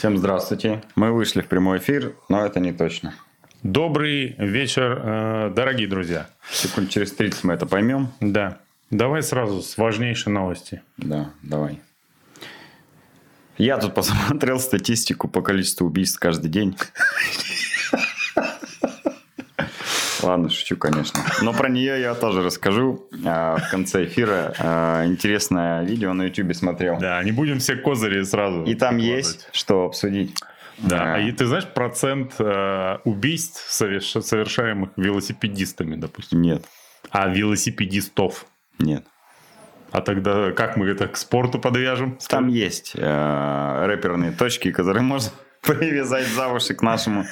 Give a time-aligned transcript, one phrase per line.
[0.00, 0.82] Всем здравствуйте.
[0.94, 3.12] Мы вышли в прямой эфир, но это не точно.
[3.62, 6.26] Добрый вечер, э, дорогие друзья.
[6.50, 8.08] Секунд через 30 мы это поймем.
[8.18, 8.60] Да.
[8.88, 10.80] Давай сразу с важнейшей новости.
[10.96, 11.80] Да, давай.
[13.58, 16.78] Я тут посмотрел статистику по количеству убийств каждый день.
[20.22, 21.20] Ладно, шучу, конечно.
[21.42, 24.54] Но про нее я тоже расскажу а, в конце эфира.
[24.58, 26.98] А, интересное видео на YouTube смотрел.
[26.98, 28.64] Да, не будем все козыри сразу.
[28.64, 30.34] И там есть что обсудить.
[30.78, 31.18] Да, а.
[31.18, 34.12] и ты знаешь процент э, убийств, соверш...
[34.12, 36.40] совершаемых велосипедистами, допустим?
[36.40, 36.64] Нет.
[37.10, 38.46] А велосипедистов?
[38.78, 39.04] Нет.
[39.90, 42.18] А тогда как мы это к спорту подвяжем?
[42.28, 47.24] Там есть э, рэперные точки, которые можно привязать за уши к нашему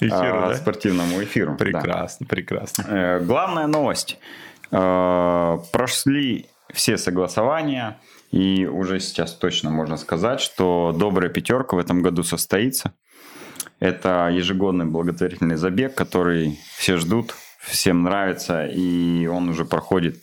[0.00, 0.54] Эфиру, да?
[0.54, 1.56] спортивному эфиру.
[1.56, 2.34] Прекрасно, да.
[2.34, 2.84] прекрасно.
[2.88, 4.18] Э, главная новость.
[4.70, 7.98] Э, прошли все согласования,
[8.30, 12.92] и уже сейчас точно можно сказать, что добрая пятерка в этом году состоится.
[13.80, 20.22] Это ежегодный благотворительный забег, который все ждут, всем нравится, и он уже проходит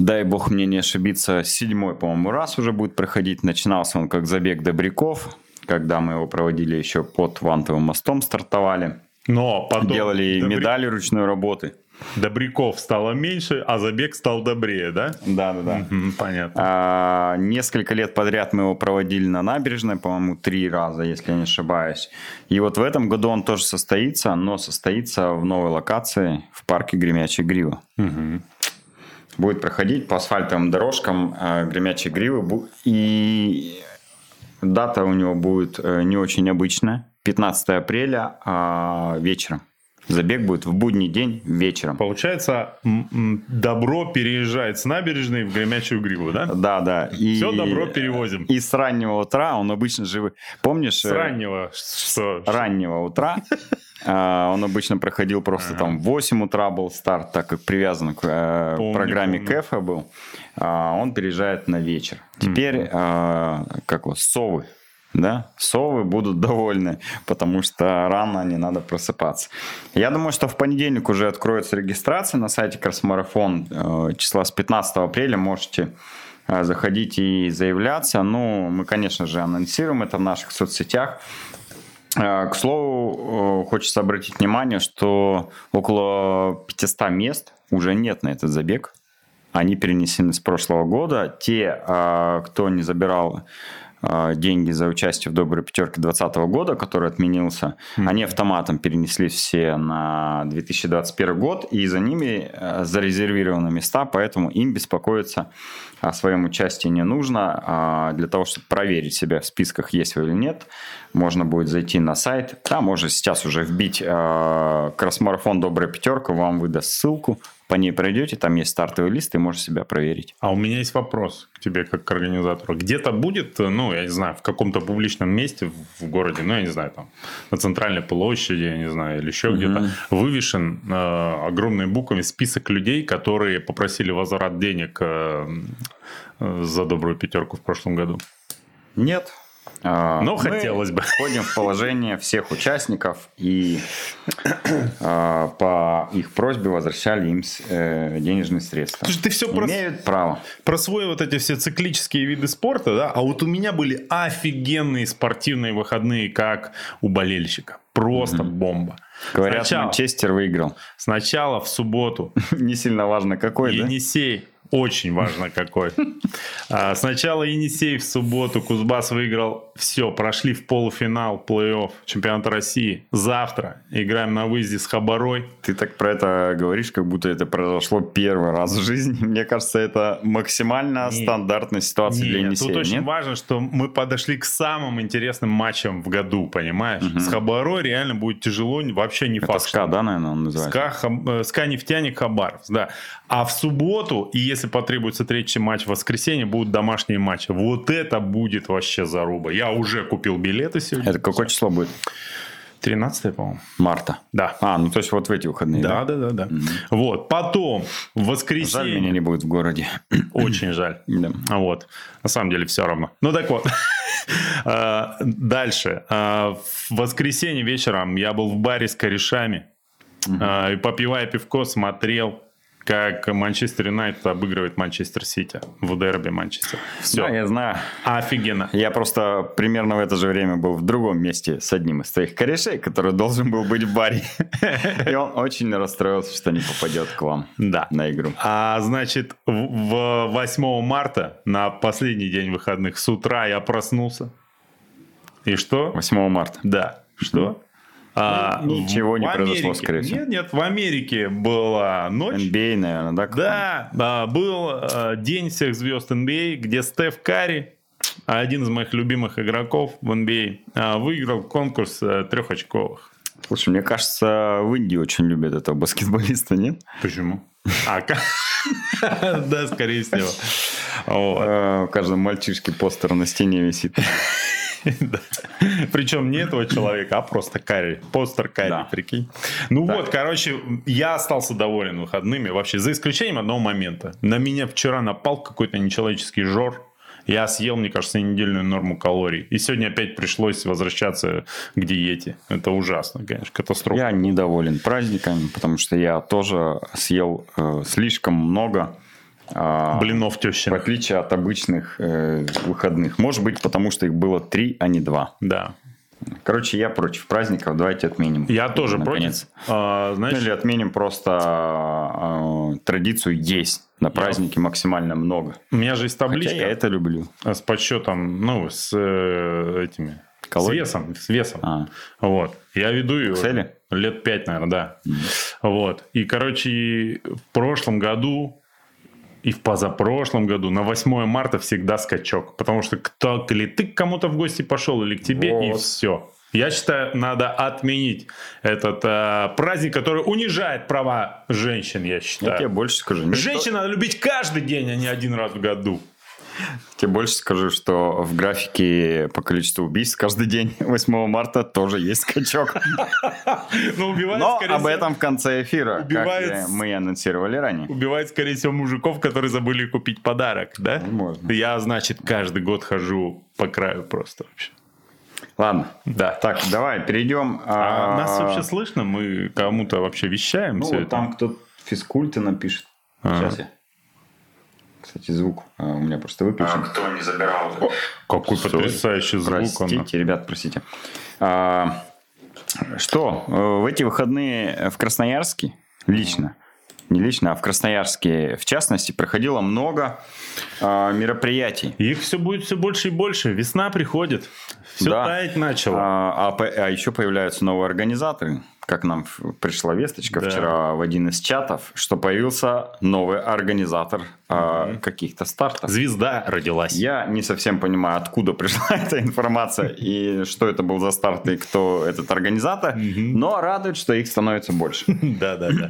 [0.00, 3.42] дай бог мне не ошибиться, седьмой, по-моему, раз уже будет проходить.
[3.42, 9.00] Начинался он как забег добряков, когда мы его проводили еще под Вантовым мостом, стартовали.
[9.26, 9.88] Но потом...
[9.88, 10.56] Делали добря...
[10.56, 11.74] медали ручной работы.
[12.16, 15.12] Добряков стало меньше, а забег стал добрее, да?
[15.26, 15.86] Да, да, да.
[16.18, 16.52] понятно.
[16.56, 21.42] А, несколько лет подряд мы его проводили на набережной, по-моему, три раза, если я не
[21.42, 22.10] ошибаюсь.
[22.48, 26.96] И вот в этом году он тоже состоится, но состоится в новой локации в парке
[26.96, 27.82] Гремячей Грива.
[27.98, 28.40] Угу
[29.38, 32.68] будет проходить по асфальтовым дорожкам э, гремячей гривы.
[32.84, 33.80] И
[34.62, 37.06] дата у него будет э, не очень обычная.
[37.24, 39.62] 15 апреля э, вечером.
[40.08, 41.96] Забег будет в будний день вечером.
[41.96, 46.46] Получается, добро переезжает с набережной в Гремячую Гриву, да?
[46.46, 47.06] Да, да.
[47.06, 48.44] И, Все добро перевозим.
[48.44, 50.32] И с раннего утра он обычно живы.
[50.62, 51.00] Помнишь?
[51.00, 52.42] С э, раннего что?
[52.46, 53.56] Раннего утра а,
[54.06, 55.78] он обычно проходил просто ага.
[55.78, 59.52] там в 8 утра был старт, так как привязан к э, помню, программе помню.
[59.52, 60.10] КЭФа был.
[60.56, 62.18] А, он переезжает на вечер.
[62.38, 63.82] Теперь, mm-hmm.
[63.86, 64.66] как вот, совы
[65.14, 69.48] да, совы будут довольны, потому что рано не надо просыпаться.
[69.94, 73.66] Я думаю, что в понедельник уже откроется регистрация на сайте Красмарафон.
[73.70, 75.92] Э, числа с 15 апреля можете
[76.46, 78.22] э, заходить и заявляться.
[78.22, 81.20] Ну, мы, конечно же, анонсируем это в наших соцсетях.
[82.16, 88.94] Э, к слову, хочется обратить внимание, что около 500 мест уже нет на этот забег.
[89.52, 91.36] Они перенесены с прошлого года.
[91.40, 93.42] Те, кто не забирал
[94.34, 98.08] деньги за участие в доброй пятерке 2020 года, который отменился, mm-hmm.
[98.08, 104.72] они автоматом перенесли все на 2021 год, и за ними э, зарезервированы места, поэтому им
[104.72, 105.50] беспокоиться
[106.00, 107.62] о своем участии не нужно.
[107.66, 110.66] А для того, чтобы проверить себя в списках есть вы или нет,
[111.12, 112.62] можно будет зайти на сайт.
[112.62, 117.38] Там можно сейчас уже вбить э, кросс-марафон «Добрая пятерка», вам выдаст ссылку,
[117.70, 120.34] по ней пройдете, там есть стартовый лист, и можете себя проверить.
[120.40, 122.74] А у меня есть вопрос к тебе, как к организатору.
[122.74, 125.70] Где-то будет, ну, я не знаю, в каком-то публичном месте
[126.00, 127.08] в городе, ну, я не знаю, там,
[127.52, 129.56] на центральной площади, я не знаю, или еще угу.
[129.56, 135.48] где-то, вывешен э, огромными буквами список людей, которые попросили возврат денег э,
[136.40, 138.18] э, за добрую пятерку в прошлом году?
[138.96, 139.32] Нет,
[139.82, 141.02] Но Мы хотелось бы.
[141.02, 143.80] Входим в положение всех участников и
[145.00, 149.04] а, по их просьбе возвращали им э, денежные средства.
[149.06, 150.12] Слушай, ты все Имеют про...
[150.12, 150.40] право.
[150.64, 153.10] Про свои вот эти все циклические виды спорта, да?
[153.10, 157.78] А вот у меня были офигенные спортивные выходные, как у болельщика.
[157.92, 158.50] Просто угу.
[158.50, 158.96] бомба.
[159.34, 160.76] Говорят, сначала, Манчестер выиграл.
[160.96, 162.32] Сначала в субботу.
[162.52, 165.90] Не сильно важно какой, Енисей очень важно какой.
[166.72, 169.69] А, сначала Енисей в субботу, Кузбасс выиграл.
[169.80, 173.06] Все, прошли в полуфинал плей-офф чемпионата России.
[173.12, 175.46] Завтра играем на выезде с Хабарой.
[175.62, 179.16] Ты так про это говоришь, как будто это произошло первый раз в жизни.
[179.24, 182.68] Мне кажется, это максимально нет, стандартная ситуация нет, для Енисея.
[182.68, 183.04] Тут очень нет?
[183.04, 187.02] важно, что мы подошли к самым интересным матчам в году, понимаешь?
[187.02, 187.18] Угу.
[187.18, 189.52] С Хабарой реально будет тяжело, вообще не факт.
[189.52, 190.98] Это СКА, да, наверное, он называется?
[190.98, 192.90] СКА, э, СКА нефтяник Хабаров, да.
[193.28, 197.50] А в субботу, и если потребуется третий матч в воскресенье, будут домашние матчи.
[197.50, 199.50] Вот это будет вообще заруба.
[199.52, 201.10] Я уже купил билеты сегодня.
[201.10, 201.88] Это какое число будет?
[202.80, 203.60] 13 по-моему.
[203.78, 204.14] марта.
[204.32, 204.56] Да.
[204.60, 205.82] А, ну то есть вот в эти выходные.
[205.82, 206.46] Да, да, да, да.
[206.46, 206.54] да.
[206.54, 206.86] Mm-hmm.
[206.90, 207.28] Вот.
[207.28, 207.84] Потом
[208.14, 208.92] в воскресенье.
[208.92, 209.86] Жаль, меня не будет в городе.
[210.32, 211.00] Очень жаль.
[211.06, 211.30] Да.
[211.50, 211.88] Вот.
[212.22, 213.10] На самом деле все равно.
[213.20, 213.66] Ну так вот.
[214.64, 216.04] А, дальше.
[216.08, 219.66] А, в воскресенье вечером я был в баре с корешами.
[220.40, 222.42] А, и попивая пивко, смотрел
[222.90, 226.76] как Манчестер Юнайтед обыгрывает Манчестер Сити в дерби Манчестер.
[227.00, 227.22] Все.
[227.22, 227.76] Да, я знаю.
[228.04, 228.68] Офигенно.
[228.72, 232.34] Я просто примерно в это же время был в другом месте с одним из твоих
[232.34, 234.22] корешей, который должен был быть в баре.
[235.08, 237.86] И он очень расстроился, что не попадет к вам Да.
[237.92, 238.32] на игру.
[238.42, 244.30] А значит, в- в 8 марта, на последний день выходных, с утра я проснулся.
[245.44, 245.92] И что?
[245.92, 246.58] 8 марта.
[246.64, 247.04] Да.
[247.16, 247.62] Что?
[248.14, 250.18] А, Ничего не в произошло, Америке- скорее всего.
[250.20, 252.36] Нет, нет, в Америке была ночь.
[252.42, 253.26] NBA, наверное, да?
[253.28, 257.74] Да, да, был э, день всех звезд NBA, где Стеф Карри,
[258.26, 263.12] один из моих любимых игроков в NBA, э, выиграл конкурс э, трехочковых.
[263.46, 266.80] Слушай, мне кажется, в Индии очень любят этого баскетболиста, нет?
[267.02, 267.42] Почему?
[267.86, 268.00] А,
[269.46, 270.28] да, скорее всего.
[271.06, 273.96] Э, У каждого мальчишки постер на стене висит.
[275.92, 278.00] Причем не этого человека, а просто Карри.
[278.12, 279.28] Постер Карри, прикинь.
[279.68, 282.48] Ну вот, короче, я остался доволен выходными.
[282.48, 284.14] Вообще, за исключением одного момента.
[284.22, 286.86] На меня вчера напал какой-то нечеловеческий жор.
[287.26, 289.46] Я съел, мне кажется, недельную норму калорий.
[289.50, 291.44] И сегодня опять пришлось возвращаться
[291.74, 292.36] к диете.
[292.48, 294.00] Это ужасно, конечно, катастрофа.
[294.00, 298.96] Я недоволен праздниками, потому что я тоже съел э, слишком много.
[299.54, 300.76] А, Блинов В тещина.
[300.76, 303.18] отличие от обычных э, выходных.
[303.18, 305.36] Может быть, потому что их было три, а не два.
[305.40, 305.74] Да.
[306.42, 307.76] Короче, я против праздников.
[307.78, 308.44] Давайте отменим.
[308.48, 309.44] Я тоже Наконец.
[309.46, 309.64] против.
[309.68, 311.38] А, Ну, знаешь, Или отменим просто
[312.74, 315.56] э, традицию есть на праздники максимально много.
[315.70, 316.54] у меня же есть Хотя табличка.
[316.56, 317.26] я это люблю.
[317.44, 320.20] А с подсчетом, ну, с э, этими...
[320.48, 320.78] Калорий?
[320.84, 321.60] С весом, с весом.
[321.62, 321.86] А.
[322.20, 322.56] Вот.
[322.74, 323.70] Я веду ее Excel?
[323.90, 325.00] лет пять, наверное, да.
[325.62, 326.04] Вот.
[326.12, 328.59] И, короче, в прошлом году
[329.42, 332.56] и в позапрошлом году на 8 марта всегда скачок.
[332.56, 335.80] Потому что кто, или ты к кому-то в гости пошел, или к тебе, и Вот.
[335.80, 336.30] все.
[336.52, 338.26] Я считаю, надо отменить
[338.62, 342.58] этот э, праздник, который унижает права женщин, я Я считаю.
[342.58, 343.22] тебе больше скажу.
[343.22, 346.00] никто- Женщин надо любить каждый день, а не один раз в году.
[346.96, 352.22] Тебе больше скажу, что в графике по количеству убийств каждый день 8 марта тоже есть
[352.22, 352.74] скачок.
[353.96, 357.88] Но убивает, Но об этом в конце эфира, убивает как мы анонсировали ранее.
[357.88, 360.98] убивает, скорее всего, мужиков, которые забыли купить подарок, да?
[361.00, 361.50] Возможно.
[361.52, 364.70] Я, значит, каждый год хожу по краю просто вообще.
[365.56, 366.32] Ладно, Да.
[366.32, 367.62] так, давай перейдем.
[367.64, 369.04] А нас вообще слышно?
[369.04, 371.10] Мы кому-то вообще вещаем Ну, все вот это?
[371.10, 372.86] там кто физкульты напишет.
[373.22, 373.38] А.
[373.38, 373.70] Сейчас я.
[375.02, 376.82] Кстати, звук а, у меня просто выключен.
[376.84, 377.72] Кто не забирал?
[378.28, 378.68] Какой Всё.
[378.70, 379.68] потрясающий звук.
[379.78, 380.20] Простите, он.
[380.20, 380.82] ребят, простите.
[381.40, 382.04] А,
[382.98, 385.74] что, э, в эти выходные в Красноярске
[386.06, 386.56] лично,
[387.10, 390.20] не лично, а в Красноярске в частности, проходило много
[390.80, 391.94] а, мероприятий.
[391.98, 393.52] Их все будет все больше и больше.
[393.52, 394.48] Весна приходит.
[394.94, 395.26] Все Да.
[395.26, 395.98] таять начало.
[396.00, 398.62] А, а а еще появляются новые организаторы.
[398.86, 399.24] Как нам
[399.60, 400.50] пришла весточка Да.
[400.50, 405.90] вчера в один из чатов, что появился новый организатор а, каких-то стартов.
[405.90, 406.92] Звезда родилась.
[406.92, 411.56] Я не совсем понимаю, откуда пришла эта информация и что это был за старт и
[411.56, 415.04] кто этот организатор, но радует, что их становится больше.
[415.40, 415.88] Да, да, да.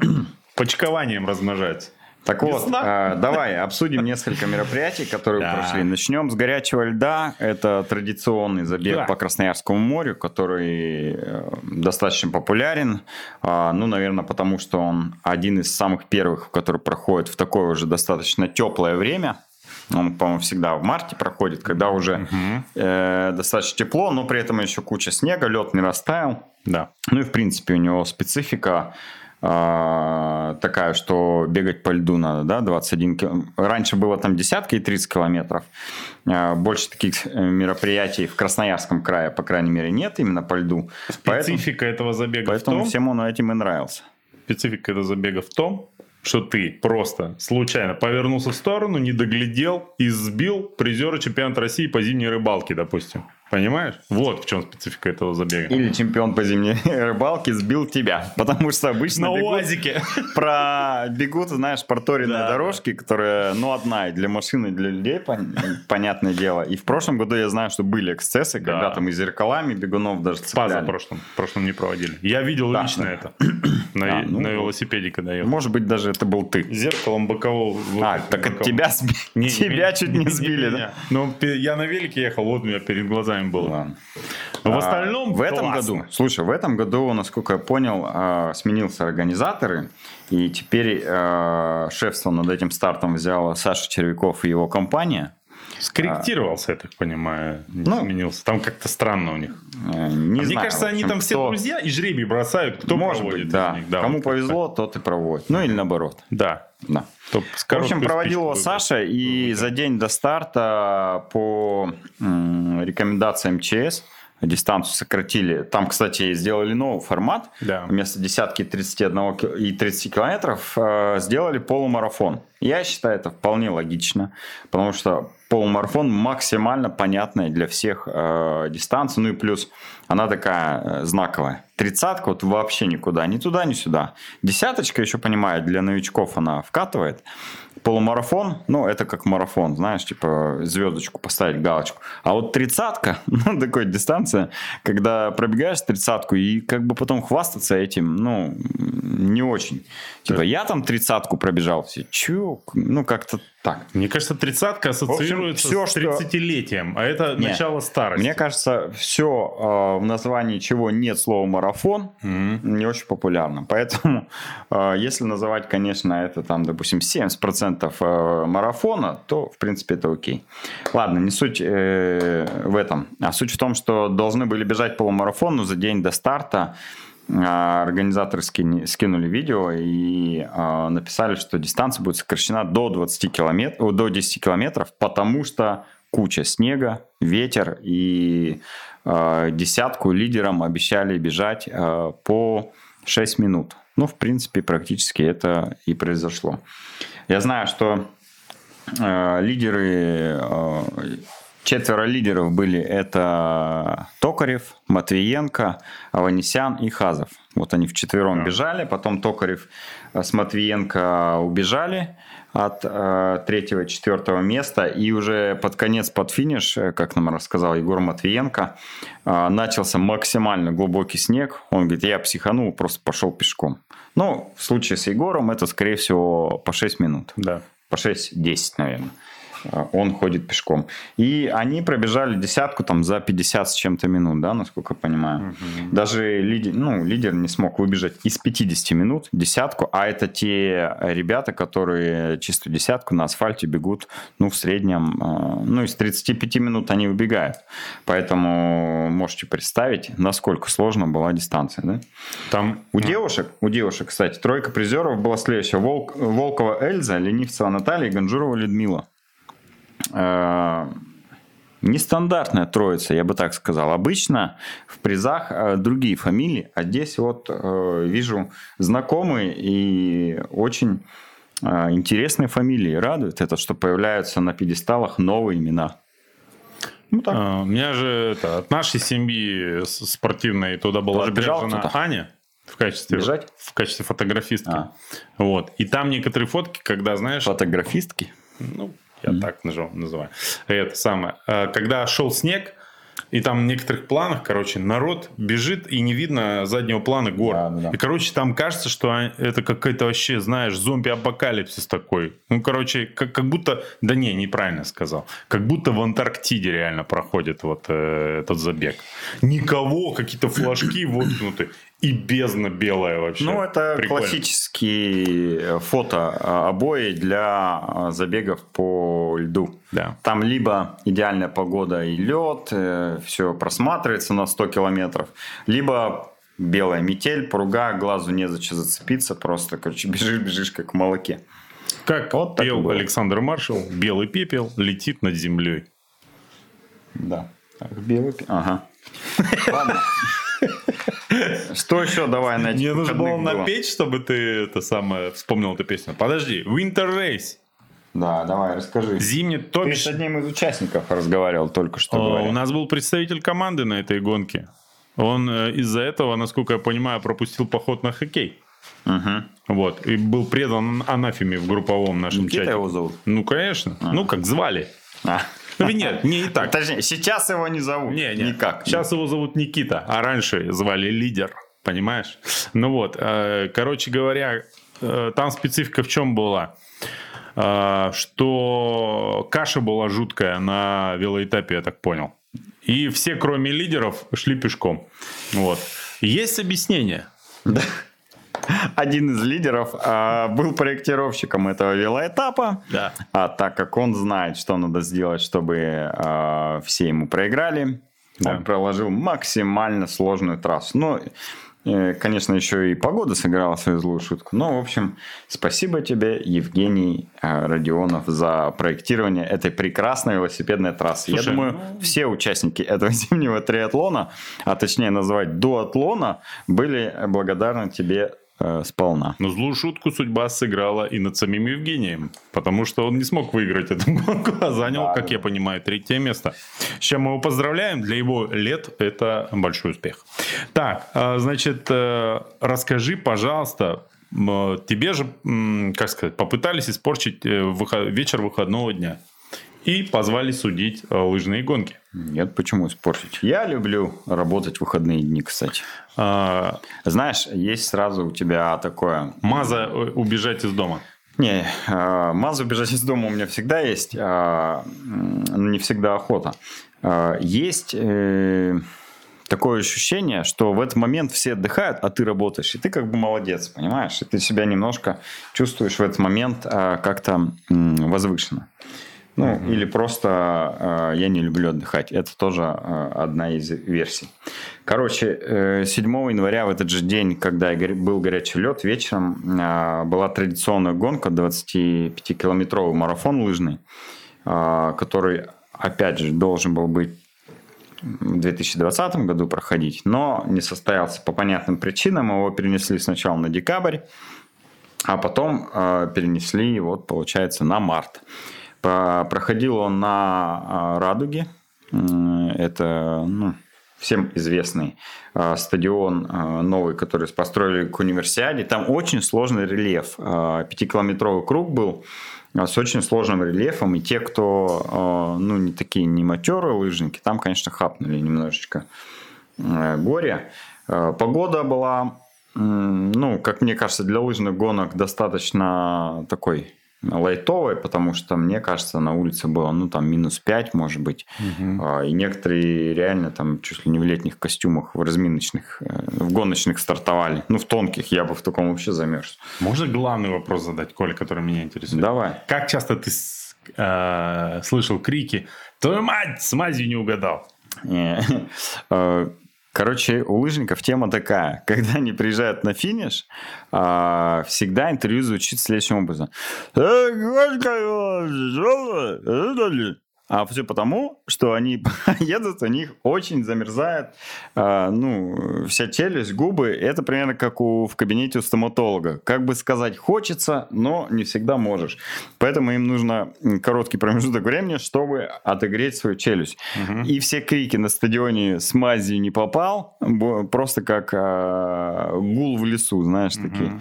[0.60, 1.90] Почкованием размножается.
[2.24, 5.54] Так вот, э, давай обсудим несколько мероприятий, которые Да.
[5.54, 5.82] прошли.
[5.82, 7.34] Начнем с горячего льда.
[7.38, 9.04] Это традиционный забег Да.
[9.06, 13.00] по Красноярскому морю, который э, достаточно популярен.
[13.40, 17.86] А, Ну, наверное, потому что он один из самых первых, который проходит в такое уже
[17.86, 19.36] достаточно теплое время.
[19.94, 22.28] Он, по-моему, всегда в марте проходит, когда уже
[22.74, 26.42] э, достаточно тепло, но при этом еще куча снега, лед не растаял.
[26.66, 26.90] Да.
[27.10, 28.92] Ну и в принципе у него специфика
[29.40, 35.12] такая, что бегать по льду надо, да, 21 кил- Раньше было там десятки и 30
[35.12, 35.64] километров.
[36.26, 40.90] А, Больше таких э, мероприятий в Красноярском крае, по крайней мере, нет именно по льду.
[41.24, 44.02] Поэтому, Специфика этого забега поэтому в том, всем он этим и нравился.
[44.44, 45.88] специфика этого забега в том,
[46.22, 52.02] что ты просто случайно повернулся в сторону, не доглядел и сбил призера чемпионата России по
[52.02, 53.24] зимней рыбалке, допустим.
[53.50, 53.94] Понимаешь?
[54.08, 55.74] Вот в чем специфика этого забега.
[55.74, 60.02] Или чемпион по зимней рыбалке сбил тебя, потому что обычно На бегут, УАЗике.
[60.34, 65.18] про бегут, знаешь, проторенные Да, дорожки, которые, ну, одна и для машин, и для людей,
[65.18, 65.54] пон-
[65.88, 66.62] понятное дело.
[66.62, 68.72] И в прошлом году я знаю, что были эксцессы, Да.
[68.72, 70.68] когда там и зеркалами бегунов даже цепляли.
[70.68, 71.18] Паза прошлом.
[71.32, 72.18] В прошлом не проводили.
[72.22, 73.10] Я видел Да, лично да.
[73.10, 73.32] это.
[73.94, 75.48] На, А, ну на велосипеде, когда ехал.
[75.50, 76.62] Может быть, даже это был ты.
[76.72, 77.80] Зеркалом бокового.
[78.00, 78.62] А, так от боковым.
[78.64, 80.76] тебя, сби- Не, не тебя меня, чуть не не сбили, да?
[80.76, 80.90] меня.
[81.10, 83.68] Ну, я на велике ехал, вот у меня перед глазами было.
[83.68, 83.96] Ладно.
[84.64, 85.94] В А, остальном в этом классно.
[85.96, 89.90] году, слушай, в этом году, насколько я понял, а, сменился организаторы,
[90.30, 95.34] и теперь а, шефство над этим стартом взял Саша Червяков и его компания.
[95.80, 98.44] Скорректировался, я так понимаю, не ну, изменился.
[98.44, 99.50] Там как-то странно у них.
[99.92, 101.48] Э, не а знаю, мне кажется, общем, они там все кто...
[101.48, 103.46] друзья и жребий бросают, кто Может проводит.
[103.46, 103.78] Быть, да.
[103.88, 104.00] да.
[104.02, 105.48] Кому вот повезло, как тот и проводит.
[105.48, 106.22] Ну или наоборот.
[106.30, 106.68] Да.
[106.88, 107.04] Да.
[107.32, 114.02] Топ в общем, проводил его Саша, и за день до старта по рекомендациям ЧС
[114.42, 115.62] дистанцию сократили.
[115.62, 117.50] Там, кстати, сделали новый формат.
[117.60, 117.84] Да.
[117.86, 122.40] Вместо десятки 31 и 30 километров э, сделали полумарафон.
[122.60, 124.32] Я считаю, это вполне логично,
[124.70, 129.22] потому что полумарафон максимально понятная для всех э, дистанция.
[129.22, 129.68] Ну и плюс
[130.06, 131.64] она такая э, знаковая.
[131.74, 134.14] Тридцатка вот вообще никуда, ни туда, ни сюда.
[134.42, 137.24] Десяточка, еще понимаю, для новичков она вкатывает.
[137.82, 142.00] Полумарафон, ну, это как марафон, знаешь, типа звездочку поставить, галочку.
[142.22, 144.50] А вот тридцатка, ну, такой дистанция,
[144.84, 149.84] когда пробегаешь тридцатку и как бы потом хвастаться этим, ну, не очень.
[150.22, 153.86] Типа, я там тридцатку пробежал, все, чё, ну, как-то так.
[153.92, 157.00] Мне кажется, тридцатка ассоциируется общем, все, с 30-летием, что...
[157.00, 158.22] а это нет, начало старости.
[158.22, 162.60] Мне кажется, все э, в названии чего нет слова марафон, mm-hmm.
[162.62, 163.66] не очень популярно.
[163.68, 164.28] Поэтому,
[164.70, 170.44] э, если называть, конечно, это там, допустим, 70% э, марафона, то, в принципе, это окей.
[170.94, 173.08] Ладно, не суть э, в этом.
[173.20, 176.76] А суть в том, что должны были бежать полумарафон, но за день до старта
[177.32, 184.08] организаторы скини, скинули видео и э, написали, что дистанция будет сокращена до 20 километров, до
[184.08, 188.60] 10 километров, потому что куча снега, ветер и
[189.04, 192.72] э, десятку лидерам обещали бежать э, по
[193.04, 193.76] 6 минут.
[193.96, 196.60] Ну, в принципе, практически это и произошло.
[197.28, 198.06] Я знаю, что
[198.98, 200.82] э, лидеры э,
[201.64, 205.78] Четверо лидеров были это Токарев, Матвиенко,
[206.10, 207.28] Аванесян и Хазов.
[207.54, 208.44] Вот они вчетвером да.
[208.44, 209.68] бежали, потом Токарев
[210.14, 212.16] с Матвиенко убежали
[212.52, 214.86] от э, третьего, четвертого места.
[214.86, 218.76] И уже под конец, под финиш, э, как нам рассказал Егор Матвиенко,
[219.24, 221.62] э, начался максимально глубокий снег.
[221.70, 223.78] Он говорит, я психанул, просто пошел пешком.
[224.16, 227.32] Ну, в случае с Егором это, скорее всего, по 6 минут.
[227.36, 227.62] Да.
[227.88, 229.10] По 6-10, наверное.
[229.64, 230.86] А, он ходит пешком.
[231.16, 235.50] И они пробежали десятку там за 50 с чем-то минут, да, насколько я понимаю.
[235.50, 235.94] Угу.
[235.94, 241.52] Даже лидер, ну, лидер не смог выбежать из 50 минут десятку, а это те ребята,
[241.52, 247.08] которые чистую десятку на асфальте бегут, ну, в среднем, а, ну, из 35 минут они
[247.08, 247.56] убегают.
[248.04, 252.00] Поэтому можете представить, насколько сложно была дистанция, да?
[252.50, 252.80] Там...
[252.92, 255.78] У девушек, у девушек, кстати, тройка призеров была следующая.
[255.78, 259.06] Волк, Волкова Эльза, Ленивцева Наталья, Ганжурова Людмила.
[260.12, 260.88] Э,
[261.82, 263.92] нестандартная троица, я бы так сказал.
[263.92, 271.02] Обычно в призах э, другие фамилии, а здесь вот э, вижу знакомые и очень
[271.62, 272.94] интересные фамилии.
[272.94, 276.00] Радует это, что появляются на пьедесталах новые имена.
[277.10, 277.34] Ну, так.
[277.36, 282.30] А, у меня же это, от нашей семьи спортивной туда была жена Аня
[282.64, 283.48] в качестве, Бежать?
[283.58, 284.70] в качестве фотографистки.
[284.70, 284.92] А.
[285.38, 285.72] Вот.
[285.78, 287.44] И там некоторые фотки, когда, знаешь...
[287.44, 288.32] Фотографистки?
[288.60, 289.40] Ну, я mm-hmm.
[289.40, 290.30] так называю.
[290.66, 291.36] Это самое.
[291.46, 292.74] А, когда шел снег,
[293.30, 297.54] и там в некоторых планах, короче, народ бежит, и не видно заднего плана гор.
[297.54, 297.90] Да, да, да.
[297.90, 302.34] И, короче, там кажется, что это какой-то вообще, знаешь, зомби-апокалипсис такой.
[302.48, 303.84] Ну, короче, как, как будто...
[304.00, 305.26] Да не, неправильно сказал.
[305.48, 308.96] Как будто в Антарктиде реально проходит вот э, этот забег.
[309.42, 313.44] Никого, какие-то флажки воткнуты и бездна белая вообще.
[313.44, 314.22] Ну, это Прикольно.
[314.22, 319.80] классические фото а, обои для а, забегов по льду.
[319.92, 320.16] Да.
[320.22, 325.28] Там либо идеальная погода и лед, э, все просматривается на 100 километров,
[325.66, 331.40] либо белая метель, пруга, глазу не зачем зацепиться, просто, короче, бежишь, бежишь, как в молоке.
[332.04, 335.84] Как вот пел Александр Маршал, белый пепел летит над землей.
[337.14, 337.50] Да.
[337.90, 338.46] Белый пепел.
[338.48, 338.86] Ага.
[339.70, 340.00] Ладно.
[341.74, 342.84] Что еще давай найти?
[342.84, 346.14] Мне нужно было напеть, чтобы ты это самое вспомнил эту песню.
[346.18, 347.56] Подожди, Winter Race.
[348.12, 349.20] Да, давай, расскажи.
[349.20, 352.16] Зимний то Ты с одним из участников разговаривал только что.
[352.16, 354.68] О, у нас был представитель команды на этой гонке.
[355.16, 358.58] Он э, из-за этого, насколько я понимаю, пропустил поход на хоккей.
[359.06, 359.74] Угу.
[359.74, 360.06] Вот.
[360.06, 362.70] И был предан анафеме в групповом нашем Никита чате.
[362.72, 363.12] его зовут?
[363.24, 363.96] Ну, конечно.
[364.00, 364.12] А.
[364.12, 364.88] Ну, как звали.
[365.24, 365.42] А.
[365.78, 366.70] Или нет, не и так.
[366.70, 368.12] Точнее, сейчас его не зовут.
[368.12, 368.52] Не, не.
[368.52, 368.82] Никак.
[368.84, 371.54] Сейчас его зовут Никита, а раньше звали Лидер.
[371.82, 372.38] Понимаешь?
[372.74, 374.64] Ну вот, э, короче говоря,
[375.00, 376.76] э, там специфика в чем была?
[377.56, 382.34] Э, что каша была жуткая на велоэтапе, я так понял.
[382.82, 385.08] И все, кроме лидеров, шли пешком.
[385.52, 385.78] Вот.
[386.20, 387.26] Есть объяснение.
[387.64, 387.82] Да.
[388.96, 392.82] Один из лидеров а, был проектировщиком этого велоэтапа.
[392.90, 393.12] Да.
[393.32, 398.00] А так как он знает, что надо сделать, чтобы а, все ему проиграли,
[398.38, 398.52] Да.
[398.56, 400.98] он проложил максимально сложную трассу.
[400.98, 401.20] Ну,
[401.84, 404.56] э, конечно, еще и погода сыграла свою злую шутку.
[404.56, 405.16] Но, в общем,
[405.48, 411.30] спасибо тебе, Евгений э, Родионов, за проектирование этой прекрасной велосипедной трассы.
[411.30, 414.30] Слушай, Я думаю, ну- все участники этого зимнего триатлона,
[414.64, 419.34] а точнее назвать дуатлона, были благодарны тебе э, сполна.
[419.38, 423.90] Но злую шутку судьба сыграла и над самим Евгением, потому что он не смог выиграть
[423.90, 426.54] эту гонку, а занял, Да, как я понимаю, третье место.
[426.98, 428.02] С чем мы его поздравляем.
[428.02, 430.24] Для его лет это большой успех.
[430.72, 435.26] Так, а, значит, э, расскажи, пожалуйста, тебе же,
[435.96, 439.18] как сказать, попытались испортить э, выход- вечер выходного дня
[439.84, 441.96] и позвали судить э, лыжные гонки.
[442.12, 443.38] Нет, почему испортить?
[443.42, 445.82] Я люблю работать в выходные дни, кстати.
[446.16, 449.32] А, Знаешь, есть сразу у тебя такое...
[449.42, 451.00] Маза э, убежать из дома.
[451.38, 456.54] Не, э, Мазу бежать из дома у меня всегда есть, а, но не всегда охота.
[457.02, 458.80] А, Есть э,
[459.46, 463.18] такое ощущение, что в этот момент все отдыхают, а ты работаешь, и ты как бы
[463.18, 464.20] молодец, понимаешь?
[464.20, 465.20] И ты себя немножко
[465.52, 468.68] чувствуешь в этот момент а, как-то возвышенно.
[469.40, 472.12] Ну, или просто э, я не люблю отдыхать.
[472.12, 474.28] Это тоже э, одна из версий.
[474.84, 480.28] Короче, э, 7 января, в этот же день, когда был горячий лед, вечером э, была
[480.28, 483.78] традиционная гонка, 25-километровый марафон лыжный,
[484.44, 487.10] э, который, опять же, должен был быть
[488.02, 492.28] в 2020 году проходить, но не состоялся по понятным причинам.
[492.30, 493.98] Его перенесли сначала на декабрь,
[495.04, 498.22] а потом э, перенесли, вот, получается, на март.
[498.80, 501.46] Проходил он на э, Радуге.
[501.92, 503.54] Это ну,
[503.98, 504.96] всем известный
[505.34, 508.64] э, стадион э, новый, который построили к универсиаде.
[508.64, 510.16] Там очень сложный рельеф.
[510.16, 512.04] Пятикилометровый круг был
[512.54, 513.94] с очень сложным рельефом.
[513.94, 518.86] И те, кто ну, не такие не матерые лыжники, там, конечно, хапнули немножечко
[519.58, 520.50] э, горе.
[520.86, 522.16] Погода была,
[522.56, 529.14] ну, как мне кажется, для лыжных гонок достаточно такой лайтовой, потому что, мне кажется, на
[529.14, 531.26] улице было, ну, там, минус 5, может быть.
[531.80, 536.32] А, И некоторые реально там чуть ли не в летних костюмах, в разминочных, э, в
[536.32, 537.42] гоночных стартовали.
[537.48, 539.38] Ну, в тонких, я бы в таком вообще замерз.
[539.60, 542.02] Можно главный вопрос задать, Коля, который меня интересует?
[542.02, 542.32] Давай.
[542.46, 543.10] Как часто ты
[543.76, 545.46] э, слышал крики
[545.78, 547.46] «Твою мать, с мазью не угадал»?
[549.72, 551.62] Короче, у лыжников тема такая.
[551.66, 553.26] Когда они приезжают на финиш,
[553.72, 556.30] а, всегда интервью звучит следующим образом.
[560.30, 561.82] «Э, э, А все потому, что они
[562.20, 564.14] едут, у них очень замерзает,
[564.54, 566.68] а, ну, вся челюсть, губы.
[566.68, 569.18] Это примерно как у, в кабинете у стоматолога.
[569.18, 571.98] Как бы сказать хочется, но не всегда можешь.
[572.38, 576.56] Поэтому им нужно короткий промежуток времени, чтобы отогреть свою челюсть.
[577.04, 579.96] И все крики на стадионе с мазью не попал,
[580.50, 583.80] просто как а, гул в лесу, знаешь, такие.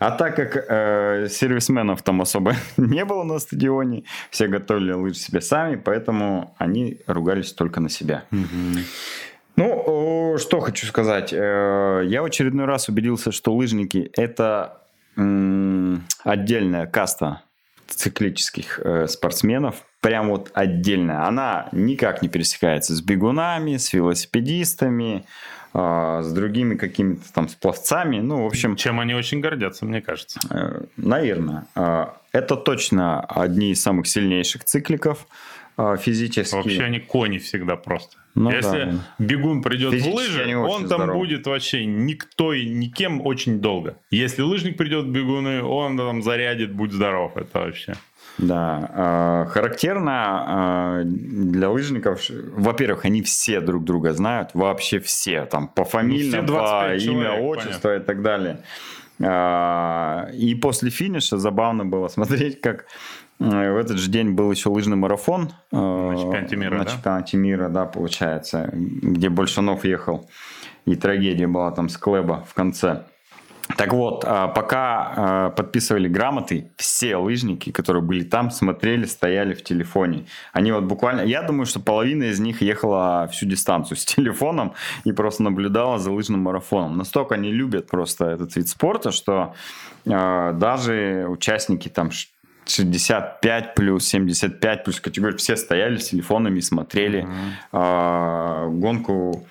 [0.00, 5.40] А так как э, сервисменов там особо не было на стадионе, все готовили лыжи себе
[5.42, 8.24] сами, поэтому они ругались только на себя.
[9.56, 11.34] Ну, что хочу сказать.
[11.34, 14.78] Э, Я в очередной раз убедился, что лыжники– это
[16.24, 17.42] отдельная каста
[17.86, 19.84] циклических э, спортсменов.
[20.00, 21.26] Прям вот отдельная.
[21.26, 25.26] Она никак не пересекается с бегунами, с велосипедистами,
[25.72, 28.20] а, с другими какими-то там сплавцами.
[28.20, 30.40] Ну, в общем, Чем они очень гордятся, мне кажется.
[30.50, 31.66] Э, Наверное.
[31.74, 35.26] Э, Это точно одни из самых сильнейших цикликов
[35.78, 36.54] э, физически.
[36.54, 38.16] Вообще они кони всегда просто.
[38.34, 38.94] Ну Если да.
[39.18, 41.18] бегун придет в Физически они лыжи, он там здоровы.
[41.18, 43.96] будет вообще никто и никем очень долго.
[44.10, 47.36] Если лыжник придет в бегуны, он там зарядит, будь здоров.
[47.36, 47.94] Это вообще.
[48.42, 49.44] Да.
[49.46, 52.20] э, Характерно э, для лыжников,
[52.56, 57.24] во-первых, они все друг друга знают, вообще все, там, по фамилиям, Ну, по 25 имя,
[57.24, 58.60] человек, отчество и так далее.
[59.22, 62.86] А, И после финиша забавно было смотреть, как
[63.38, 65.50] э, в этот же день был еще лыжный марафон.
[65.72, 66.90] э, На чемпионате мира, На да?
[66.90, 70.28] чемпионате мира, да, получается, где Большанов ехал.
[70.86, 73.02] И трагедия была там с Клеба в конце.
[73.76, 79.62] Так вот, а, пока а, подписывали грамоты, все лыжники, которые были там, смотрели, стояли в
[79.62, 80.26] телефоне.
[80.52, 81.22] Они вот буквально...
[81.22, 86.10] Я думаю, что половина из них ехала всю дистанцию с телефоном и просто наблюдала за
[86.10, 86.96] лыжным марафоном.
[86.96, 89.54] Настолько они любят просто этот вид спорта, что
[90.06, 92.28] а, даже участники там ш-
[92.66, 97.26] 65 плюс, 75 плюс категории, все стояли с телефонами и смотрели
[97.72, 99.46] а, гонку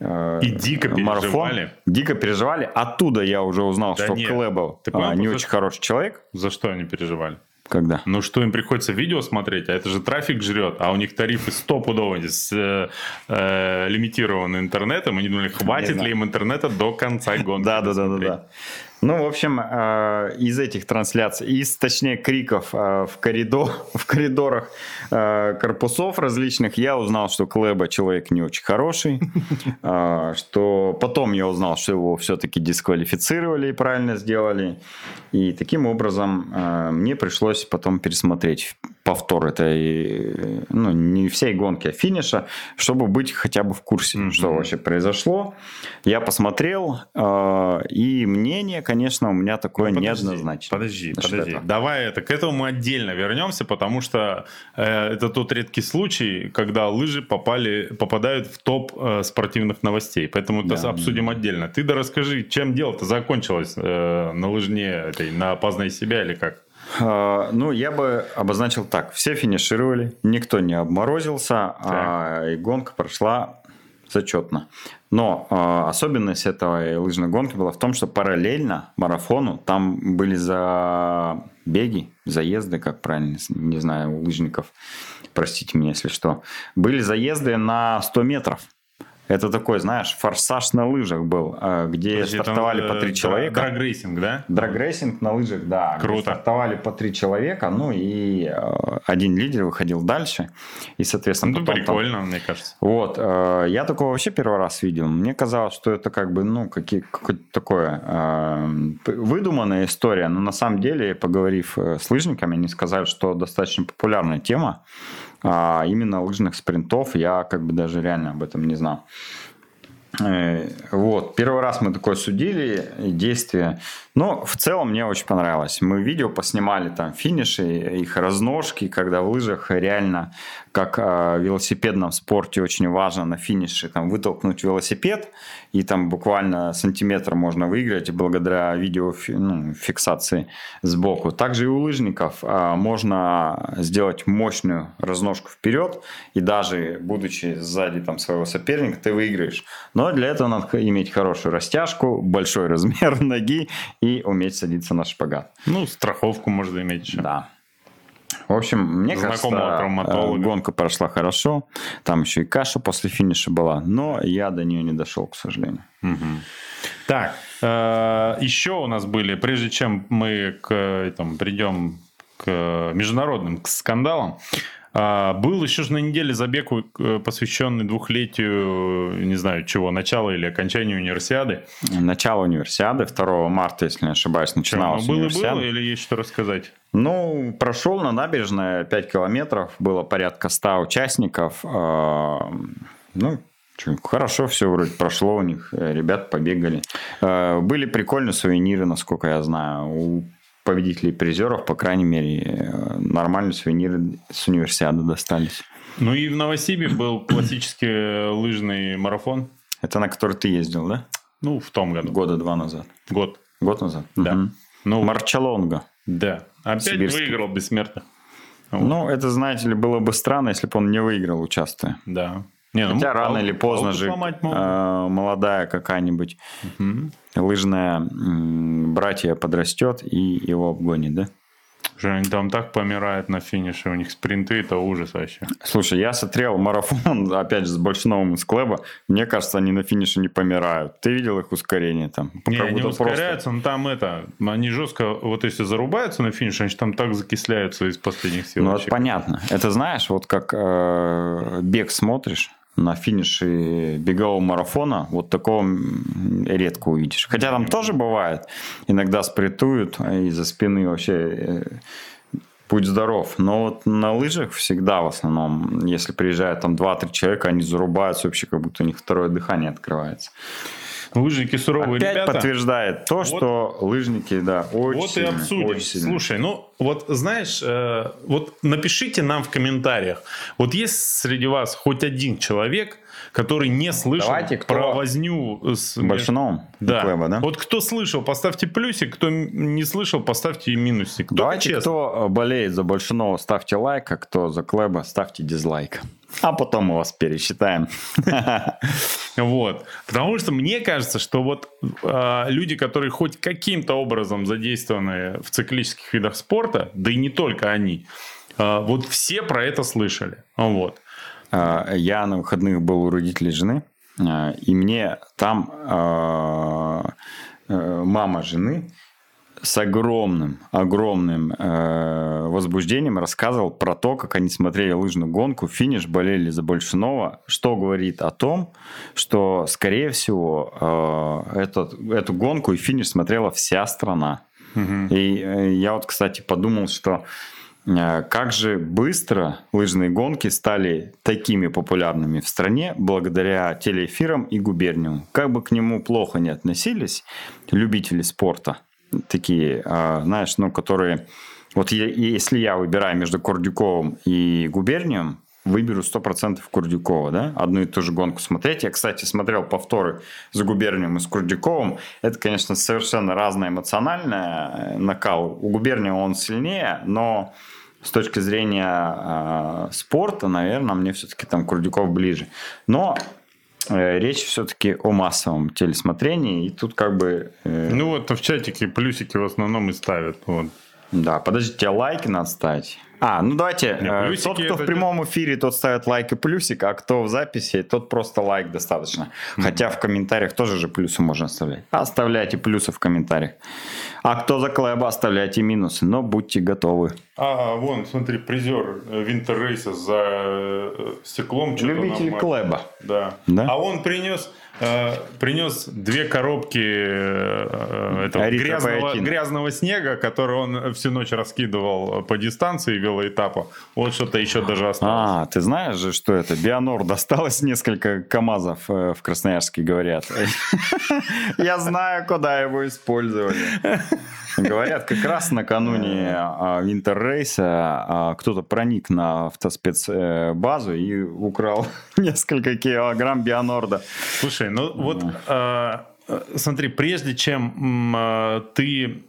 [0.00, 1.70] э, и дико марафон.
[1.86, 2.68] Дико переживали.
[2.74, 4.30] Оттуда я уже узнал, да что нет.
[4.30, 6.22] Клэбл а, не очень хороший человек.
[6.32, 7.38] За что они переживали?
[7.70, 8.02] Когда?
[8.04, 11.52] Ну, что им приходится видео смотреть, а это же трафик жрет, а у них тарифы
[11.52, 12.88] стопудово с э,
[13.28, 17.64] э, лимитированы интернетом, они думали, хватит ли им интернета до конца гонки.
[17.64, 18.46] Да, да, да, да, да.
[19.02, 24.70] Ну, в общем, э, из этих трансляций, из, точнее, криков э, в, коридор, в коридорах
[25.10, 29.20] э, корпусов различных, я узнал, что Клэба человек не очень хороший,
[30.36, 34.78] что потом я узнал, что его все-таки дисквалифицировали и правильно сделали.
[35.32, 36.52] И таким образом
[36.92, 43.62] мне пришлось потом пересмотреть повтор этой, ну, не всей гонки, а финиша, чтобы быть хотя
[43.62, 44.30] бы в курсе, mm-hmm.
[44.30, 45.54] что вообще произошло.
[46.04, 50.78] Я посмотрел, и мнение, конечно, у меня такое ну, неоднозначное.
[50.78, 51.52] Подожди, подожди.
[51.52, 51.60] Это.
[51.62, 56.88] Давай это, к этому мы отдельно вернемся, потому что э, это тот редкий случай, когда
[56.88, 60.28] лыжи попали, попадают в топ э, спортивных новостей.
[60.28, 60.74] Поэтому да.
[60.74, 61.68] это обсудим отдельно.
[61.68, 66.62] Ты да расскажи, чем дело-то закончилось э, на лыжне этой, на познай себя или как?
[66.98, 69.12] Uh, ну, я бы обозначил так.
[69.12, 73.60] Все финишировали, никто не обморозился, а и гонка прошла
[74.12, 74.68] зачетно.
[75.10, 81.44] Но э, особенность этого лыжной гонки была в том, что параллельно марафону там были за
[81.64, 84.66] беги, заезды, как правильно, не знаю, у лыжников,
[85.34, 86.42] простите меня, если что,
[86.76, 88.60] были заезды на 100 метров.
[89.30, 93.60] Это такой, знаешь, форсаж на лыжах был, э, где Подожди, стартовали там, по три человека.
[93.60, 94.44] Драгрейсинг, да?
[94.48, 95.98] Драгрейсинг на лыжах, да.
[96.00, 96.22] Круто.
[96.22, 100.50] Стартовали по три человека, ну и э, один лидер выходил дальше.
[100.98, 102.28] И, соответственно, ну, прикольно, там...
[102.28, 102.74] мне кажется.
[102.80, 103.18] Вот.
[103.18, 105.06] Э, я такого вообще первый раз видел.
[105.06, 108.02] Мне казалось, что это как бы, ну, какие, какое-то такое
[109.06, 110.26] выдуманная история.
[110.26, 114.82] Но на самом деле, поговорив с лыжниками, они сказали, что достаточно популярная тема
[115.42, 119.04] а именно лыжных спринтов я как бы даже реально об этом не знал.
[120.18, 123.80] Э, вот, первый раз мы такое судили, действия.
[124.14, 125.80] Но в целом мне очень понравилось.
[125.80, 127.64] Мы видео поснимали там финиши,
[128.00, 130.34] их разножки, когда в лыжах реально,
[130.72, 135.30] как в велосипедном спорте, очень важно на финише там вытолкнуть велосипед,
[135.72, 139.74] и там буквально сантиметр можно выиграть благодаря видео ну,
[140.82, 141.30] сбоку.
[141.30, 146.02] Также и у лыжников а, можно сделать мощную разножку вперед,
[146.34, 149.64] и даже будучи сзади там своего соперника, ты выиграешь.
[150.00, 153.68] Но для этого надо иметь хорошую растяжку, большой размер ноги
[154.00, 155.52] и уметь садиться на шпагат.
[155.66, 157.20] Ну, страховку можно иметь еще.
[157.20, 157.50] Да.
[158.48, 161.68] В общем, мне Знакомого кажется, э, гонка прошла хорошо.
[162.02, 165.84] Там еще и каша после финиша была, но я до нее не дошел, к сожалению.
[166.02, 166.26] Угу.
[167.06, 171.98] Так, э, еще у нас были, прежде чем мы к, там, придем
[172.42, 174.38] к международным к скандалам,
[174.92, 180.46] а, был еще же на неделе забег, э, посвященный двухлетию, не знаю чего, начала или
[180.46, 181.62] окончания универсиады.
[181.92, 186.72] Начало универсиады, 2 марта, если не ошибаюсь, начиналось ну, было, было или есть что рассказать?
[186.92, 191.60] Ну, прошел на набережной 5 километров, было порядка 100 участников.
[191.64, 192.50] А,
[193.14, 193.38] ну,
[194.04, 196.82] Хорошо все вроде прошло у них, э, ребят побегали.
[197.22, 199.86] Э, были прикольные сувениры, насколько я знаю.
[199.86, 200.24] У
[200.64, 205.62] победителей призеров, по крайней мере, э, нормальные сувениры с универсиады достались.
[205.98, 209.50] Ну и в Новосибе был классический лыжный марафон.
[209.82, 211.06] Это на который ты ездил, да?
[211.42, 212.12] Ну, в том году.
[212.12, 212.86] Года два назад.
[213.08, 213.40] Год.
[213.60, 214.04] Год назад?
[214.16, 214.34] Да.
[214.34, 214.50] Угу.
[214.84, 215.84] Ну, Марчалонга.
[216.06, 216.44] Да.
[216.64, 217.24] Опять Сибирский.
[217.26, 218.04] выиграл бессмертных.
[218.70, 218.82] Вот.
[218.82, 221.98] Ну, это, знаете ли, было бы странно, если бы он не выиграл, участвуя.
[222.06, 222.44] Да.
[222.72, 226.36] Не, ну, Хотя рано или поздно же э, молодая какая-нибудь
[226.78, 227.10] угу.
[227.34, 231.28] лыжная братья подрастет и его обгонит, да?
[232.00, 235.46] Что они там так помирают на финише, у них спринты, это ужас вообще.
[235.62, 240.20] Слушай, я смотрел марафон, опять же, с Большновым из Клэба, мне кажется, они на финише
[240.20, 240.98] не помирают.
[241.02, 242.30] Ты видел их ускорение там?
[242.46, 243.50] Не, они ускоряются, просто...
[243.50, 247.98] но там это, они жестко, вот если зарубаются на финише, они там так закисляются из
[247.98, 248.64] последних сил.
[248.64, 249.42] Ну, это понятно.
[249.50, 255.66] Это знаешь, вот как э, бег смотришь, на финише бегового марафона вот такого
[256.46, 257.26] редко увидишь.
[257.28, 258.46] Хотя там тоже бывает.
[258.86, 261.62] Иногда спрятуют из-за спины вообще э,
[262.68, 263.34] путь здоров.
[263.38, 268.46] Но вот на лыжах всегда в основном, если приезжают там 2-3 человека, они зарубаются вообще,
[268.46, 270.30] как будто у них второе дыхание открывается.
[271.14, 272.32] Лыжники суровые Опять ребята.
[272.32, 275.66] подтверждает то, вот, что лыжники, да, очень Вот и обсудим.
[275.66, 276.00] Очень.
[276.00, 280.22] Слушай, ну, вот знаешь, э, вот напишите нам в комментариях,
[280.56, 282.98] вот есть среди вас хоть один человек,
[283.32, 287.02] который не слышал Давайте, кто про возню с Большиновым Да.
[287.02, 287.40] Клэба, да?
[287.40, 291.28] Вот кто слышал, поставьте плюсик, кто не слышал, поставьте минусик.
[291.28, 291.80] Только Давайте, честно.
[291.80, 296.00] кто болеет за Большинова, ставьте лайк, а кто за Клэба, ставьте дизлайк.
[296.42, 297.88] А потом мы вас пересчитаем.
[299.36, 299.86] Вот.
[300.06, 301.68] Потому что мне кажется, что вот
[302.02, 307.70] э, люди, которые хоть каким-то образом задействованы в циклических видах спорта, да и не только
[307.70, 308.06] они,
[308.58, 310.38] э, вот все про это слышали.
[310.56, 311.00] Вот.
[311.50, 313.82] А, Я на выходных был у родителей жены,
[314.18, 317.14] а, и мне там а,
[317.68, 318.90] мама жены
[319.62, 326.50] с огромным, огромным э, возбуждением рассказывал про то, как они смотрели лыжную гонку, финиш, болели
[326.50, 328.72] за Большинова, что говорит о том,
[329.14, 334.42] что, скорее всего, э, этот, эту гонку и финиш смотрела вся страна.
[334.76, 337.20] И э, я вот, кстати, подумал, что э,
[337.84, 345.26] как же быстро лыжные гонки стали такими популярными в стране благодаря телеэфирам и губерниум.
[345.32, 347.24] Как бы к нему плохо не относились
[347.70, 348.78] любители спорта,
[349.28, 351.26] такие, а, знаешь, ну, которые...
[351.74, 358.02] Вот если я выбираю между Курдюковым и губернием, выберу 100% Курдюкова, да, одну и ту
[358.02, 358.82] же гонку смотреть.
[358.82, 361.98] Я, кстати, смотрел повторы с Губернием и с Курдюковым.
[362.22, 365.58] Это, конечно, совершенно разное эмоциональное э, накал.
[365.60, 367.52] У Губерниева он сильнее, но
[368.02, 372.46] с точки зрения э, спорта, наверное, мне все-таки там Курдюков ближе.
[372.86, 373.16] Но
[373.90, 377.52] э, речь все-таки о массовом телесмотрении, и тут как бы...
[377.64, 380.38] э, Ну вот в чатике плюсики в основном и ставят.
[380.46, 380.66] Вот.
[381.12, 382.98] Да, подождите, а лайки надо ставить.
[383.20, 386.36] А, ну давайте, Не, э, тот, кто это- в прямом эфире, тот ставит лайк и
[386.36, 389.30] плюсик, а кто в записи, тот просто лайк достаточно.
[389.56, 391.84] Хотя в комментариях тоже же плюсы можно оставлять.
[391.90, 393.52] Оставляйте плюсы в комментариях.
[394.22, 397.12] А кто за Клэба, оставляйте минусы, но будьте готовы.
[397.36, 401.74] А, вон, смотри, призер Винтер Рейса за э, стеклом.
[401.76, 402.82] Любитель нам- Клэба.
[403.02, 403.34] Да.
[403.46, 403.66] Да?
[403.70, 411.10] А он принес, э, принес две коробки э, этого грязного, грязного снега, который он всю
[411.10, 413.68] ночь раскидывал по дистанции велоэтапа.
[413.94, 415.30] Вот что-то еще даже осталось.
[415.30, 416.54] А, ты знаешь же, что это?
[416.56, 420.26] Бионор досталось несколько КАМАЗов э, в Красноярске, говорят.
[421.56, 423.56] Я знаю, куда его использовали.
[424.56, 433.42] Говорят, как раз накануне а, Винтеррейса а, кто-то проник на автоспецбазу и украл несколько килограмм
[433.42, 434.02] Бионорда.
[434.40, 439.22] Слушай, ну вот э, э, смотри, прежде чем э, ты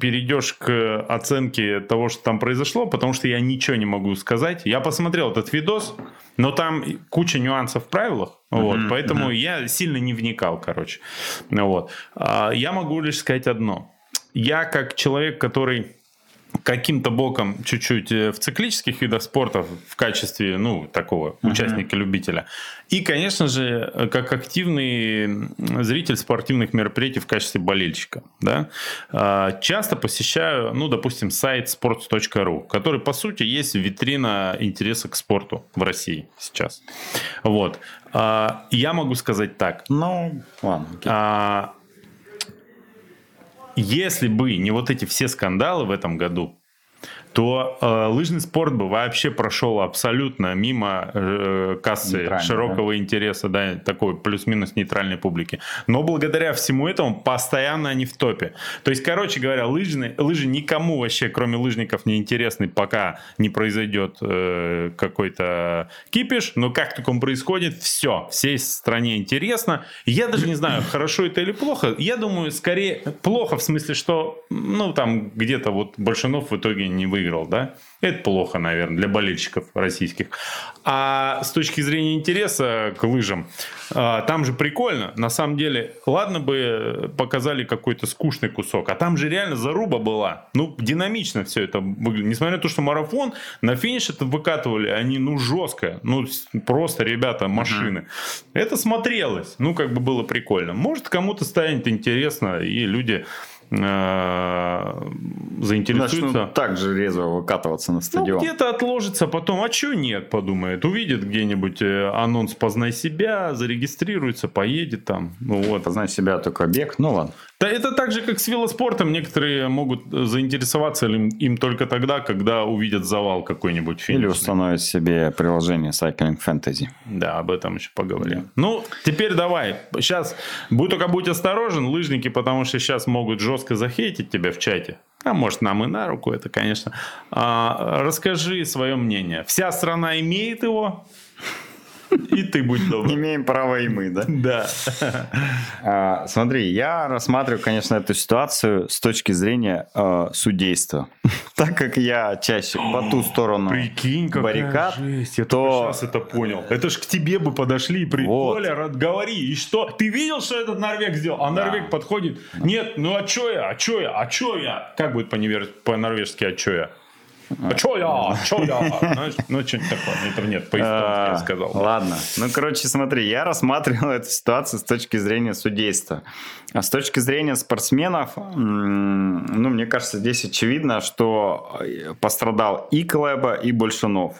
[0.00, 4.62] перейдешь к оценке того, что там произошло, потому что я ничего не могу сказать.
[4.64, 5.94] Я посмотрел этот видос,
[6.36, 11.00] но там куча нюансов в правилах, вот, поэтому я сильно не вникал, короче.
[11.50, 11.90] Вот.
[12.14, 13.93] А, Я могу лишь сказать одно.
[14.34, 15.94] Я как человек, который
[16.62, 22.46] каким-то боком чуть-чуть э, в циклических видах спорта в качестве, ну, такого участника-любителя.
[22.88, 25.48] И, конечно же, э, как активный
[25.82, 28.22] зритель спортивных мероприятий в качестве болельщика.
[28.40, 28.68] Да?
[29.10, 35.64] А, Часто посещаю, ну, допустим, сайт sports.ru, который, по сути, есть витрина интереса к спорту
[35.74, 36.82] в России сейчас.
[37.42, 37.78] Вот.
[38.12, 39.84] А, Я могу сказать так.
[39.88, 40.88] Ну, ладно.
[40.98, 41.80] окей.
[43.76, 46.60] Если бы не вот эти все скандалы в этом году,
[47.34, 54.16] то э, лыжный спорт бы вообще прошел абсолютно мимо э, кассы широкого интереса, да, такой
[54.16, 55.58] плюс-минус нейтральной публики.
[55.88, 58.54] Но благодаря всему этому постоянно они в топе.
[58.84, 64.18] То есть, короче говоря, лыжные, лыжи никому вообще, кроме лыжников, не интересны, пока не произойдет
[64.20, 66.52] э, какой-то кипиш.
[66.54, 69.84] Но как только он происходит, все, всей стране интересно.
[70.06, 71.96] Я даже не знаю, хорошо это или плохо.
[71.98, 77.06] Я думаю, скорее плохо в смысле, что, ну, там где-то вот Большинов в итоге не
[77.06, 77.74] выиграл, да?
[78.00, 80.26] Это плохо, наверное, для болельщиков российских.
[80.84, 83.48] А с точки зрения интереса к лыжам,
[83.94, 85.14] а, там же прикольно.
[85.16, 90.48] На самом деле, ладно бы показали какой-то скучный кусок, а там же реально заруба была.
[90.52, 92.26] Ну, динамично все это выглядит.
[92.26, 93.32] Несмотря на то, что марафон,
[93.62, 96.00] на финиш это выкатывали они, ну, жестко.
[96.02, 96.26] Ну,
[96.66, 98.06] просто, ребята, машины.
[98.52, 99.54] Это смотрелось.
[99.58, 100.74] Ну, как бы было прикольно.
[100.74, 103.24] Может, кому-то станет интересно, и люди
[105.60, 106.20] заинтересуются.
[106.26, 108.38] Начнут так же резво выкатываться на Ну, стадион.
[108.38, 110.84] где-то отложится потом, а что нет, подумает.
[110.84, 115.34] Увидит где-нибудь э, анонс «Познай себя», зарегистрируется, поедет там.
[115.40, 115.84] Ну, вот.
[115.84, 116.96] Познать себя только бег.
[116.98, 117.32] Ну ладно.
[117.60, 119.12] Да это так же, как с велоспортом.
[119.12, 124.28] Некоторые могут э, заинтересоваться им, им только тогда, когда увидят завал какой-нибудь Или финишный.
[124.32, 126.88] установить себе приложение Cycling Fantasy.
[127.06, 128.50] Да, об этом еще поговорим.
[128.56, 129.76] Ну, теперь давай.
[129.94, 130.36] Сейчас,
[130.70, 134.98] будь только будь осторожен, лыжники, потому что сейчас могут жестко захейтить тебя в чате.
[135.24, 136.92] А может, нам и на руку это, конечно.
[137.30, 139.42] А, расскажи свое мнение.
[139.46, 141.06] Вся страна имеет его?
[142.30, 143.12] И ты будь добр.
[143.12, 144.24] Имеем право и мы, да?
[144.26, 144.66] Да.
[145.82, 151.08] А, смотри, я рассматриваю, конечно, эту ситуацию с точки зрения э, судейства.
[151.54, 155.38] так как я чаще по ту сторону Прикинь, баррикад, жесть.
[155.38, 155.90] Я то...
[155.92, 156.64] сейчас это понял.
[156.68, 158.24] Это ж к тебе бы подошли и при...
[158.24, 158.56] Вот.
[158.56, 159.90] Оля, говори, и что?
[159.90, 161.42] Ты видел, что этот Норвег сделал?
[161.42, 161.66] А Да.
[161.66, 162.38] Норвег подходит.
[162.58, 163.68] Нет, ну а чё я?
[163.68, 164.10] А чё я?
[164.18, 164.94] А чё я?
[164.96, 165.28] Как будет
[165.84, 166.90] по-норвежски «а чё я»?
[167.62, 168.36] А чё я?
[168.44, 168.80] Чё я?
[169.48, 170.32] Ну что-нибудь такое.
[170.32, 171.70] Это нет, по-эстонски я А, сказал.
[171.74, 172.16] Ладно.
[172.38, 176.22] Ну, короче, смотри, я рассматривал эту ситуацию с точки зрения судейства.
[176.72, 183.54] А с точки зрения спортсменов, ну, мне кажется, здесь очевидно, что э, пострадал и Клэба,
[183.54, 184.36] и Большунов.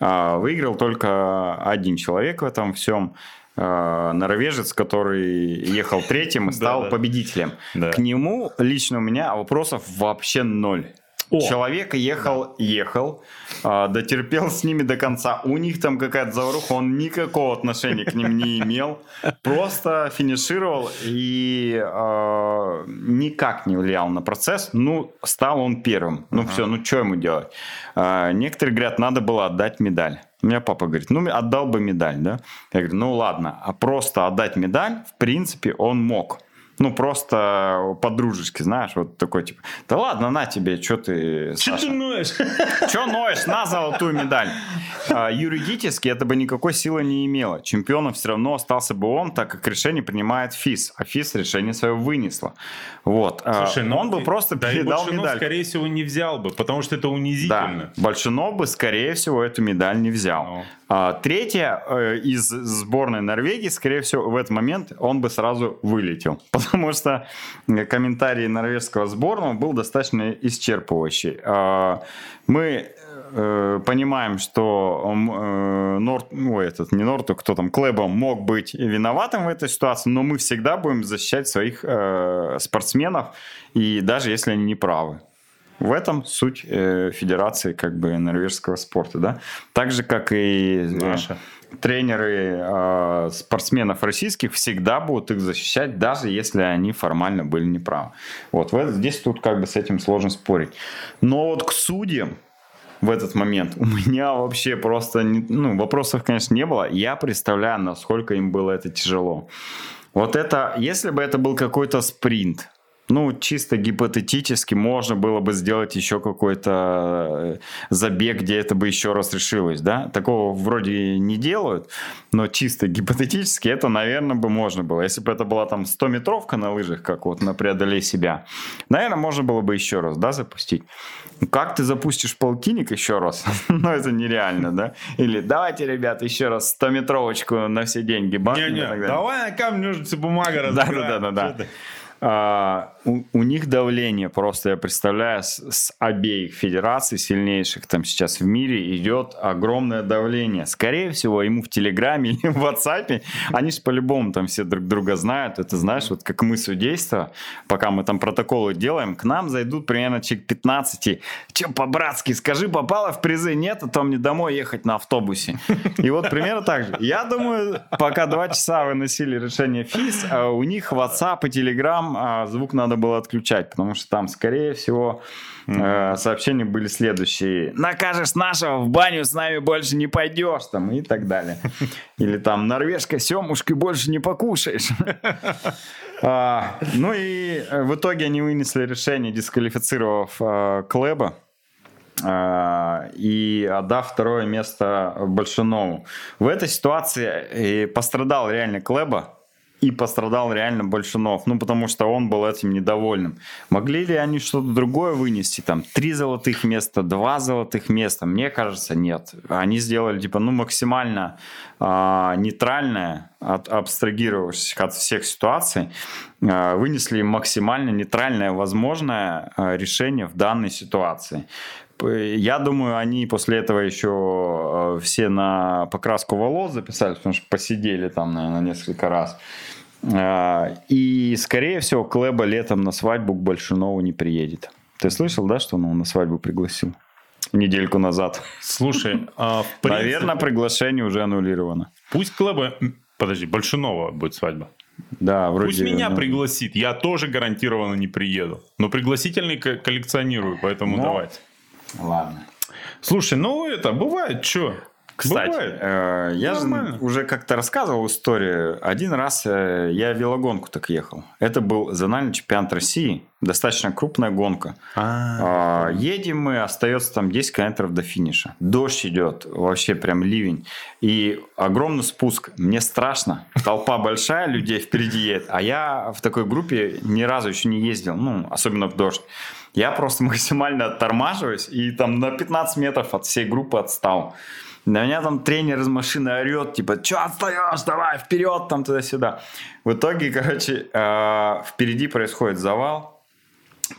[0.00, 3.14] А, Выиграл только один человек в этом всем.
[3.56, 7.52] А, Норвежец, который ехал третьим и стал победителем.
[7.74, 10.92] К нему лично у меня вопросов вообще ноль.
[11.30, 11.40] О!
[11.40, 13.22] Человек ехал, ехал,
[13.64, 15.40] а, дотерпел с ними до конца.
[15.44, 18.98] У них там какая-то заваруха, он никакого отношения к ним не имел.
[19.42, 24.70] Просто финишировал и а, никак не влиял на процесс.
[24.72, 26.26] Ну, стал он первым.
[26.30, 27.48] Ну, все, ну, что ему делать?
[27.94, 30.20] А, некоторые говорят, надо было отдать медаль.
[30.42, 32.40] У меня папа говорит, ну, отдал бы медаль, да?
[32.72, 36.38] Я говорю, ну, ладно, а просто отдать медаль, в принципе, он мог.
[36.78, 41.90] Ну, просто по-дружески, знаешь, вот такой, типа, да ладно, на тебе, что ты, Чё ты
[41.90, 42.32] ноешь?
[42.92, 43.46] Че ноешь?
[43.46, 44.48] На золотую медаль.
[45.10, 47.62] А, юридически это бы никакой силы не имело.
[47.62, 50.92] Чемпионом все равно остался бы он, так как решение принимает ФИС.
[50.96, 52.54] А ФИС решение свое вынесла.
[53.04, 53.42] Вот.
[53.44, 55.36] А, Слушай, ну он бы просто да передал медаль.
[55.36, 57.92] скорее всего, не взял бы, потому что это унизительно.
[57.96, 60.64] Да, Большинов бы, скорее всего, эту медаль не взял.
[60.88, 66.40] А, третья э, из сборной Норвегии, скорее всего, в этот момент он бы сразу вылетел.
[66.52, 67.26] Потому что
[67.66, 71.40] э, комментарий норвежского сборного был достаточно исчерпывающий.
[71.44, 72.02] А,
[72.46, 72.92] мы
[73.32, 79.46] э, понимаем, что э, Норт, ну, этот, не Норту, кто там, Клэба мог быть виноватым
[79.46, 83.34] в этой ситуации, но мы всегда будем защищать своих э, спортсменов,
[83.74, 85.20] и даже если они не правы.
[85.78, 89.40] В этом суть э, федерации как бы норвежского спорта, да.
[89.72, 91.36] Так же, как и э, Наша.
[91.80, 98.12] тренеры э, спортсменов российских всегда будут их защищать, даже если они формально были неправы.
[98.52, 100.70] Вот в это- здесь тут как бы с этим сложно спорить.
[101.20, 102.36] Но вот к судьям
[103.02, 106.88] в этот момент у меня вообще просто не- ну, вопросов, конечно, не было.
[106.88, 109.48] Я представляю, насколько им было это тяжело.
[110.14, 112.70] Вот это, если бы это был какой-то спринт,
[113.08, 117.56] ну, чисто гипотетически можно было бы сделать еще какой-то э,
[117.90, 120.08] забег, где это бы еще раз решилось, да?
[120.08, 121.88] Такого вроде не делают,
[122.32, 125.02] но чисто гипотетически это, наверное, бы можно было.
[125.02, 128.44] Если бы это была там 100-метровка на лыжах, как вот на «Преодолей себя»,
[128.88, 130.82] наверное, можно было бы еще раз, да, запустить.
[131.40, 133.44] Ну, Как ты запустишь полтинник еще раз?
[133.68, 134.94] ну, это нереально, да?
[135.16, 138.36] Или давайте, ребята, еще раз 100-метровочку на все деньги.
[138.36, 141.22] Не-не, давай на камень, ножницы, бумага разыграем.
[141.32, 141.56] да,
[142.20, 148.44] да, у, них давление просто, я представляю, с, с обеих федераций сильнейших там сейчас в
[148.44, 150.66] мире идет огромное давление.
[150.66, 155.16] Скорее всего, ему в Телеграме или в WhatsApp, они же по-любому там все друг друга
[155.16, 155.58] знают.
[155.58, 157.32] Это знаешь, вот как мы судейство,
[157.68, 161.20] пока мы там протоколы делаем, к нам зайдут примерно человек 15.
[161.52, 163.54] Че по-братски, скажи, попало в призы?
[163.54, 165.58] Нет, а то мне домой ехать на автобусе.
[165.98, 166.96] И вот примерно так же.
[167.00, 172.46] Я думаю, пока два часа выносили решение ФИС, а у них WhatsApp и Telegram а,
[172.46, 175.22] звук надо было отключать, потому что там, скорее всего,
[175.66, 177.72] э, сообщения были следующие.
[177.74, 181.58] Накажешь нашего, в баню с нами больше не пойдешь, там, и так далее.
[182.18, 184.88] Или там, норвежка семушки больше не покушаешь.
[186.22, 191.34] А, Ну и э, в итоге они вынесли решение, дисквалифицировав э, Клэба
[192.24, 196.06] а, и отдав второе место Большунову.
[196.38, 199.35] В этой ситуации э, пострадал реально Клэба
[199.80, 203.38] и пострадал реально Большунов, ну потому что он был этим недовольным.
[203.68, 205.60] Могли ли они что-то другое вынести?
[205.60, 208.26] Там три золотых места, два золотых места?
[208.26, 209.34] Мне кажется, нет.
[209.48, 211.38] Они сделали типа ну максимально
[211.78, 215.90] а, нейтральное, от, абстрагировавшись от всех ситуаций,
[216.42, 221.46] а, вынесли максимально нейтральное возможное а, решение в данной ситуации.
[222.02, 228.08] Я думаю, они после этого еще э, все на покраску волос записались, потому что посидели
[228.08, 229.38] там, наверное, несколько раз.
[230.02, 234.70] А, И, скорее всего, Клэба летом на свадьбу к Большунову не приедет.
[234.98, 236.94] Ты слышал, да, что он его на свадьбу пригласил?
[237.52, 238.42] Недельку назад.
[238.60, 241.92] Слушай, а, в принципе, Наверное, приглашение уже аннулировано.
[242.10, 242.74] пусть Клэба...
[243.18, 244.68] Подожди, Большунова будет свадьба.
[245.20, 245.68] Да, вроде...
[245.68, 246.16] Пусть меня ну...
[246.16, 248.62] пригласит, я тоже гарантированно не приеду.
[248.78, 251.36] Но пригласительный коллекционирую, поэтому ну, давайте.
[251.98, 252.46] Ладно.
[253.00, 254.74] Слушай, ну это бывает, что?
[255.16, 258.78] Кстати, э, я же уже как-то рассказывал историю.
[258.86, 261.24] Один раз э, я велогонку так ехал.
[261.40, 263.24] Это был зональный чемпионат России.
[263.40, 264.76] Достаточно крупная гонка.
[264.94, 268.56] А, едем мы, остается там 10 километров до финиша.
[268.60, 270.66] Дождь идет, вообще прям ливень.
[271.00, 272.50] И огромный спуск.
[272.58, 273.46] Мне страшно.
[273.64, 275.46] Толпа большая, людей впереди едет.
[275.48, 278.16] А я в такой группе ни разу еще не ездил.
[278.16, 279.22] Ну, особенно в дождь.
[279.76, 284.34] Я просто максимально оттормаживаюсь и там на 15 метров от всей группы отстал.
[284.86, 289.40] На меня там тренер из машины орет, типа, что отстаешь, давай, вперед, там, туда-сюда.
[289.84, 293.20] В итоге, короче, э, впереди происходит завал,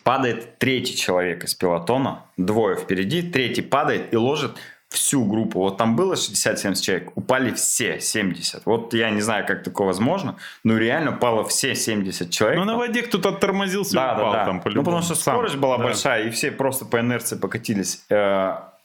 [0.03, 4.57] падает третий человек из пилотона, двое впереди, третий падает и ложит
[4.90, 5.60] всю группу.
[5.60, 8.66] Вот там было 60-70 человек, упали все 70.
[8.66, 12.60] Вот я не знаю, как такое возможно, но реально упало все 70 человек.
[12.60, 14.46] Ну, на воде кто-то оттормозился да, упал да, да.
[14.46, 15.62] там по Ну, потому что скорость Сам.
[15.62, 15.84] была да.
[15.84, 18.06] большая, и все просто по инерции покатились.
[18.10, 18.16] Э,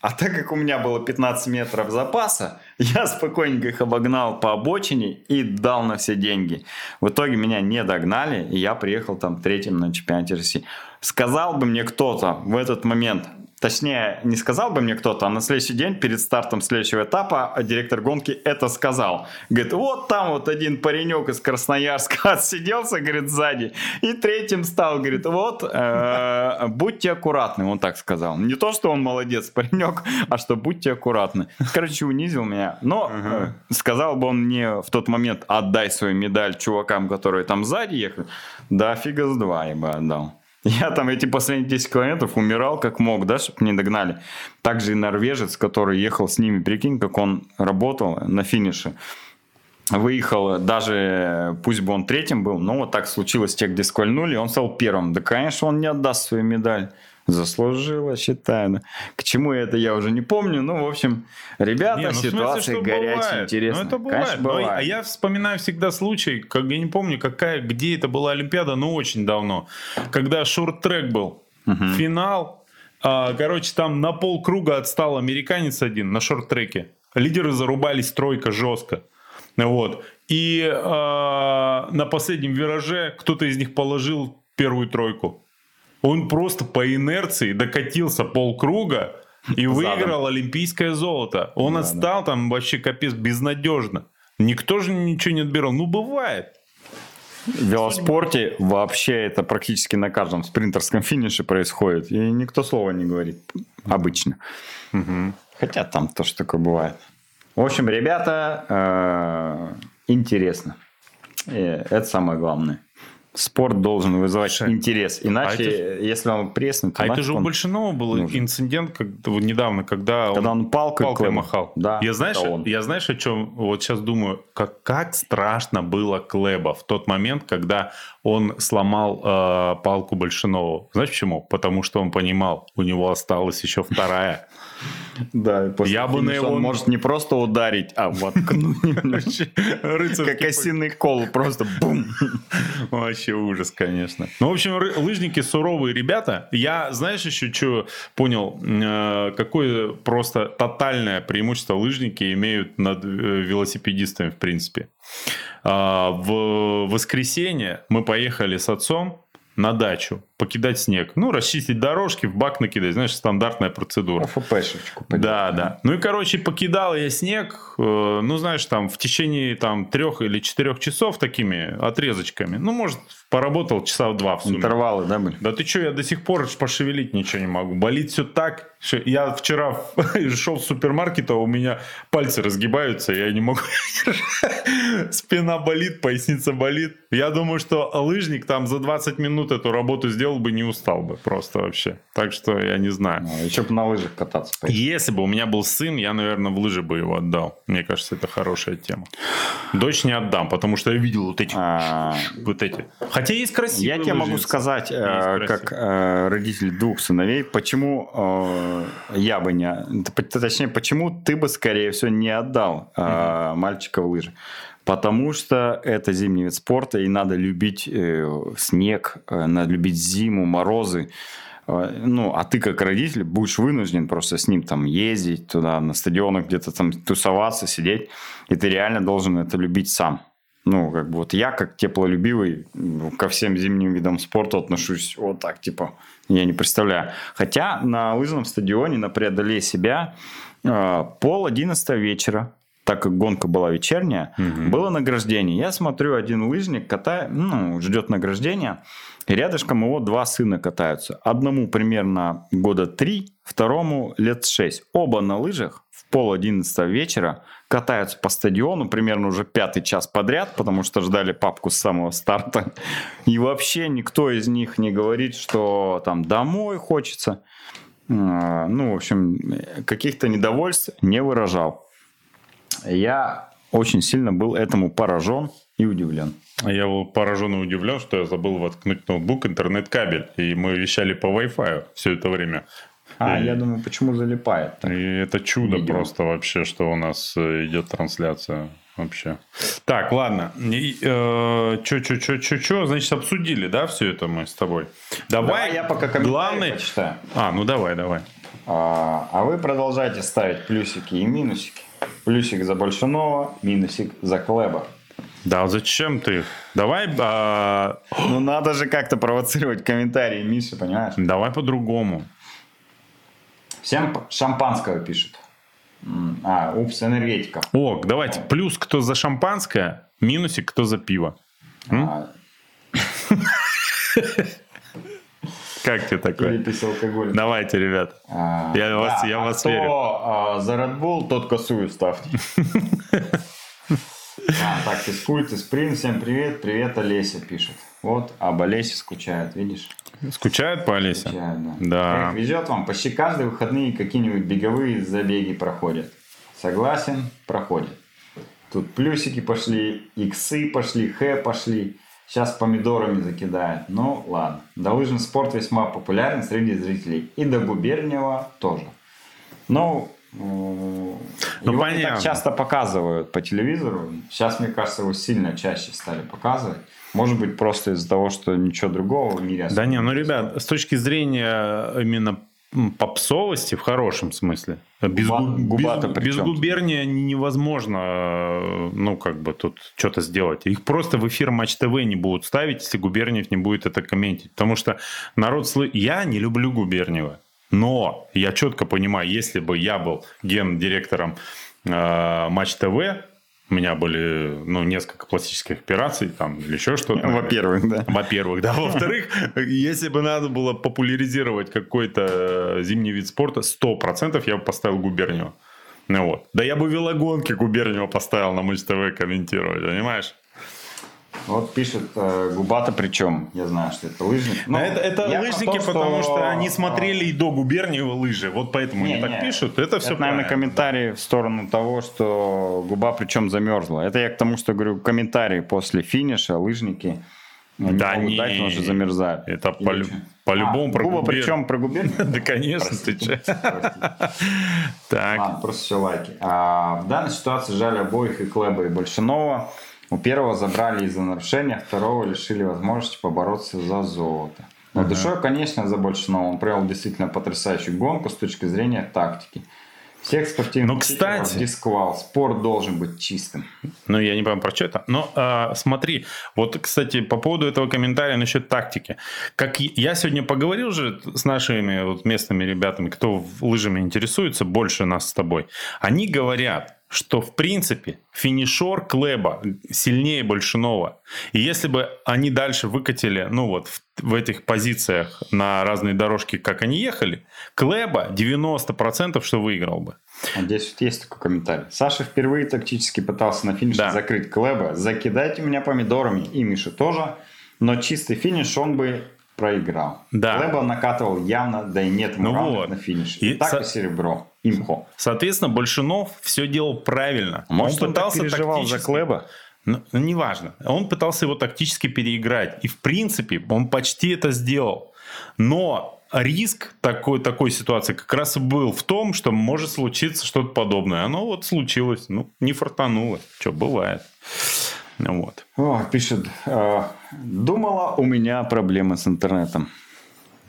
[0.03, 5.13] а так как у меня было 15 метров запаса, я спокойненько их обогнал по обочине
[5.29, 6.65] и дал на все деньги.
[7.01, 10.65] В итоге меня не догнали, и я приехал там третьим на чемпионате России.
[11.01, 13.29] Сказал бы мне кто-то в этот момент,
[13.63, 18.01] Точнее, не сказал бы мне кто-то, а на следующий день перед стартом следующего этапа директор
[18.01, 19.29] гонки это сказал.
[19.51, 25.27] Говорит, вот там вот один паренек из Красноярска отсиделся, говорит, сзади, и третьим стал, говорит,
[25.27, 28.37] вот, э, будьте аккуратны, он так сказал.
[28.37, 31.47] Не то, что он молодец, паренек, а что будьте аккуратны.
[31.73, 32.79] Короче, унизил меня.
[32.83, 37.65] Но э, сказал бы он мне в тот момент, отдай свою медаль чувакам, которые там
[37.65, 38.27] сзади ехали,
[38.71, 40.42] да фига с два я бы отдал.
[40.65, 44.19] Я там эти последние 10 километров умирал как мог, да, чтобы не догнали.
[44.63, 48.95] Также и норвежец, который ехал с ними, прикинь, как он работал на финише.
[49.91, 54.49] Выехал, даже пусть бы он третьим был, но вот так случилось, те, где скольнули, он
[54.49, 55.13] стал первым.
[55.13, 56.93] Да, конечно, он не отдаст свою медаль.
[57.33, 58.81] Заслужила, считаю.
[59.17, 60.63] К чему это я уже не помню.
[60.63, 61.27] Ну, в общем,
[61.59, 63.83] ребята, не, ну, ситуация смысле, горячая, интересная.
[63.83, 64.25] Ну, это бывает.
[64.25, 64.67] Конечно, бывает.
[64.67, 68.77] Но, а я вспоминаю всегда случай, как я не помню, какая, где это была Олимпиада,
[68.77, 69.69] но очень давно,
[70.11, 71.43] когда шорт-трек был.
[71.67, 71.87] Угу.
[71.97, 72.65] Финал.
[73.03, 76.89] А, короче, там на полкруга отстал американец один на шорт-треке.
[77.15, 79.03] Лидеры зарубались тройка жестко.
[79.57, 80.05] Вот.
[80.29, 85.45] И э, на последнем вираже кто-то из них положил первую тройку.
[86.03, 89.17] Он просто по инерции докатился полкруга
[89.57, 91.53] и выиграл олимпийское золото.
[91.55, 92.27] Он да, отстал да.
[92.33, 94.07] там вообще капец безнадежно.
[94.39, 95.73] Никто же ничего не отбирал.
[95.73, 96.57] Ну, бывает.
[97.47, 102.11] В велоспорте вообще это практически на каждом спринтерском финише происходит.
[102.11, 103.53] И никто слова не говорит.
[103.85, 104.39] Обычно.
[104.93, 105.33] Угу.
[105.59, 106.97] Хотя там тоже такое бывает.
[107.55, 110.77] В общем, ребята, э, интересно.
[111.47, 112.81] И это самое главное
[113.35, 115.21] спорт должен вызывать Слушай, интерес.
[115.23, 118.39] А Иначе, а это, если он преснет, то А это же у Большинова был нужен.
[118.39, 121.73] инцидент как, недавно, когда, когда он, он палкой, палкой махал.
[121.77, 122.65] Да, я, знаешь, он.
[122.65, 124.45] я знаешь, о чем вот сейчас думаю?
[124.53, 130.89] Как, как страшно было Клеба в тот момент, когда он сломал э, палку Большинова.
[130.93, 131.43] Знаешь почему?
[131.43, 134.49] Потому что он понимал, у него осталась еще вторая.
[135.33, 136.49] Да, я бы на его...
[136.49, 138.77] Он может не просто ударить, а воткнуть
[140.17, 142.07] Как осиный кол, просто бум.
[142.91, 144.29] Вообще ужас, конечно.
[144.41, 146.49] Ну, в общем, лыжники суровые ребята.
[146.53, 148.61] Я, знаешь, еще что понял?
[148.63, 154.89] Э, какое просто тотальное преимущество лыжники имеют над э, велосипедистами, в принципе.
[155.65, 159.22] А, в воскресенье мы поехали с отцом
[159.57, 161.13] на дачу, покидать снег.
[161.15, 162.95] Ну, расчистить дорожки, в бак накидать.
[162.95, 164.27] Знаешь, стандартная процедура.
[164.27, 165.07] ФПшечку.
[165.09, 165.81] Да, да.
[165.83, 170.41] Ну и, короче, покидал я снег, э, ну, знаешь, там в течение там трех или
[170.41, 172.57] четырех часов такими отрезочками.
[172.57, 172.99] Ну, может,
[173.33, 174.59] поработал часа в два в сумме.
[174.59, 175.37] Интервалы, да, были?
[175.41, 177.75] Да ты что, я до сих пор пошевелить ничего не могу.
[177.75, 178.75] Болит все так.
[179.07, 179.81] Я вчера
[180.37, 181.79] шел в супермаркет, а у меня
[182.11, 183.61] пальцы разгибаются, я не могу
[185.11, 186.97] Спина болит, поясница болит.
[187.11, 191.17] Я думаю, что лыжник там за 20 минут эту работу сделал бы, не устал бы
[191.17, 191.99] просто вообще.
[192.15, 193.23] Так что я не знаю.
[193.23, 194.53] Ну, еще бы на лыжах кататься.
[194.67, 197.63] Если бы у меня был сын, я, наверное, в лыжи бы его отдал.
[197.67, 199.07] Мне кажется, это хорошая тема.
[199.73, 201.55] Дочь не отдам, потому что я видел вот эти.
[201.57, 202.15] А.
[202.45, 202.85] Вот эти.
[203.23, 208.85] Хотя есть красивые Я тебе могу сказать, э, как э, родитель двух сыновей, почему э,
[209.17, 210.03] я бы не...
[210.13, 214.33] Точнее, почему ты бы, скорее всего, не отдал мальчика в лыжи.
[214.85, 220.45] Потому что это зимний вид спорта, и надо любить э, снег, э, надо любить зиму,
[220.45, 221.11] морозы.
[221.69, 225.95] Э, ну, а ты как родитель будешь вынужден просто с ним там ездить туда, на
[225.95, 228.09] стадионах где-то там тусоваться, сидеть.
[228.49, 230.21] И ты реально должен это любить сам.
[230.65, 232.67] Ну, как бы вот я, как теплолюбивый,
[233.19, 235.95] ко всем зимним видам спорта отношусь вот так, типа,
[236.29, 237.11] я не представляю.
[237.35, 240.15] Хотя на лыжном стадионе, на преодолее себя,
[240.65, 242.55] э, пол одиннадцатого вечера,
[242.85, 244.71] так как гонка была вечерняя, угу.
[244.71, 245.57] было награждение.
[245.57, 248.85] Я смотрю, один лыжник катает, ну, ждет награждения,
[249.27, 251.21] и рядышком его два сына катаются.
[251.25, 254.83] Одному примерно года три, второму лет шесть.
[254.93, 260.85] Оба на лыжах пол одиннадцатого вечера катаются по стадиону примерно уже пятый час подряд, потому
[260.85, 262.73] что ждали папку с самого старта.
[263.27, 267.43] И вообще никто из них не говорит, что там домой хочется.
[268.09, 269.39] А, ну, в общем,
[269.87, 271.89] каких-то недовольств не выражал.
[272.85, 276.35] Я очень сильно был этому поражен и удивлен.
[276.63, 281.27] Я был поражен и удивлен, что я забыл воткнуть ноутбук, интернет-кабель, и мы вещали по
[281.27, 282.67] Wi-Fi все это время.
[283.25, 284.81] А, и, я думаю, почему залипает?
[284.81, 284.91] Так?
[284.91, 285.95] И это чудо Видео.
[285.95, 289.39] просто вообще, что у нас э, идет трансляция вообще.
[289.85, 290.53] Так, ладно.
[290.57, 294.87] Э, чё, чё, чё, чё, чё, значит, обсудили, да, все это мы с тобой?
[295.29, 296.73] Давай, давай я пока главный...
[296.73, 297.15] почитаю.
[297.35, 298.21] А, ну давай, давай.
[298.67, 301.83] А, а вы продолжайте ставить плюсики и минусики.
[302.25, 304.87] Плюсик за Большунова, минусик за Клеба.
[305.45, 306.45] Да, зачем ты?
[306.75, 307.09] Давай...
[307.19, 307.99] А...
[308.29, 311.15] Ну, надо же как-то провоцировать комментарии Миши, понимаешь?
[311.17, 312.23] Давай по-другому.
[313.83, 315.39] Всем шампанского пишут.
[316.45, 317.61] А, упс, энергетика.
[317.73, 318.41] О, давайте.
[318.41, 321.37] Плюс кто за шампанское, минусик кто за пиво.
[321.91, 322.31] А...
[325.85, 326.59] Как тебе такое?
[326.59, 327.33] Перепись алкоголя.
[327.33, 328.15] Давайте, ребят.
[328.29, 329.91] А, я вас, я а вас кто, верю.
[329.91, 332.31] А, за Red Bull, тот косую ставьте.
[334.39, 336.63] А, так, физкульт, спринт, всем привет.
[336.63, 337.77] Привет, Олеся пишет.
[338.01, 339.91] Вот, об Олесе скучает, видишь?
[340.31, 341.29] Скучает по Олесе?
[341.29, 341.77] Скучает, да.
[341.81, 342.29] да.
[342.31, 346.11] Эх, везет вам, почти каждые выходные какие-нибудь беговые забеги проходят.
[346.61, 347.95] Согласен, проходят.
[348.73, 351.99] Тут плюсики пошли, иксы пошли, х пошли.
[352.27, 353.89] Сейчас помидорами закидает.
[353.89, 354.63] Ну, ладно.
[354.77, 357.31] Долыжный спорт весьма популярен среди зрителей.
[357.37, 358.87] И до губерниева тоже.
[359.69, 361.19] Ну, ну,
[361.63, 361.99] его понятно.
[361.99, 364.13] не так часто показывают по телевизору.
[364.31, 366.79] Сейчас, мне кажется, его сильно чаще стали показывать.
[367.15, 369.69] Может быть, просто из-за того, что ничего другого в мире...
[369.71, 372.39] Да не, ну, ребят, с точки зрения именно
[372.99, 374.79] попсовости в хорошем смысле.
[375.03, 380.63] Без, Губа, без, без губерния невозможно, ну, как бы тут что-то сделать.
[380.65, 384.53] Их просто в эфир Матч ТВ не будут ставить, если Губерниев не будет это комментить.
[384.53, 384.99] Потому что
[385.37, 385.69] народ...
[385.69, 385.83] Сл...
[385.93, 387.41] Я не люблю Губерниева.
[387.73, 391.37] Но я четко понимаю, если бы я был гендиректором
[391.85, 393.25] э, Матч ТВ,
[393.71, 397.27] у меня были ну, несколько пластических операций там, или еще что-то.
[397.27, 398.05] Во-первых, да.
[398.07, 398.73] Во-первых, да.
[398.77, 405.55] Во-вторых, если бы надо было популяризировать какой-то зимний вид спорта, 100% я бы поставил губернию.
[406.09, 406.49] Ну вот.
[406.53, 410.35] Да я бы велогонки губернию поставил на Матч ТВ комментировать, понимаешь?
[411.47, 414.67] Вот пишет э, Губата, причем я знаю, что это лыжник.
[414.67, 416.37] Но это это лыжники, то, потому что...
[416.39, 418.51] что они смотрели и до Губерниева лыжи.
[418.51, 419.79] Вот поэтому не, они не, так пишут.
[419.79, 424.01] Это все Это, наверное, комментарий в сторону того, что губа причем замерзла.
[424.03, 427.23] Это я к тому, что говорю, комментарии после финиша, лыжники.
[427.79, 429.43] Они да не, дать, он же замерзает.
[429.47, 429.95] Это по,
[430.45, 431.35] по-любому а, про губа губер...
[431.35, 432.15] причем про губернию?
[432.25, 433.41] Да, конечно, ты че.
[435.09, 435.61] Так.
[435.63, 436.33] Просто все лайки.
[436.41, 439.71] А, в данной ситуации жаль обоих и Клеба, и Большинова.
[440.13, 444.67] У первого забрали из-за нарушения, второго лишили возможности побороться за золото.
[444.93, 445.09] Но uh-huh.
[445.09, 446.49] душой, конечно, за Большинова.
[446.49, 449.65] Он провел действительно потрясающую гонку с точки зрения тактики.
[450.21, 452.15] Всех спортивных ну, кстати, дисквал.
[452.15, 453.65] Спорт должен быть чистым.
[454.07, 455.03] Ну, я не понимаю про что это.
[455.07, 459.17] Но а, смотри, вот, кстати, по поводу этого комментария насчет тактики.
[459.57, 465.31] Как я сегодня поговорил же с нашими вот местными ребятами, кто лыжами интересуется больше нас
[465.31, 465.69] с тобой.
[466.01, 471.21] Они говорят, что, в принципе, финишер Клеба сильнее Большинова.
[471.53, 476.57] И если бы они дальше выкатили, ну вот, в, в этих позициях на разные дорожки,
[476.57, 477.45] как они ехали,
[477.75, 480.17] Клеба 90% что выиграл бы.
[480.57, 481.85] А здесь вот есть такой комментарий.
[481.91, 484.11] Саша впервые тактически пытался на финише да.
[484.13, 484.95] закрыть Клеба.
[484.95, 486.47] Закидайте меня помидорами.
[486.47, 487.37] И Миша тоже.
[487.79, 489.23] Но чистый финиш он бы
[489.57, 490.25] проиграл.
[490.31, 490.59] Да.
[490.59, 492.89] Клеба накатывал явно, да и нет ну вот.
[492.89, 493.39] на финише.
[493.41, 493.79] И, и так со...
[493.79, 495.07] и серебро имхо.
[495.17, 497.65] Соответственно, Большинов все делал правильно.
[497.69, 499.47] Может, он, он пытался переживал за Клеба?
[499.85, 500.75] Ну, ну, неважно.
[500.85, 502.79] Он пытался его тактически переиграть.
[502.83, 505.13] И, в принципе, он почти это сделал.
[505.59, 510.69] Но риск такой, такой ситуации как раз и был в том, что может случиться что-то
[510.69, 511.25] подобное.
[511.25, 512.29] Оно вот случилось.
[512.29, 513.41] Ну, не фартануло.
[513.59, 514.23] Что, бывает.
[515.19, 515.67] Вот.
[515.77, 517.03] О, пишет, э,
[517.33, 519.89] думала, у меня проблемы с интернетом.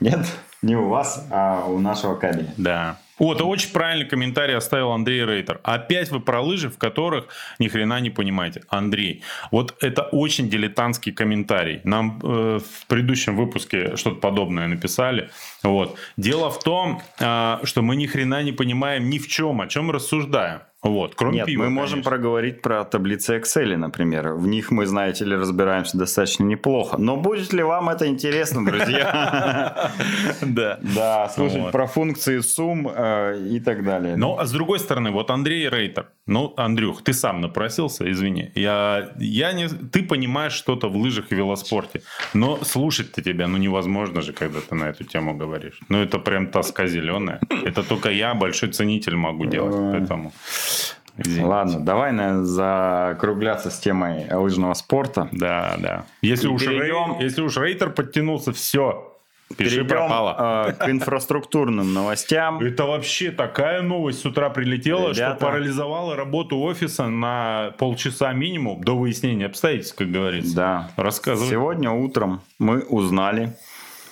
[0.00, 0.26] Нет,
[0.62, 2.52] не у вас, а у нашего кабеля.
[2.56, 2.98] Да.
[3.18, 5.60] Вот, очень правильный комментарий оставил Андрей Рейтер.
[5.62, 7.26] Опять вы про лыжи, в которых
[7.60, 8.62] ни хрена не понимаете.
[8.68, 9.22] Андрей,
[9.52, 11.80] вот это очень дилетантский комментарий.
[11.84, 15.30] Нам э, в предыдущем выпуске что-то подобное написали.
[15.62, 15.96] Вот.
[16.16, 19.92] Дело в том, э, что мы ни хрена не понимаем ни в чем, о чем
[19.92, 20.62] рассуждаем.
[20.84, 22.10] Вот, кроме Нет, пива, мы можем конечно.
[22.10, 24.34] проговорить про таблицы Excel, например.
[24.34, 26.98] В них мы, знаете ли, разбираемся достаточно неплохо.
[26.98, 29.90] Но будет ли вам это интересно, друзья?
[30.42, 30.78] Да.
[30.82, 34.16] Да, слушать про функции сумм э, и так далее.
[34.16, 36.08] Но, а с другой стороны, вот Андрей Рейтер.
[36.26, 38.50] Ну, Андрюх, ты сам напросился, извини.
[38.54, 42.02] Я, я не, ты понимаешь что-то в лыжах и велоспорте.
[42.34, 45.80] Но слушать-то тебя, ну, невозможно же, когда ты на эту тему говоришь.
[45.88, 47.40] Ну, это прям тоска зеленая.
[47.64, 49.74] Это только я, большой ценитель, могу делать.
[49.74, 50.32] Поэтому...
[51.16, 51.46] Извините.
[51.46, 55.28] Ладно, давай наверное, закругляться с темой лыжного спорта.
[55.30, 56.04] Да, да.
[56.22, 57.18] Если, уж, перейдем...
[57.18, 57.24] Рей...
[57.24, 59.10] если уж рейтер подтянулся, все.
[59.56, 62.58] Пиши Перейдем э, к инфраструктурным новостям.
[62.60, 65.36] Это вообще такая новость с утра прилетела, Ребята...
[65.36, 70.56] что парализовала работу офиса на полчаса минимум до выяснения обстоятельств, как говорится.
[70.56, 70.90] Да.
[70.96, 71.48] Рассказывай.
[71.48, 73.56] Сегодня утром мы узнали,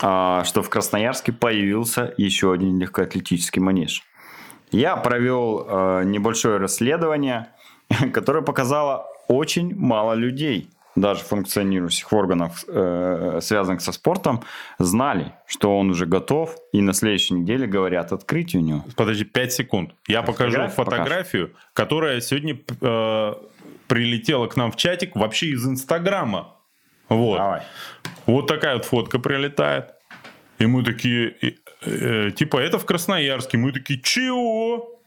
[0.00, 4.04] э, что в Красноярске появился еще один легкоатлетический манеж.
[4.72, 7.48] Я провел э, небольшое расследование,
[8.12, 14.42] которое показало очень мало людей, даже функционирующих органов, э, связанных со спортом,
[14.78, 18.84] знали, что он уже готов, и на следующей неделе говорят открытие у него.
[18.96, 19.94] Подожди, 5 секунд.
[20.06, 21.68] Я покажу фотографию, покажу.
[21.74, 23.34] которая сегодня э,
[23.88, 26.56] прилетела к нам в чатик вообще из Инстаграма.
[27.08, 27.36] Вот.
[27.36, 27.62] Давай.
[28.24, 29.90] Вот такая вот фотка прилетает.
[30.58, 31.34] И мы такие,
[31.84, 33.58] э, типа, это в Красноярске.
[33.58, 34.98] Мы такие, чего?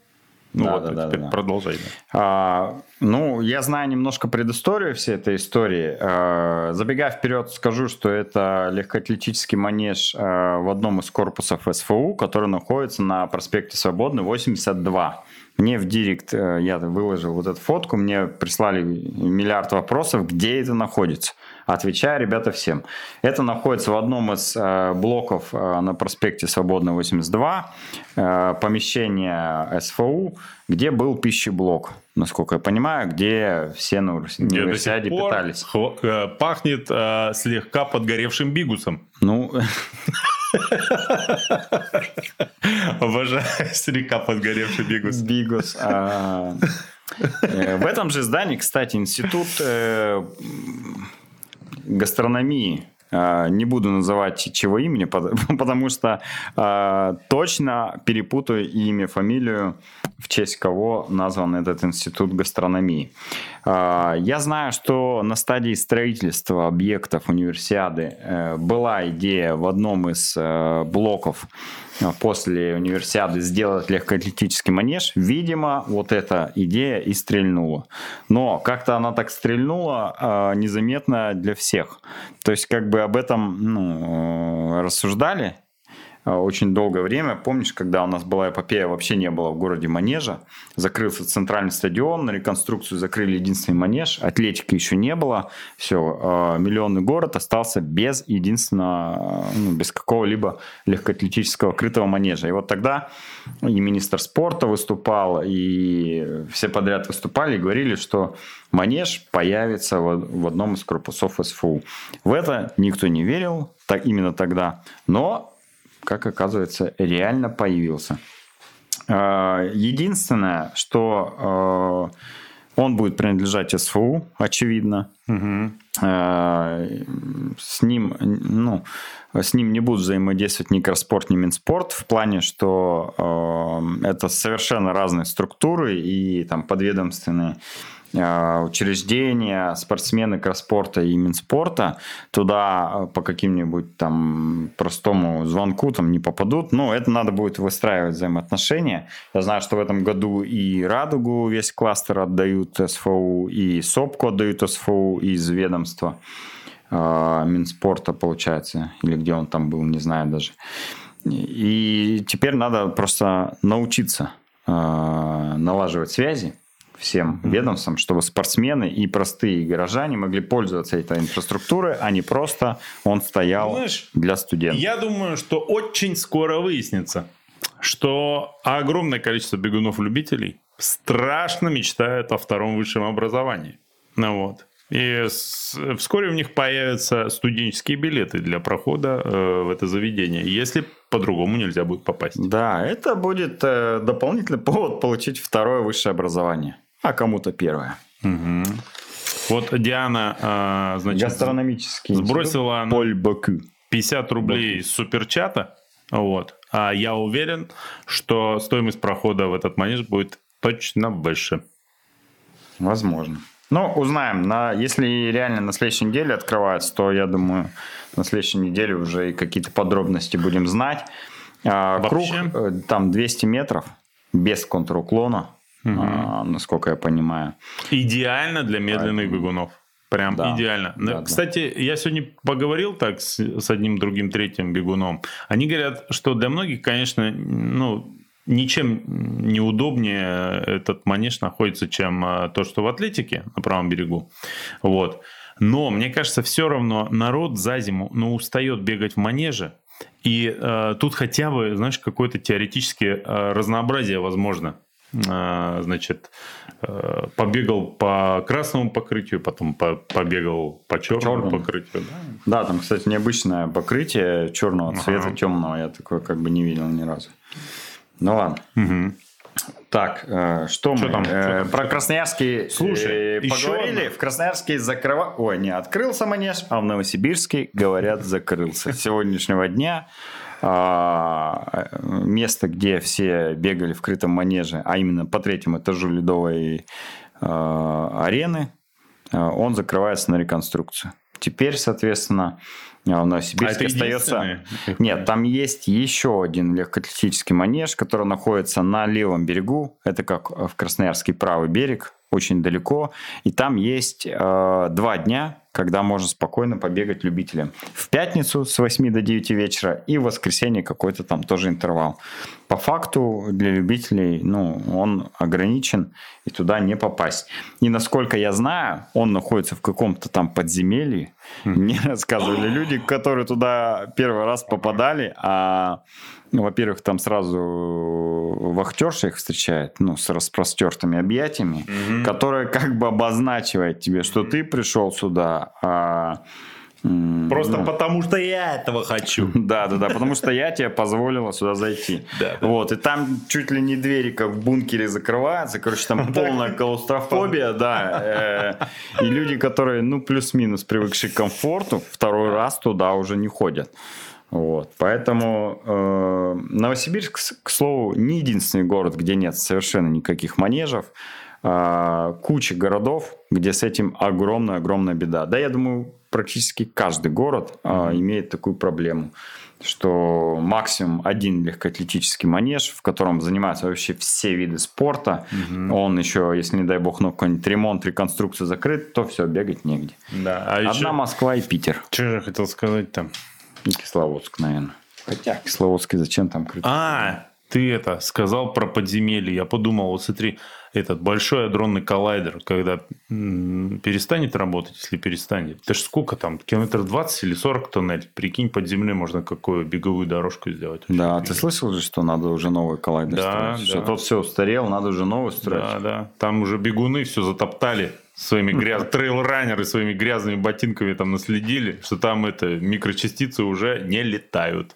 [0.55, 1.29] Ну да, вот, да, да, теперь да.
[1.29, 1.77] продолжай.
[2.13, 5.97] А, ну, я знаю немножко предысторию всей этой истории.
[5.99, 12.47] А, забегая вперед, скажу, что это легкоатлетический манеж а, в одном из корпусов СФУ, который
[12.47, 15.25] находится на проспекте Свободный, 82.
[15.57, 20.73] Мне в директ, э, я выложил вот эту фотку, мне прислали миллиард вопросов, где это
[20.73, 21.33] находится.
[21.65, 22.83] Отвечаю, ребята, всем.
[23.23, 27.73] Это находится в одном из э, блоков э, на проспекте Свободный 82,
[28.15, 30.37] э, помещение СФУ,
[30.67, 35.65] где был пищеблок, насколько я понимаю, где все на универсиаде питались.
[36.03, 39.07] Э, пахнет э, слегка подгоревшим бигусом.
[39.21, 39.51] Ну...
[42.99, 43.43] Обожаю
[43.73, 45.17] слегка подгоревший бигус.
[45.17, 45.75] Бигус.
[45.81, 46.55] А,
[47.41, 49.47] э, в этом же здании, кстати, институт
[51.85, 52.87] гастрономии.
[53.11, 55.05] А, не буду называть чего имени,
[55.57, 56.21] потому что
[56.55, 59.75] а, точно перепутаю имя, фамилию,
[60.17, 63.13] в честь кого назван этот институт гастрономии.
[63.63, 70.35] А, я знаю, что на стадии строительства объектов универсиады э, была идея в одном из
[70.37, 71.47] э, блоков
[72.19, 77.87] после универсиады сделать легкоатлетический манеж, видимо, вот эта идея и стрельнула.
[78.29, 82.01] Но как-то она так стрельнула а, незаметно для всех.
[82.43, 85.64] То есть как бы об этом ну, рассуждали, а,
[86.25, 87.35] очень долгое время.
[87.35, 90.39] Помнишь, когда у нас была эпопея, вообще не было в городе манежа.
[90.75, 95.51] Закрылся центральный стадион, на реконструкцию закрыли единственный манеж, атлетики еще не было.
[95.77, 102.47] Все, а, миллионный город остался без единственного, ну, без какого-либо легкоатлетического крытого манежа.
[102.47, 103.09] И вот тогда
[103.61, 108.35] и министр спорта выступал, и все подряд выступали и говорили, что
[108.71, 111.83] манеж появится в одном из корпусов СФУ.
[112.23, 114.83] В это никто не верил, так именно тогда.
[115.07, 115.54] Но
[116.05, 118.17] как оказывается, реально появился.
[119.07, 125.09] А, единственное, что а, он будет принадлежать СФУ, очевидно.
[125.27, 125.71] Угу.
[127.57, 128.83] С ним, ну,
[129.33, 135.23] с ним не будут взаимодействовать ни Краспорт, ни Минспорт в плане, что это совершенно разные
[135.23, 137.55] структуры и там подведомственные
[138.15, 141.97] учреждения, спортсмены кросспорта и Минспорта
[142.31, 146.71] туда э, по каким-нибудь там простому звонку там не попадут.
[146.71, 149.09] Но это надо будет выстраивать взаимоотношения.
[149.33, 154.69] Я знаю, что в этом году и Радугу весь кластер отдают СФУ, и СОПКу отдают
[154.69, 156.17] СФУ из ведомства
[156.91, 160.51] э, Минспорта, получается, или где он там был, не знаю даже.
[161.25, 164.31] И теперь надо просто научиться
[164.67, 166.55] налаживать связи,
[166.97, 173.21] всем ведомствам, чтобы спортсмены и простые горожане могли пользоваться этой инфраструктурой, а не просто он
[173.21, 174.81] стоял Знаешь, для студентов.
[174.81, 177.27] Я думаю, что очень скоро выяснится,
[177.79, 183.79] что огромное количество бегунов-любителей страшно мечтают о втором высшем образовании.
[184.15, 184.65] Ну вот.
[184.91, 185.25] И
[185.97, 190.43] вскоре у них появятся студенческие билеты для прохода э, в это заведение.
[190.43, 192.37] Если по-другому нельзя будет попасть.
[192.37, 197.97] Да, это будет э, дополнительный повод получить второе высшее образование, а кому-то первое.
[198.23, 198.63] Угу.
[199.49, 203.53] Вот Диана, э, значит, Гастрономический сбросила на Поль Баку.
[203.89, 205.75] 50 рублей из суперчата.
[206.11, 206.55] Вот.
[206.71, 207.69] А я уверен,
[208.07, 211.63] что стоимость прохода в этот манеж будет точно выше.
[212.79, 213.37] Возможно.
[213.69, 214.41] Ну, узнаем.
[214.41, 217.69] На, если реально на следующей неделе открывается, то я думаю,
[218.15, 221.05] на следующей неделе уже и какие-то подробности будем знать.
[221.63, 223.85] А, круг э, там 200 метров
[224.33, 225.54] без контруклона,
[225.85, 227.53] а, насколько я понимаю.
[227.91, 229.71] Идеально для медленных бегунов.
[230.09, 230.55] Прям Да.
[230.55, 230.93] идеально.
[230.97, 231.21] Да, да.
[231.23, 235.21] Кстати, я сегодня поговорил так с, с одним другим третьим бегуном.
[235.49, 238.15] Они говорят, что для многих, конечно, ну,
[238.45, 244.31] ничем неудобнее этот манеж находится, чем а, то, что в атлетике на правом берегу.
[244.81, 245.21] Вот.
[245.59, 249.73] Но мне кажется, все равно народ за зиму ну, устает бегать в манеже.
[250.23, 254.75] И э, тут хотя бы, знаешь, какое-то теоретическое э, разнообразие возможно.
[255.29, 256.29] Э, значит,
[256.81, 261.51] э, побегал по красному покрытию, потом по- побегал по черному, черному.
[261.59, 262.03] покрытию.
[262.45, 262.61] да.
[262.61, 265.01] Да, там, кстати, необычное покрытие черного Ага.
[265.01, 265.75] цвета, темного.
[265.77, 267.29] Я такое как бы не видел ни разу.
[268.19, 268.57] Ну ладно.
[268.75, 269.15] Мгм.
[269.89, 271.11] Так, э, что, Что мы?
[271.13, 271.23] там?
[271.23, 271.69] Э, Что там?
[271.69, 273.99] Про Красноярский Слушай, э, еще поговорили.
[273.99, 274.09] одна.
[274.11, 275.33] В Красноярске закрыва...
[275.37, 278.91] Ой, не открылся манеж, а в Новосибирске, говорят, закрылся.
[278.91, 280.09] С сегодняшнего дня а,
[282.01, 286.85] место, где все бегали в крытом манеже, а именно по третьему этажу ледовой
[287.41, 288.71] а, арены,
[289.31, 291.13] а, он закрывается на реконструкцию.
[291.39, 292.59] Теперь, соответственно,
[293.07, 294.63] а, в Новосибирске А остается...
[294.99, 299.99] Нет, там есть еще один легкоатлетический манеж, который находится на левом берегу.
[300.03, 303.13] Это как в Красноярский правый берег, очень далеко.
[303.43, 307.73] И там есть э, два дня, когда можно спокойно побегать любителям.
[307.93, 312.17] В пятницу с 8 до 9 вечера и в воскресенье какой-то там тоже интервал.
[312.67, 316.13] По факту для любителей ну, он ограничен,
[316.45, 317.47] и туда не попасть.
[317.79, 321.33] И насколько я знаю, он находится в каком-то там подземелье.
[321.63, 326.01] Мне рассказывали люди, которые туда первый раз попадали, а
[326.51, 331.85] ну, во-первых, там сразу вахтерша их встречает, ну, с распростертыми объятиями,
[332.23, 336.43] которая как бы обозначивает тебе, что ты пришел сюда, а,
[337.49, 339.51] Просто ну, потому, что я этого хочу.
[339.53, 342.25] да, да, да, потому что я тебе позволила сюда зайти.
[342.39, 342.67] Да, да.
[342.67, 345.79] Вот, и там чуть ли не двери, как в бункере, закрываются.
[345.79, 348.79] Короче, там полная клаустрофобия, да.
[349.21, 353.91] э, И люди, которые, ну, плюс-минус привыкшие к комфорту, второй раз туда уже не ходят.
[354.49, 361.05] Вот, поэтому э, Новосибирск, к слову, не единственный город, где нет совершенно никаких манежев.
[361.67, 365.47] А, куча городов, где с этим огромная-огромная беда.
[365.47, 369.31] Да, я думаю, практически каждый город а, имеет такую проблему,
[369.81, 375.47] что максимум один легкоатлетический манеж, в котором занимаются вообще все виды спорта.
[375.71, 380.13] Он еще, если не дай бог, ну какой-нибудь ремонт, реконструкция закрыт, то все, бегать негде.
[380.43, 381.11] Да, а Одна еще...
[381.13, 382.03] Москва и Питер.
[382.11, 383.31] Что же я хотел сказать там?
[383.85, 384.95] И Кисловодск, наверное.
[385.25, 386.83] Хотя Кисловодск зачем там крыть?
[386.85, 389.55] А, ты это сказал про подземелье.
[389.55, 390.59] Я подумал, вот смотри,
[390.99, 395.81] этот большой адронный коллайдер, когда перестанет работать, если перестанет.
[395.83, 398.29] Это ж сколько там, километр 20 или 40 тоннель?
[398.33, 401.03] Прикинь, под землей можно какую беговую дорожку сделать.
[401.07, 403.79] Да, ты слышал же, что надо уже новый коллайдер Да, строить?
[403.79, 403.85] да.
[403.85, 405.83] Что тот все устарел, надо уже новый строить.
[405.83, 406.31] Да, да.
[406.37, 409.03] Там уже бегуны все затоптали своими гряз...
[409.11, 414.95] трейл-раннеры своими грязными ботинками там наследили, что там это микрочастицы уже не летают.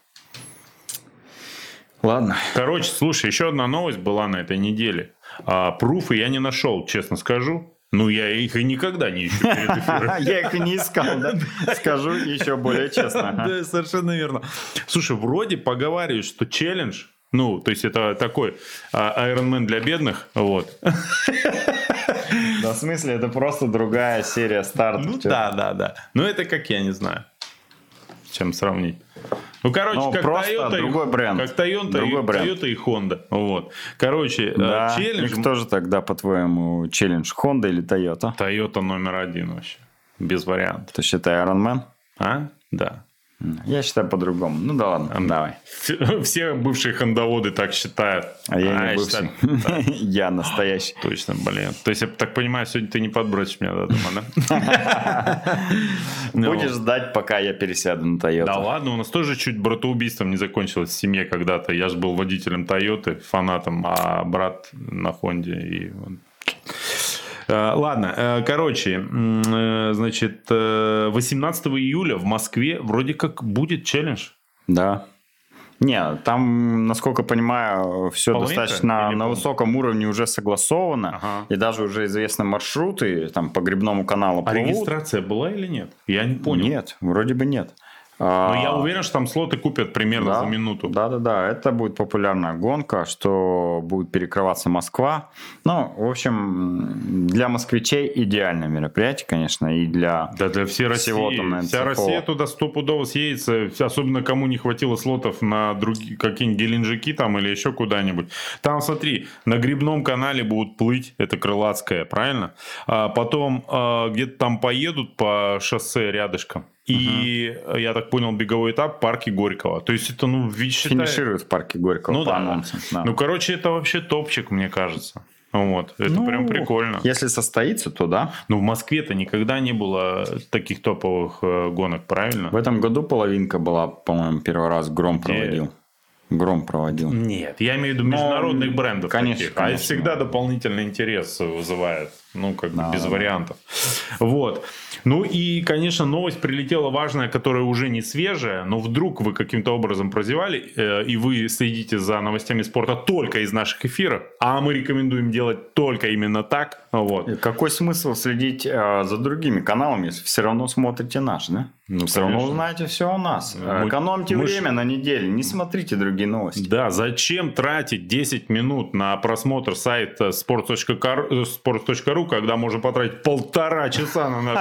[2.01, 2.37] Ладно.
[2.53, 5.13] Короче, слушай, еще одна новость была на этой неделе.
[5.45, 7.75] А, пруфы я не нашел, честно скажу.
[7.91, 10.11] Ну, я их и никогда не ищу перед эфиром.
[10.19, 11.33] Я их и не искал, да?
[11.73, 13.33] Скажу еще более честно.
[13.47, 14.43] Да, совершенно верно.
[14.85, 18.57] Слушай, вроде поговаривают, что челлендж, ну, то есть это такой
[18.91, 20.77] а, Iron Man для бедных, вот.
[20.81, 25.05] Да, в смысле, это просто другая серия стартов.
[25.05, 25.95] Ну да, да, да.
[26.13, 27.25] Ну это как я не знаю,
[28.31, 28.97] чем сравнить.
[29.63, 31.39] Ну, короче, Ну, как Toyota, другой и, бренд.
[31.41, 32.47] как Toyota, Другой и, бренд.
[32.49, 33.21] Toyota и Honda.
[33.29, 33.73] Вот.
[33.97, 34.95] Короче, э, Да.
[34.97, 37.31] челлендж кто же тогда, по-твоему, челлендж?
[37.43, 38.33] Honda или Toyota?
[38.37, 39.77] Toyota номер один вообще.
[40.17, 40.93] Без вариантов.
[40.95, 41.81] Ты считай Iron Man?
[42.17, 42.47] А?
[42.71, 43.03] Да.
[43.65, 44.59] Я считаю по-другому.
[44.59, 45.53] Ну да ладно, давай.
[45.63, 48.25] Все- Все бывшие хондоводы так считают.
[48.49, 49.93] А я не считаю- бывший.
[49.93, 50.93] Я настоящий.
[51.01, 51.69] Точно, блин.
[51.83, 55.41] То есть, я так понимаю, сегодня ты не подбросишь меня до дома, да?
[56.33, 58.45] Будешь ждать, пока я пересяду на Toyota.
[58.45, 61.73] Да ладно, у нас тоже чуть братоубийством не закончилось в семье когда-то.
[61.73, 65.53] Я же был водителем Тойоты, фанатом, а брат на Хонде.
[65.53, 65.91] И...
[67.49, 74.29] Э, Ладно, э, короче, э, значит, э, 18 июля в Москве вроде как будет челлендж.
[74.67, 75.05] Да.
[75.81, 81.15] Нет, там, насколько понимаю, все Половинка достаточно на высоком уровне уже согласовано.
[81.21, 81.45] Ага.
[81.47, 84.69] И даже уже известны маршруты там по грибному каналу А плывут.
[84.69, 85.93] регистрация была или нет?
[86.05, 86.65] Я не понял.
[86.65, 87.73] Нет, вроде бы нет.
[88.19, 90.89] Но А, я уверен, что там слоты купят примерно да, за минуту.
[90.89, 91.47] Да, да, да.
[91.47, 95.29] Это будет популярная гонка, что будет перекрываться Москва.
[95.63, 101.11] Ну, в общем, для москвичей идеальное мероприятие, конечно, и для Да для всей России.
[101.11, 101.89] там, наверное, Вся целого.
[101.89, 103.69] Россия туда стопудово съедется.
[103.79, 108.29] Особенно кому не хватило слотов на другие какие-нибудь Геленджики там или еще куда-нибудь.
[108.61, 111.13] Там, смотри, на грибном канале будут плыть.
[111.17, 112.53] Это Крылатская, правильно?
[112.85, 116.65] А потом а, где-то там поедут по шоссе рядышком.
[116.93, 119.81] И, я так понял, беговой этап в парке Горького.
[119.81, 120.91] То есть это, ну, считай...
[120.97, 122.37] финишируют в парке Горького Ну да.
[122.37, 122.79] анонсам.
[122.91, 123.03] да.
[123.05, 125.23] Ну, короче, это вообще топчик, мне кажется.
[125.51, 125.95] Вот.
[125.97, 126.99] Это Ну, прям прикольно.
[127.03, 128.33] Если состоится, то да.
[128.49, 132.49] Ну, в Москве-то никогда не было таких топовых э, гонок, правильно?
[132.49, 135.33] В этом году половинка была, по-моему, первый раз Гром Где?
[135.33, 135.73] проводил.
[136.29, 137.11] Гром проводил.
[137.11, 139.57] Нет, я имею в виду Но, международных брендов конечно, таких.
[139.57, 139.83] А конечно.
[139.83, 142.11] всегда дополнительный интерес вызывает.
[142.33, 143.13] Ну, как бы Да, без да, да.
[143.15, 143.57] вариантов.
[144.19, 144.65] Вот.
[145.05, 150.11] Ну и, конечно, новость прилетела важная, которая уже не свежая, но вдруг вы каким-то образом
[150.11, 155.31] прозевали, э, и вы следите за новостями спорта только из наших эфиров, а мы рекомендуем
[155.31, 156.81] делать только именно так.
[156.91, 157.29] Вот.
[157.29, 161.69] И Какой смысл следить э, за другими каналами, если все равно смотрите наш, да?
[161.87, 162.51] Ну, все равно конечно.
[162.51, 163.55] узнаете все о нас.
[163.59, 166.67] Мы- Экономьте мы ж- время на неделю, не смотрите другие новости.
[166.67, 173.89] Да, зачем тратить 10 минут на просмотр сайта sport.ru, э, sport.ru, когда можно потратить полтора
[173.89, 174.59] часа на наш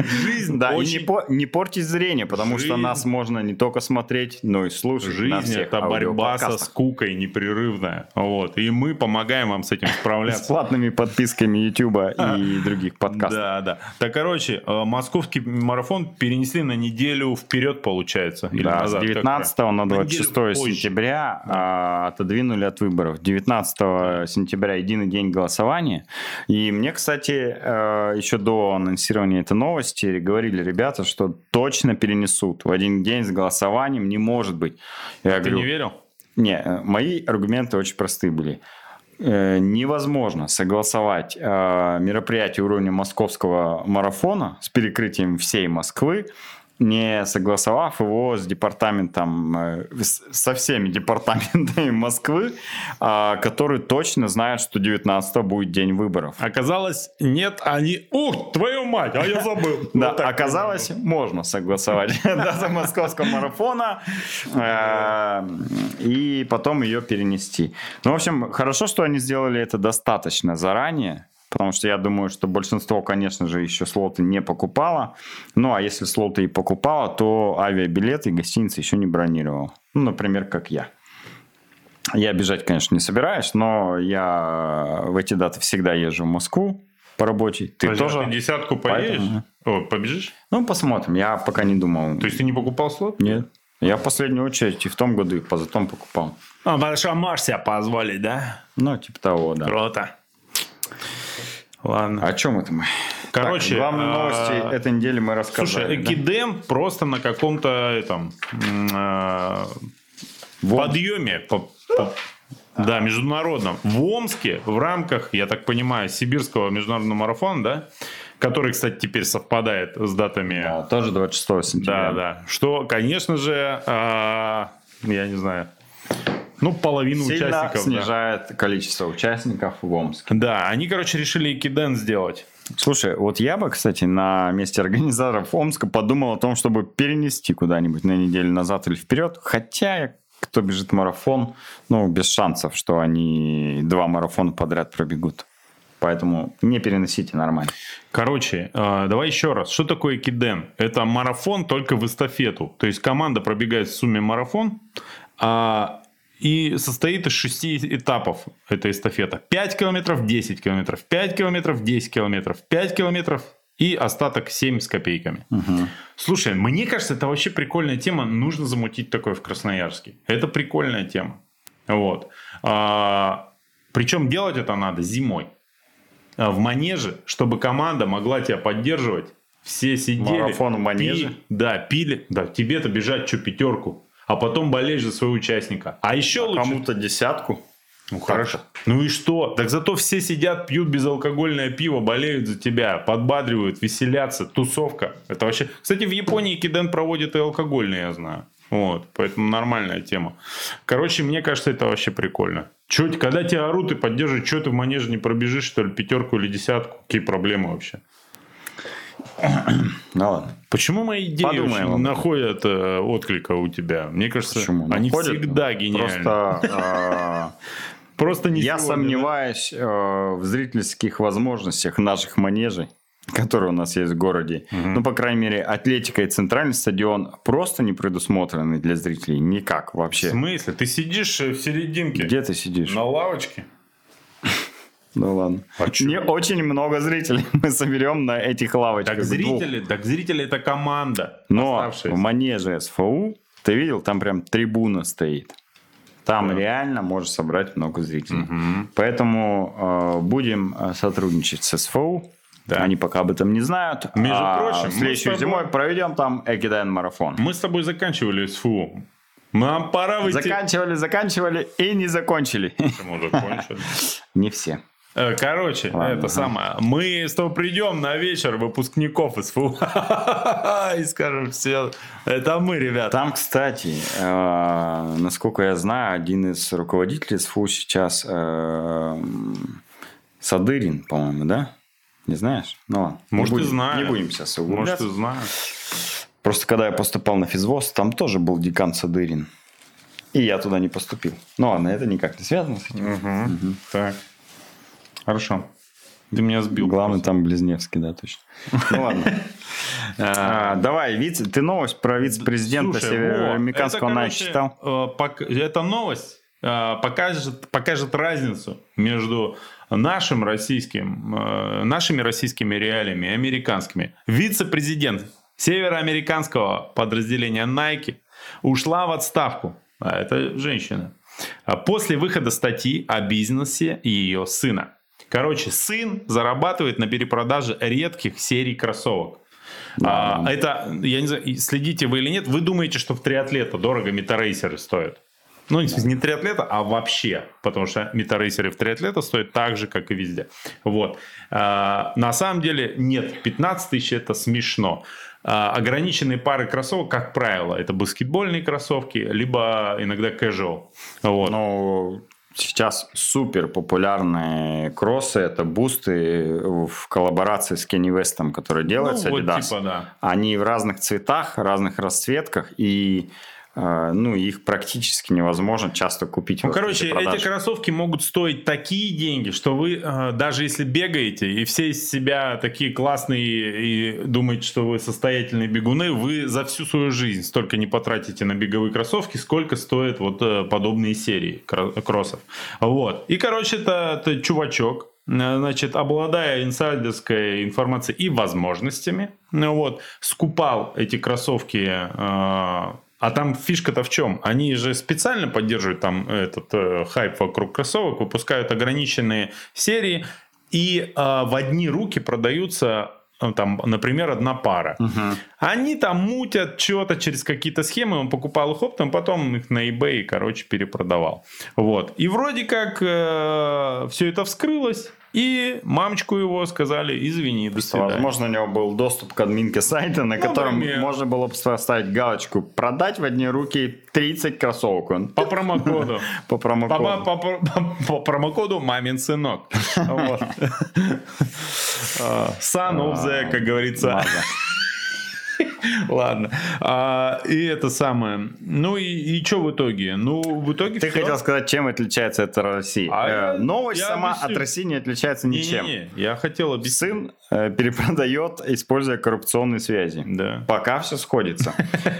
[0.04, 1.06] Жизнь Да, и не, очень...
[1.06, 5.58] по- не портить зрение, потому что нас можно не только смотреть, но и слушать Жизнь
[5.58, 8.08] это борьба со скукой непрерывная.
[8.14, 8.58] Вот.
[8.58, 10.42] И мы помогаем вам с этим справляться.
[10.42, 13.38] Бесплатными подписками YouTube и других подкастов.
[13.38, 13.78] Да, да.
[13.98, 18.48] Так, короче, э, московский марафон перенесли на неделю вперед, получается.
[18.52, 19.86] Да, с как 19 на правильно?
[19.86, 20.74] 26 неделю позже.
[20.74, 23.20] сентября а, отодвинули от выборов.
[23.20, 25.49] 19 сентября единый день голосования.
[26.48, 32.64] И мне, кстати, э, еще до анонсирования этой новости говорили ребята, что точно перенесут.
[32.64, 34.78] В один день с голосованием не может быть.
[35.24, 35.92] Я Ты говорю, не верил?
[36.36, 38.60] не, э, мои аргументы очень простые были.
[39.18, 46.26] Э, Невозможно согласовать э, мероприятие уровня московского марафона с перекрытием всей Москвы,
[46.80, 49.86] не согласовав его с департаментом, э,
[50.32, 52.54] со всеми департаментами Москвы,
[52.98, 56.36] а, которые точно знают, что 19 будет день выборов.
[56.38, 58.08] Оказалось, нет, они...
[58.10, 59.90] Ух, твою мать, а я забыл.
[60.00, 64.02] Да, оказалось, можно согласовать дату московского марафона
[64.54, 65.48] э,
[65.98, 67.74] и потом ее перенести.
[68.04, 72.46] Ну, в общем, хорошо, что они сделали это достаточно заранее, потому что я думаю, что
[72.48, 75.16] большинство, конечно же, еще слоты не покупало.
[75.54, 79.72] Ну, а если слоты и покупало, то авиабилеты и гостиницы еще не бронировал.
[79.92, 80.88] Ну, например, как я.
[82.14, 86.80] Я бежать, конечно, не собираюсь, но я в эти даты всегда езжу в Москву
[87.16, 87.66] по работе.
[87.66, 88.24] Ты Подожди, а тоже?
[88.24, 89.18] ты десятку поедешь?
[89.18, 90.32] Поэтому- О, побежишь?
[90.50, 91.14] Ну, посмотрим.
[91.14, 92.18] Я пока не думал.
[92.18, 93.20] То есть ты не покупал слот?
[93.20, 93.48] Нет.
[93.80, 96.36] Я в последнюю очередь и в том году, и позатом покупал.
[96.64, 98.62] А, большая можешь себе позволить, да?
[98.76, 99.66] Ну, типа того, да.
[99.66, 100.16] Круто.
[101.82, 102.26] Ладно.
[102.26, 102.84] О чем это мы?
[103.32, 105.66] Короче, Так, главные а, новости этой недели мы рассказали.
[105.86, 106.02] Слушай, да?
[106.12, 109.66] Экидем просто на каком-то этом м, а,
[110.68, 112.12] подъеме, по- по-
[112.76, 117.88] да, международном, в Омске в рамках, я так понимаю, сибирского международного марафона, да,
[118.38, 122.12] который, кстати, теперь совпадает с датами Да, тоже 26 сентября.
[122.12, 122.42] Да, да.
[122.46, 124.70] Что, конечно же, а,
[125.02, 125.68] я не знаю,
[126.60, 127.72] ну, половину Сильно участников.
[127.74, 127.78] да.
[127.80, 130.34] снижает количество участников в Омске.
[130.34, 132.46] Да, они, короче, решили экиден сделать.
[132.76, 138.04] Слушай, вот я бы, кстати, на месте организаторов Омска подумал о том, чтобы перенести куда-нибудь
[138.04, 139.38] на неделю назад или вперед.
[139.42, 141.54] Хотя, кто бежит марафон,
[141.88, 145.46] ну, без шансов, что они два марафона подряд пробегут.
[145.98, 147.70] Поэтому не переносите нормально.
[148.10, 149.70] Короче, э, давай еще раз.
[149.70, 150.70] Что такое экиден?
[150.78, 152.74] Это марафон только в эстафету.
[152.78, 154.80] То есть команда пробегает в сумме марафон,
[155.38, 155.99] а,
[156.40, 159.42] и состоит из шести этапов эта эстафета.
[159.48, 163.42] 5 километров, 10 километров, 5 километров, 10 километров, 5 километров
[163.78, 165.46] и остаток 7 с копейками.
[166.16, 168.24] Слушай, мне кажется, это вообще прикольная тема.
[168.24, 170.14] Нужно замутить такое в Красноярске.
[170.26, 171.40] Это прикольная тема.
[171.86, 172.28] Вот.
[172.62, 173.54] А,
[173.92, 175.46] причем делать это надо зимой.
[176.36, 179.32] А, В манеже, чтобы команда могла тебя поддерживать.
[179.62, 180.40] Все сидели.
[180.40, 181.28] Марафон в манеже?
[181.28, 182.26] пи- да, пили.
[182.30, 184.06] Да, тебе-то бежать что пятерку.
[184.30, 185.98] А потом болеешь за своего участника.
[186.02, 186.62] А еще лучше...
[186.62, 187.66] Кому-то десятку.
[188.12, 188.60] Ну хорошо.
[188.86, 189.54] Ну и что?
[189.56, 195.16] Так зато все сидят, пьют безалкогольное пиво, болеют за тебя, подбадривают, веселятся, тусовка.
[195.26, 195.68] Это вообще...
[195.82, 198.46] Кстати, в Японии Киден проводит и алкогольные, я знаю.
[198.70, 200.36] Вот, поэтому нормальная тема.
[200.84, 202.68] Короче, мне кажется, это вообще прикольно.
[202.86, 206.36] Чё, когда тебя орут и поддерживают, что ты в манеже не пробежишь, что ли, пятерку
[206.38, 206.98] или десятку?
[207.08, 207.98] Какие проблемы вообще?
[210.14, 210.52] Ну ладно.
[210.68, 214.08] Почему мои идеи Подумаем находят э, отклика у тебя?
[214.10, 214.88] Мне кажется, Почему?
[214.90, 215.38] они Находят?
[215.38, 216.22] всегда гениальны.
[216.22, 217.52] Просто
[218.16, 222.88] Просто не я сегодня, сомневаюсь э, в зрительских возможностях наших манежей,
[223.32, 224.66] которые у нас есть в городе.
[224.70, 229.38] Ну, по крайней мере, атлетика и центральный стадион просто не предусмотрены для зрителей.
[229.38, 229.90] Никак да?
[229.94, 230.28] В вообще.
[230.30, 230.72] смысле?
[230.74, 232.94] Ты сидишь э, в серединке Где ты сидишь?
[232.94, 233.64] на лавочке?
[235.14, 235.58] Ну ладно.
[235.78, 236.06] А чё?
[236.06, 239.16] Не очень много зрителей мы соберем на этих лавочках.
[239.16, 239.60] Так двух.
[239.60, 241.44] зрители, так зрители это команда.
[241.48, 242.16] Но оставшаяся.
[242.16, 245.52] в манеже СФУ, ты видел, там прям трибуна стоит.
[246.24, 246.54] Там Да.
[246.54, 248.40] реально можешь собрать много зрителей.
[248.42, 248.90] Мгм.
[248.94, 252.30] Поэтому э, будем э, сотрудничать с СФУ.
[252.66, 252.76] Да.
[252.76, 254.14] Они пока об этом не знают.
[254.14, 257.34] Между А прочим, следующей тобой- зимой проведем там Экидайн марафон.
[257.38, 259.02] Мы с тобой заканчивали СФУ.
[259.52, 260.34] Нам пора выйти.
[260.42, 262.72] Заканчивали, заканчивали и не закончили.
[264.34, 264.80] Не все.
[265.14, 266.76] Э, Короче, Ладно, это самое.
[266.78, 269.76] Мы с тобой придем на вечер выпускников СФУ
[270.98, 271.90] и скажем все,
[272.24, 273.10] это мы, ребята.
[273.10, 279.22] Там, кстати, э, насколько я знаю, один из руководителей СФУ сейчас э,
[280.38, 281.72] Садырин, по-моему, да?
[282.26, 282.76] Не знаешь?
[282.86, 283.18] Ну ладно.
[283.30, 284.04] Может, и знаю.
[284.04, 285.04] Не будем сейчас Может, углубляться.
[285.04, 286.26] ты знаешь.
[286.42, 289.48] Просто когда я поступал на физвоз, там тоже был декан Садырин.
[290.32, 291.32] И я туда не поступил.
[291.58, 293.10] Ну ладно, это никак не связано с этим.
[293.14, 293.76] Мгм.
[293.90, 294.14] Так.
[295.24, 295.66] Хорошо.
[296.34, 296.86] Ты меня сбил.
[296.86, 298.42] Главный там Близневский, да, точно.
[298.90, 299.24] Ну ладно.
[300.18, 304.78] А, Давай, вице, ты новость про вице-президента североамериканского это, читал?
[304.82, 309.56] э, Эта новость э, покажет, покажет разницу между
[309.88, 314.14] нашим российским, э, нашими российскими реалиями и американскими.
[314.26, 318.16] Вице-президент североамериканского подразделения Nike
[318.62, 319.76] ушла в отставку.
[320.00, 321.14] А это женщина.
[321.64, 324.94] А После выхода статьи о бизнесе ее сына.
[325.30, 329.38] Короче, сын зарабатывает на перепродаже редких серий кроссовок.
[330.02, 334.10] А, это, я не знаю, следите вы или нет, вы думаете, что в триатлета дорого
[334.10, 335.20] метарейсеры стоят?
[335.68, 337.44] Ну, не не триатлета, а вообще.
[337.62, 340.48] Потому что метарейсеры в триатлета стоят так же, как и везде.
[340.82, 341.16] Вот.
[341.50, 343.42] А, на самом деле нет.
[343.44, 345.04] 15 тысяч это смешно.
[345.44, 350.88] А, ограниченные пары кроссовок, как правило, это баскетбольные кроссовки, либо иногда casual.
[351.22, 351.50] Вот.
[351.50, 352.26] Ну,
[352.60, 359.44] сейчас супер популярные кроссы, это бусты в коллаборации с Kenny Westом, которые делаются Ну, вот
[359.44, 359.62] Adidas.
[359.62, 360.14] типа, да.
[360.20, 363.30] Они в разных цветах, разных расцветках, и
[363.80, 366.62] ну, их практически невозможно часто купить.
[366.64, 371.64] Ну, короче, эти кроссовки могут стоить такие деньги, что вы, э, даже если бегаете и
[371.64, 377.10] все из себя такие классные и думаете, что вы состоятельные бегуны, вы за всю свою
[377.10, 382.40] жизнь столько не потратите на беговые кроссовки, сколько стоят вот э, подобные серии кро- кроссов.
[382.80, 383.24] Вот.
[383.28, 390.92] И, короче, это, это чувачок, э, значит, обладая инсайдерской информацией и возможностями, ну вот, скупал
[390.96, 394.40] эти кроссовки э, а там фишка-то в чем?
[394.42, 400.24] Они же специально поддерживают там этот э, хайп вокруг кроссовок, выпускают ограниченные серии,
[400.70, 403.10] и э, в одни руки продаются
[403.42, 404.96] э, там, например, одна пара.
[404.98, 405.36] Мгм.
[405.58, 410.22] Они там мутят что-то через какие-то схемы, он покупал их оптом, потом их на eBay,
[410.24, 411.44] короче, перепродавал.
[411.76, 412.14] Вот.
[412.16, 412.98] И вроде как
[414.10, 418.14] все это вскрылось, и мамочку его сказали, извини, до свидания.
[418.14, 421.00] Возможно, у него был доступ к админке сайта, на Ну, котором например.
[421.00, 425.10] можно было бы поставить галочку «Продать в одни руки 30 кроссовок».
[425.10, 426.20] Он По промокоду.
[426.48, 427.24] по промокоду.
[427.24, 429.68] по- по- по- по промокоду мамин сынок.
[432.60, 434.24] Son of the, как говорится.
[436.08, 436.50] Ладно.
[436.80, 438.48] А, И это самое.
[438.60, 440.16] Ну и, и что в итоге?
[440.16, 441.20] Ну, в итоге Ты всё.
[441.20, 443.08] хотел сказать, чем отличается это от России?
[443.12, 444.50] А Э, я- Новость я сама объясню.
[444.52, 445.84] от России не отличается ничем.
[445.86, 446.90] Не-не-не, я хотел объяснить.
[446.90, 450.22] Сын э, перепродает, используя коррупционные связи.
[450.26, 450.64] Да.
[450.66, 451.72] Пока все сходится.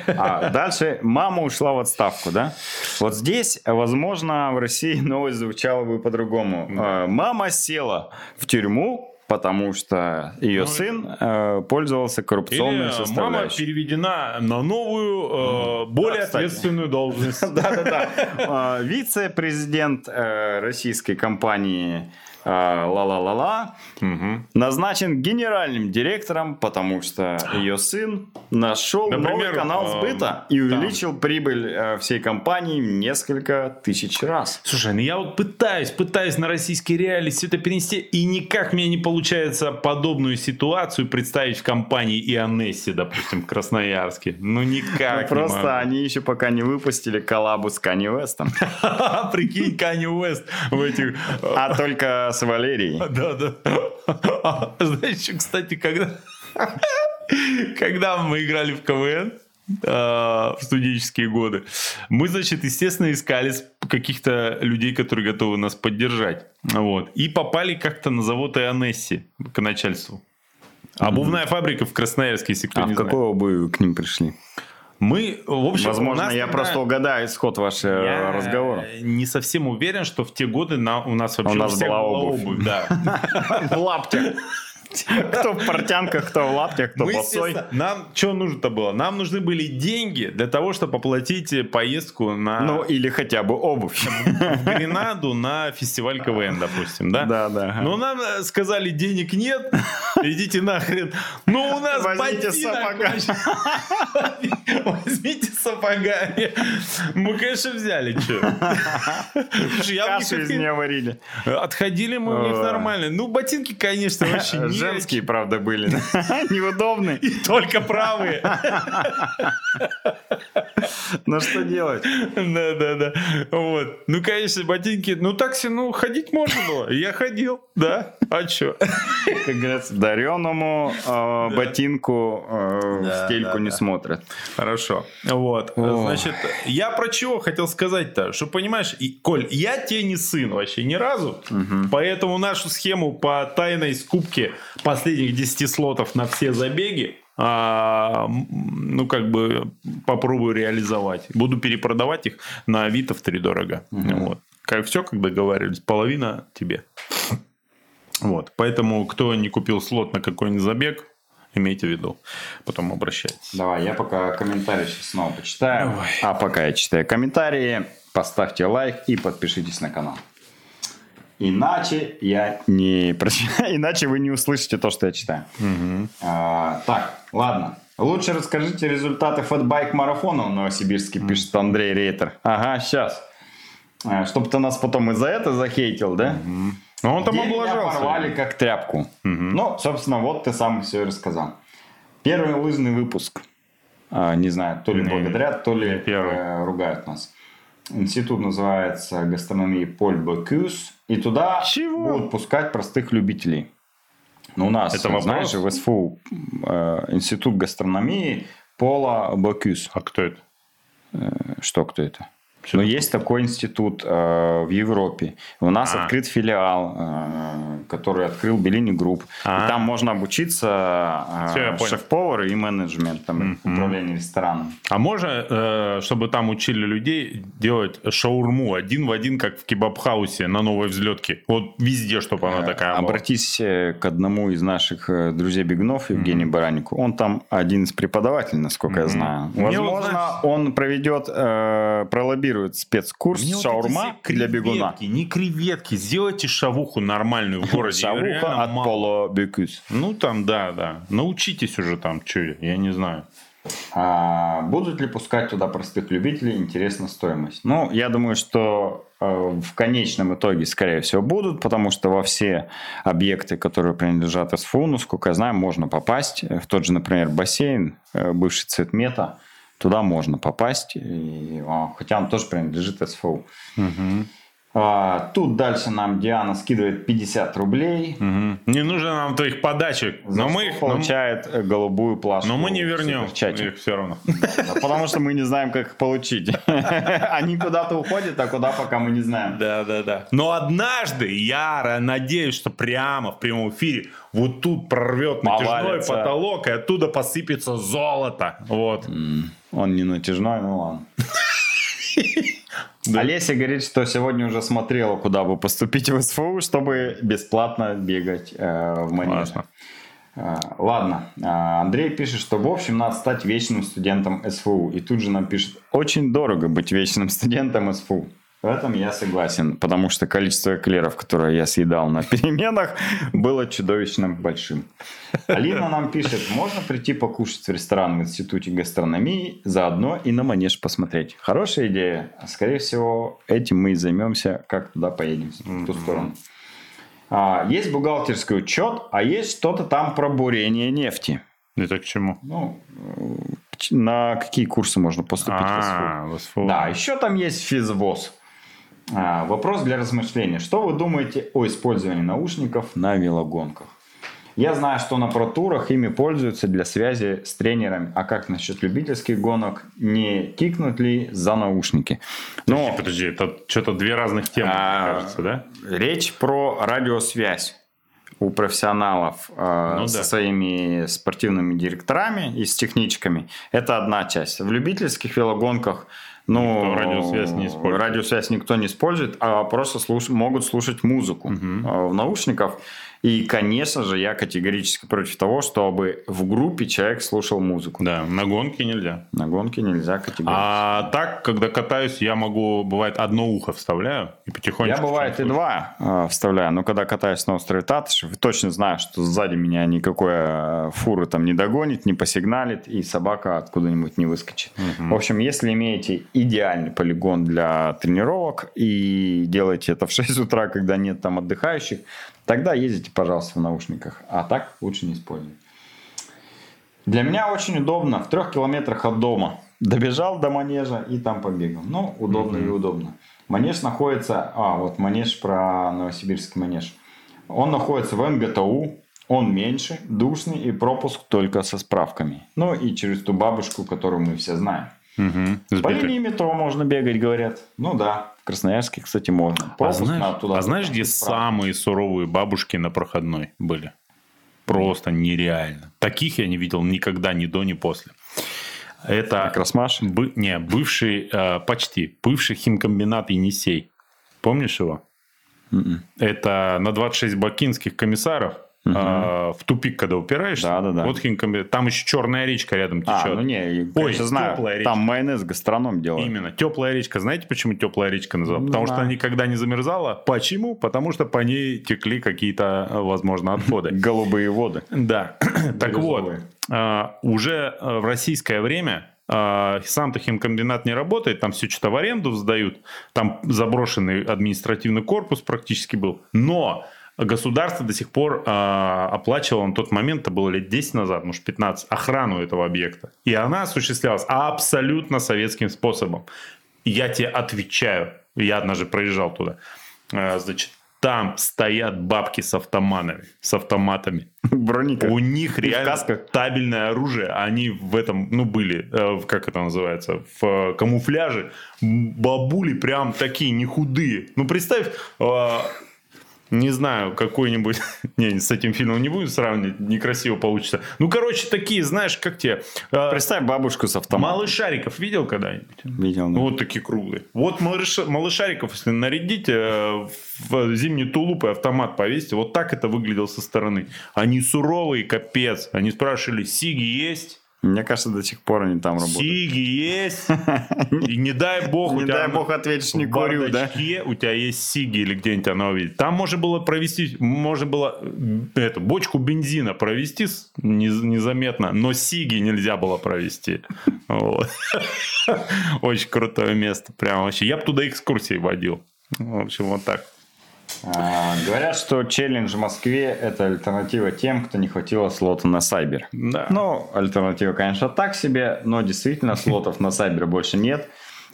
[0.07, 2.55] А дальше мама ушла в отставку, да?
[3.01, 6.69] Вот здесь, возможно, в России новость звучала бы по-другому.
[6.71, 12.93] Э, Мама села в тюрьму, потому что ее Ну, сын э, пользовался коррупционной Или мама
[13.07, 13.59] составляющей.
[13.59, 16.47] переведена на новую, э, более кстати.
[16.47, 17.41] ответственную должность.
[17.55, 18.09] Да-да-да.
[18.39, 22.11] А, Вице-президент э, российской компании
[22.45, 24.45] ла-ла-ла-ла, угу.
[24.55, 31.11] назначен генеральным директором, потому что ее сын нашел Например, новый канал э, сбыта и увеличил
[31.11, 31.21] там.
[31.21, 34.61] прибыль э, всей компании в несколько тысяч раз.
[34.65, 38.89] Слушай, ну я вот пытаюсь, пытаюсь на российские реалии все это перенести, и никак мне
[38.89, 44.37] не получается подобную ситуацию представить в компании Ионесси, допустим, в Красноярске.
[44.39, 45.23] Ну никак.
[45.23, 48.49] Ну, просто они еще пока не выпустили коллабу с Канни Вестом.
[49.33, 51.17] Прикинь, Канни Вест в этих...
[51.43, 52.99] А только с Валерией.
[53.11, 54.75] Да, да.
[54.79, 56.19] Знаешь, кстати, когда...
[57.79, 59.33] Когда мы играли в КВН,
[59.87, 61.63] а, в студенческие годы.
[62.09, 63.55] Мы, значит, естественно, искали
[63.89, 66.47] каких-то людей, которые готовы нас поддержать.
[66.63, 67.11] Вот.
[67.15, 70.23] И попали как-то на завод Ионесси к начальству.
[70.99, 73.11] Обувная фабрика в Красноярске, если кто а не в знает.
[73.11, 74.35] какого бы к ним пришли?
[75.01, 76.47] Мы, в общем, Возможно, я тогда...
[76.49, 78.85] просто угадаю исход вашего я разговора.
[79.01, 82.43] не совсем уверен, что в те годы на, у нас вообще у нас была обувь.
[82.43, 82.87] обувь да.
[83.73, 84.35] В лаптях.
[85.33, 87.55] Кто в портянках, кто в лаптях, кто босой.
[87.71, 88.93] Нам что нужно-то было?
[88.93, 92.61] Нам нужны были деньги для того, чтобы оплатить поездку на...
[92.61, 94.05] Ну, или хотя бы обувь.
[94.27, 97.25] В Гренаду на фестиваль КВН, допустим, да?
[97.25, 97.79] Да, да.
[97.83, 99.73] Но нам сказали, денег нет,
[100.23, 101.13] идите нахрен.
[101.47, 103.13] Ну, у нас Возьмите сапога.
[104.85, 106.53] Возьмите сапогами.
[107.15, 108.41] Мы, конечно, взяли, что.
[110.07, 111.21] Кашу из меня варили.
[111.45, 113.11] Отходили мы у них нормально.
[113.11, 115.89] Ну, ботинки, конечно, вообще не Женские, правда, были.
[116.51, 117.19] Неудобные.
[117.19, 118.43] И только правые.
[121.27, 122.03] Ну что делать?
[122.35, 123.13] Да, да, да.
[123.51, 124.05] Вот.
[124.07, 125.17] Ну, конечно, ботинки.
[125.21, 126.91] Ну, такси, ну, ходить можно было.
[126.91, 128.15] Я ходил, да.
[128.31, 128.77] А что?
[129.47, 134.23] Как говорится, дареному э, ботинку э, в стельку не смотрят.
[134.57, 135.07] Хорошо.
[135.25, 135.73] Вот.
[135.77, 138.33] Значит, я про чего хотел сказать-то?
[138.33, 141.43] Что, понимаешь, Коль, я тебе не сын вообще ни разу.
[141.91, 144.53] Поэтому нашу схему по тайной скупке
[144.83, 149.71] последних 10 слотов на все забеги, а, ну, как бы
[150.07, 151.27] попробую реализовать.
[151.35, 153.85] Буду перепродавать их на Авито в три дорого.
[153.91, 154.15] Угу.
[154.17, 154.39] Вот.
[154.63, 156.85] Как все, как договаривались, половина тебе.
[158.21, 158.53] Вот.
[158.57, 161.07] Поэтому, кто не купил слот на какой-нибудь забег,
[161.55, 162.19] имейте в виду.
[162.65, 163.51] Потом обращайтесь.
[163.55, 165.91] Давай, я пока комментарии сейчас снова почитаю.
[165.91, 166.11] Давай.
[166.23, 170.19] А пока я читаю комментарии, поставьте лайк и подпишитесь на канал.
[171.41, 175.45] Иначе я не прочитаю, иначе вы не услышите то, что я читаю.
[175.59, 176.09] Угу.
[176.23, 177.79] А, так, ладно.
[177.97, 181.29] Лучше расскажите результаты фэтбайк марафона в Новосибирске, mm.
[181.29, 182.33] пишет Андрей Рейтер.
[182.43, 183.23] Ага, сейчас.
[184.07, 186.33] А, Чтобы ты нас потом и за это захейтил, да?
[186.33, 186.71] Mm-hmm.
[187.03, 187.99] Ну, он там День облажался.
[187.99, 189.07] порвали как тряпку.
[189.25, 189.51] Mm-hmm.
[189.53, 191.57] Ну, собственно, вот ты сам все и рассказал.
[192.23, 193.43] Первый лыжный выпуск.
[194.11, 197.33] А, не знаю, то ли благодарят, то ли э, ругают нас.
[197.91, 200.93] Институт называется гастрономии Поль Бекюс.
[201.09, 202.13] И туда Чего?
[202.13, 203.71] будут пускать простых любителей.
[204.57, 206.19] Ну, у нас, Это знаешь, в СФУ
[206.67, 209.91] э, Институт гастрономии Пола Бекюс.
[209.93, 210.39] А кто это?
[211.13, 211.31] Э,
[211.61, 212.29] что кто это?
[212.63, 215.35] Все Но есть такой институт э, в Европе.
[215.61, 216.05] У нас а.
[216.05, 219.25] открыт филиал, э, который открыл Bellini Group.
[219.45, 219.65] А.
[219.65, 223.73] И там можно обучиться э, шеф-повару и менеджментом, mm-hmm.
[223.73, 224.73] управлению рестораном.
[224.91, 230.47] А можно, э, чтобы там учили людей делать шаурму один в один, как в кебаб-хаусе
[230.47, 231.43] на новой взлетке?
[231.49, 233.09] Вот везде, чтобы она такая была.
[233.09, 236.51] Обратись э, к одному из наших э, друзей-бегунов, Евгению mm-hmm.
[236.51, 236.97] Баранику.
[236.97, 239.03] Он там один из преподавателей, насколько mm-hmm.
[239.03, 239.51] я знаю.
[239.55, 244.95] Возможно, он проведет, э, пролоббирует рекламирует спецкурс Мне шаурма вот для бегуна.
[245.01, 247.99] Не креветки, сделайте шавуху нормальную в городе.
[247.99, 249.83] Шавуха от Поло Бекюс.
[249.91, 251.01] Ну там, да, да.
[251.09, 253.25] Научитесь уже там, что я не знаю.
[253.93, 256.57] А, будут ли пускать туда простых любителей?
[256.57, 257.61] Интересна стоимость.
[257.63, 262.71] Ну, я думаю, что э, в конечном итоге, скорее всего, будут, потому что во все
[263.05, 266.43] объекты, которые принадлежат СФУ, ну, сколько я знаю, можно попасть.
[266.43, 269.39] В тот же, например, бассейн, э, бывший цветмета,
[269.81, 271.63] туда можно попасть, и,
[271.97, 273.47] хотя он тоже принадлежит СФУ.
[273.77, 274.27] Угу.
[274.73, 278.17] А, тут дальше нам Диана скидывает 50 рублей.
[278.21, 278.73] Угу.
[278.73, 280.21] Не нужно нам твоих подачек.
[280.29, 281.63] За но мы их получает но...
[281.63, 282.49] голубую плашку.
[282.49, 284.19] Но мы не вернем их все равно.
[284.81, 286.55] Потому что мы не знаем, как их получить.
[286.67, 289.59] Они куда-то уходят, а куда пока мы не знаем.
[289.59, 290.29] Да, да, да.
[290.31, 296.71] Но однажды я надеюсь, что прямо в прямом эфире вот тут прорвет натяжной потолок, и
[296.71, 298.59] оттуда посыпется золото.
[298.69, 299.09] Вот.
[299.73, 301.07] Он не натяжной, ну ладно.
[303.07, 303.21] Да.
[303.21, 308.95] Олеся говорит, что сегодня уже смотрела, куда бы поступить в СФУ, чтобы бесплатно бегать э,
[309.05, 309.65] в манеже.
[310.37, 314.91] Э, ладно, э, Андрей пишет, что в общем надо стать вечным студентом СФУ.
[314.91, 318.29] И тут же нам пишет, очень дорого быть вечным студентом СФУ.
[318.63, 322.95] В этом я согласен, потому что количество эклеров, которые я съедал на переменах,
[323.33, 324.85] было чудовищно большим.
[325.47, 330.79] Алина нам пишет, можно прийти покушать в ресторан в Институте гастрономии, заодно и на манеж
[330.79, 331.37] посмотреть.
[331.41, 332.33] Хорошая идея.
[332.47, 336.35] Скорее всего, этим мы и займемся, как туда поедем, в ту сторону.
[337.31, 341.41] А, есть бухгалтерский учет, а есть что-то там про бурение нефти.
[341.77, 342.39] Это к чему?
[342.43, 342.79] Ну,
[343.91, 346.67] на какие курсы можно поступить а, в СФО?
[346.67, 348.35] Да, еще там есть физвоз.
[349.15, 350.59] А, вопрос для размышления.
[350.59, 353.87] Что вы думаете о использовании наушников на велогонках?
[354.57, 358.13] Я знаю, что на протурах ими пользуются для связи с тренерами.
[358.15, 359.85] А как насчет любительских гонок?
[359.97, 362.21] Не кикнут ли за наушники?
[362.67, 365.65] Но, подожди, это что-то две разных темы, а, кажется, да?
[365.89, 367.77] Речь про радиосвязь
[368.41, 370.25] у профессионалов э, ну, со да.
[370.25, 373.49] своими спортивными директорами и с техничками.
[373.71, 374.61] Это одна часть.
[374.61, 376.07] В любительских велогонках
[376.51, 378.03] ну, никто радиосвязь не использует.
[378.03, 380.29] Радиосвязь никто не использует, а просто слуш...
[380.29, 382.09] могут слушать музыку угу.
[382.09, 382.79] в наушниках.
[383.23, 388.03] И, конечно же, я категорически против того, чтобы в группе человек слушал музыку.
[388.03, 389.27] Да, на гонке нельзя.
[389.33, 390.47] На гонке нельзя категорически.
[390.47, 394.97] А так, когда катаюсь, я могу, бывает, одно ухо вставляю и потихоньку...
[394.97, 396.73] Я, бывает, и два э, вставляю.
[396.73, 401.45] Но когда катаюсь на острове Татышев, точно знаю, что сзади меня никакой э, фуры там
[401.45, 404.73] не догонит, не посигналит, и собака откуда-нибудь не выскочит.
[404.79, 405.09] Угу.
[405.09, 410.97] В общем, если имеете идеальный полигон для тренировок и делаете это в 6 утра, когда
[410.97, 411.99] нет там отдыхающих,
[412.51, 414.23] Тогда ездите, пожалуйста, в наушниках.
[414.29, 415.57] А так лучше не использовать.
[417.07, 418.23] Для меня очень удобно.
[418.23, 419.61] В трех километрах от дома.
[419.81, 421.83] Добежал до манежа и там побегал.
[421.85, 422.67] Ну, удобно mm-hmm.
[422.67, 423.15] и удобно.
[423.49, 424.53] Манеж находится...
[424.55, 426.95] А, вот манеж про Новосибирский манеж.
[427.49, 428.97] Он находится в МГТУ.
[429.29, 432.43] Он меньше, душный и пропуск только со справками.
[432.57, 434.89] Ну и через ту бабушку, которую мы все знаем.
[435.19, 435.83] Угу.
[435.83, 437.61] По линии метро можно бегать, говорят.
[437.77, 439.75] Ну да, в Красноярске, кстати, можно.
[439.79, 443.93] а знаешь, туда а знаешь где самые суровые бабушки на проходной были?
[444.67, 445.93] Просто нереально.
[445.99, 448.13] Таких я не видел никогда ни до, ни после.
[449.05, 450.03] Это Красмаш?
[450.03, 453.91] Бы, не, бывший, э, почти, бывший химкомбинат Енисей.
[454.43, 455.03] Помнишь его?
[455.73, 455.79] Mm-mm.
[455.79, 456.03] М-м.
[456.19, 458.55] Это на 26 бакинских комиссаров
[458.85, 458.95] Угу.
[458.97, 460.69] А, в тупик, когда упираешься.
[460.69, 461.05] Да, да, да.
[461.05, 461.65] Вот Хинкомби...
[461.65, 463.25] Там еще черная речка рядом течет.
[463.25, 464.91] А, ну не, Ой, знаю, теплая речка.
[464.91, 466.27] там майонез гастроном делают.
[466.27, 467.21] Именно, теплая речка.
[467.21, 468.69] Знаете, почему теплая речка называлась?
[468.69, 468.93] Потому да.
[468.95, 470.15] что она никогда не замерзала.
[470.15, 470.75] Почему?
[470.75, 473.91] Потому что по ней текли какие-то, возможно, отходы.
[473.93, 474.83] Голубые воды.
[474.91, 475.37] Да.
[475.79, 476.41] Так вот,
[476.71, 482.33] а, уже в российское время а, сам-то химкомбинат не работает, там все что-то в аренду
[482.33, 482.79] сдают,
[483.13, 486.23] там заброшенный административный корпус практически был.
[486.33, 486.87] Но
[487.25, 491.45] государство до сих пор э, оплачивало на тот момент, это было лет 10 назад, может
[491.45, 493.13] 15, охрану этого объекта.
[493.25, 496.27] И она осуществлялась абсолютно советским способом.
[496.85, 499.57] Я тебе отвечаю, я однажды проезжал туда.
[500.13, 500.71] Э, значит,
[501.01, 504.29] там стоят бабки с автоматами, с автоматами.
[504.43, 505.07] Броника.
[505.07, 505.97] У них реально
[506.31, 507.29] табельное оружие.
[507.29, 511.53] Они в этом, ну, были, э, как это называется, в камуфляже.
[511.81, 514.29] Бабули прям такие, не худые.
[514.37, 514.89] Ну, представь,
[515.19, 515.49] э,
[516.51, 517.81] не знаю, какой-нибудь...
[518.17, 520.81] не, с этим фильмом не буду сравнивать, некрасиво получится.
[520.99, 522.63] Ну, короче, такие, знаешь, как те...
[522.91, 524.31] Э, Представь бабушку с автоматом.
[524.37, 525.79] Малышариков видел когда-нибудь?
[525.85, 526.41] Видел, да.
[526.41, 527.25] Вот такие круглые.
[527.33, 527.99] Вот малыш...
[527.99, 530.07] малышариков, если нарядить э,
[530.49, 533.89] в зимний тулуп и автомат повесить, вот так это выглядело со стороны.
[534.15, 535.71] Они суровые, капец.
[535.73, 537.40] Они спрашивали, сиги есть?
[537.63, 539.21] Мне кажется, до сих пор они там работают.
[539.21, 540.29] Сиги есть.
[540.91, 543.71] И не дай бог, не дай бог ответишь, не курю, да?
[544.07, 545.97] у тебя есть сиги или где-нибудь она увидит.
[545.97, 548.03] Там можно было провести, можно было
[548.55, 550.27] эту бочку бензина провести
[550.57, 553.61] незаметно, но сиги нельзя было провести.
[555.83, 556.93] Очень крутое место.
[556.95, 557.47] Прям вообще.
[557.47, 558.83] Я бы туда экскурсии водил.
[559.19, 560.05] В общем, вот так.
[560.85, 566.09] А, говорят, что челлендж в Москве– это альтернатива тем, кто не хватило слота на Сайбер.
[566.13, 566.47] Да.
[566.51, 570.89] Ну, альтернатива, конечно, так себе, но действительно слотов на Сайбер больше нет.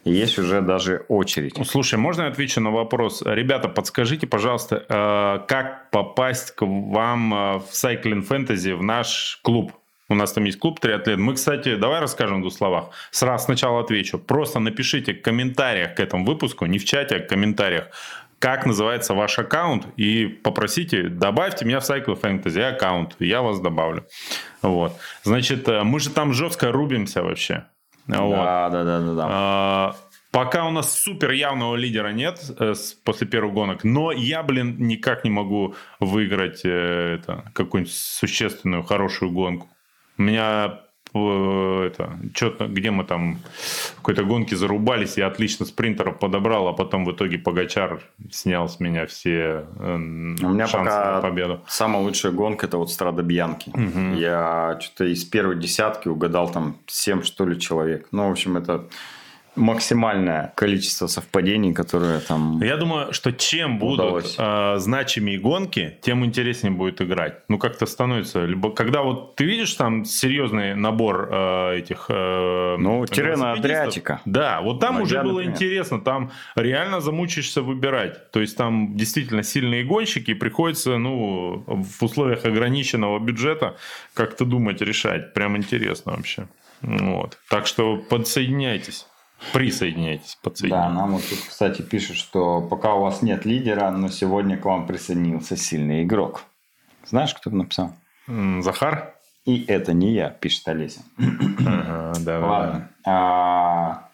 [0.04, 1.58] Есть уже даже очередь.
[1.66, 3.22] Слушай, можно я отвечу на вопрос?
[3.26, 9.72] Ребята, подскажите, пожалуйста, э, как попасть к вам э, в Cycling Fantasy, в наш клуб?
[10.08, 11.18] У нас там есть клуб триатлет.
[11.18, 12.90] Мы, кстати, давай расскажем в двух словах.
[13.10, 14.18] Сразу сначала отвечу.
[14.20, 17.88] Просто напишите в комментариях к этому выпуску, не в чате, а в комментариях,
[18.38, 24.06] как называется ваш аккаунт, и попросите, добавьте меня в Cycle Fantasy аккаунт, я вас добавлю.
[24.62, 24.92] Вот.
[25.22, 27.64] Значит, э, мы же там жестко рубимся вообще.
[28.06, 28.36] Вот.
[28.36, 29.14] Да, да, да, да.
[29.14, 29.26] да.
[29.28, 29.96] А,
[30.30, 35.24] пока у нас супер явного лидера нет э, после первых гонок, но я, блин, никак
[35.24, 39.68] не могу выиграть э, это, какую-нибудь существенную, хорошую гонку.
[40.18, 40.80] У меня
[41.86, 43.38] это, что-то, где мы там
[43.94, 48.80] в какой-то гонке зарубались, я отлично спринтеров подобрал, а потом в итоге Погачар снял с
[48.80, 49.98] меня все э, У
[50.48, 51.60] меня шансы пока на победу.
[51.66, 53.72] самая лучшая гонка это вот Страда Бьянки.
[54.16, 58.08] Я что-то из первой десятки угадал там 7 что ли человек.
[58.12, 58.84] Ну, в общем, это
[59.56, 62.60] максимальное количество совпадений, которые там...
[62.62, 67.40] Я думаю, что чем будут э, значимее гонки, тем интереснее будет играть.
[67.48, 68.44] Ну, как-то становится...
[68.44, 72.06] Либо, когда вот ты видишь там серьезный набор э, этих...
[72.08, 74.20] э, Ну, Тирена Адриатика.
[74.24, 75.52] Да, вот там Мадья, уже было например.
[75.54, 76.00] интересно.
[76.00, 78.30] Там реально замучишься выбирать.
[78.30, 83.76] То есть там действительно сильные гонщики, и приходится, ну, в условиях ограниченного бюджета
[84.14, 85.32] как-то думать, решать.
[85.34, 86.46] Прям интересно вообще.
[86.82, 87.38] Вот.
[87.48, 89.06] Так что подсоединяйтесь.
[89.52, 90.94] Присоединяйтесь, Да, подсоединяйтесь.
[90.94, 94.86] нам вот тут, кстати, пишут, что пока у вас нет лидера, но сегодня к вам
[94.86, 96.44] присоединился сильный игрок.
[97.06, 97.92] Знаешь, кто это написал?
[98.60, 99.14] Захар?
[99.44, 101.02] И это не я, пишет Олеся.
[101.18, 102.88] Ага, да, да, Ладно.
[103.06, 104.08] А,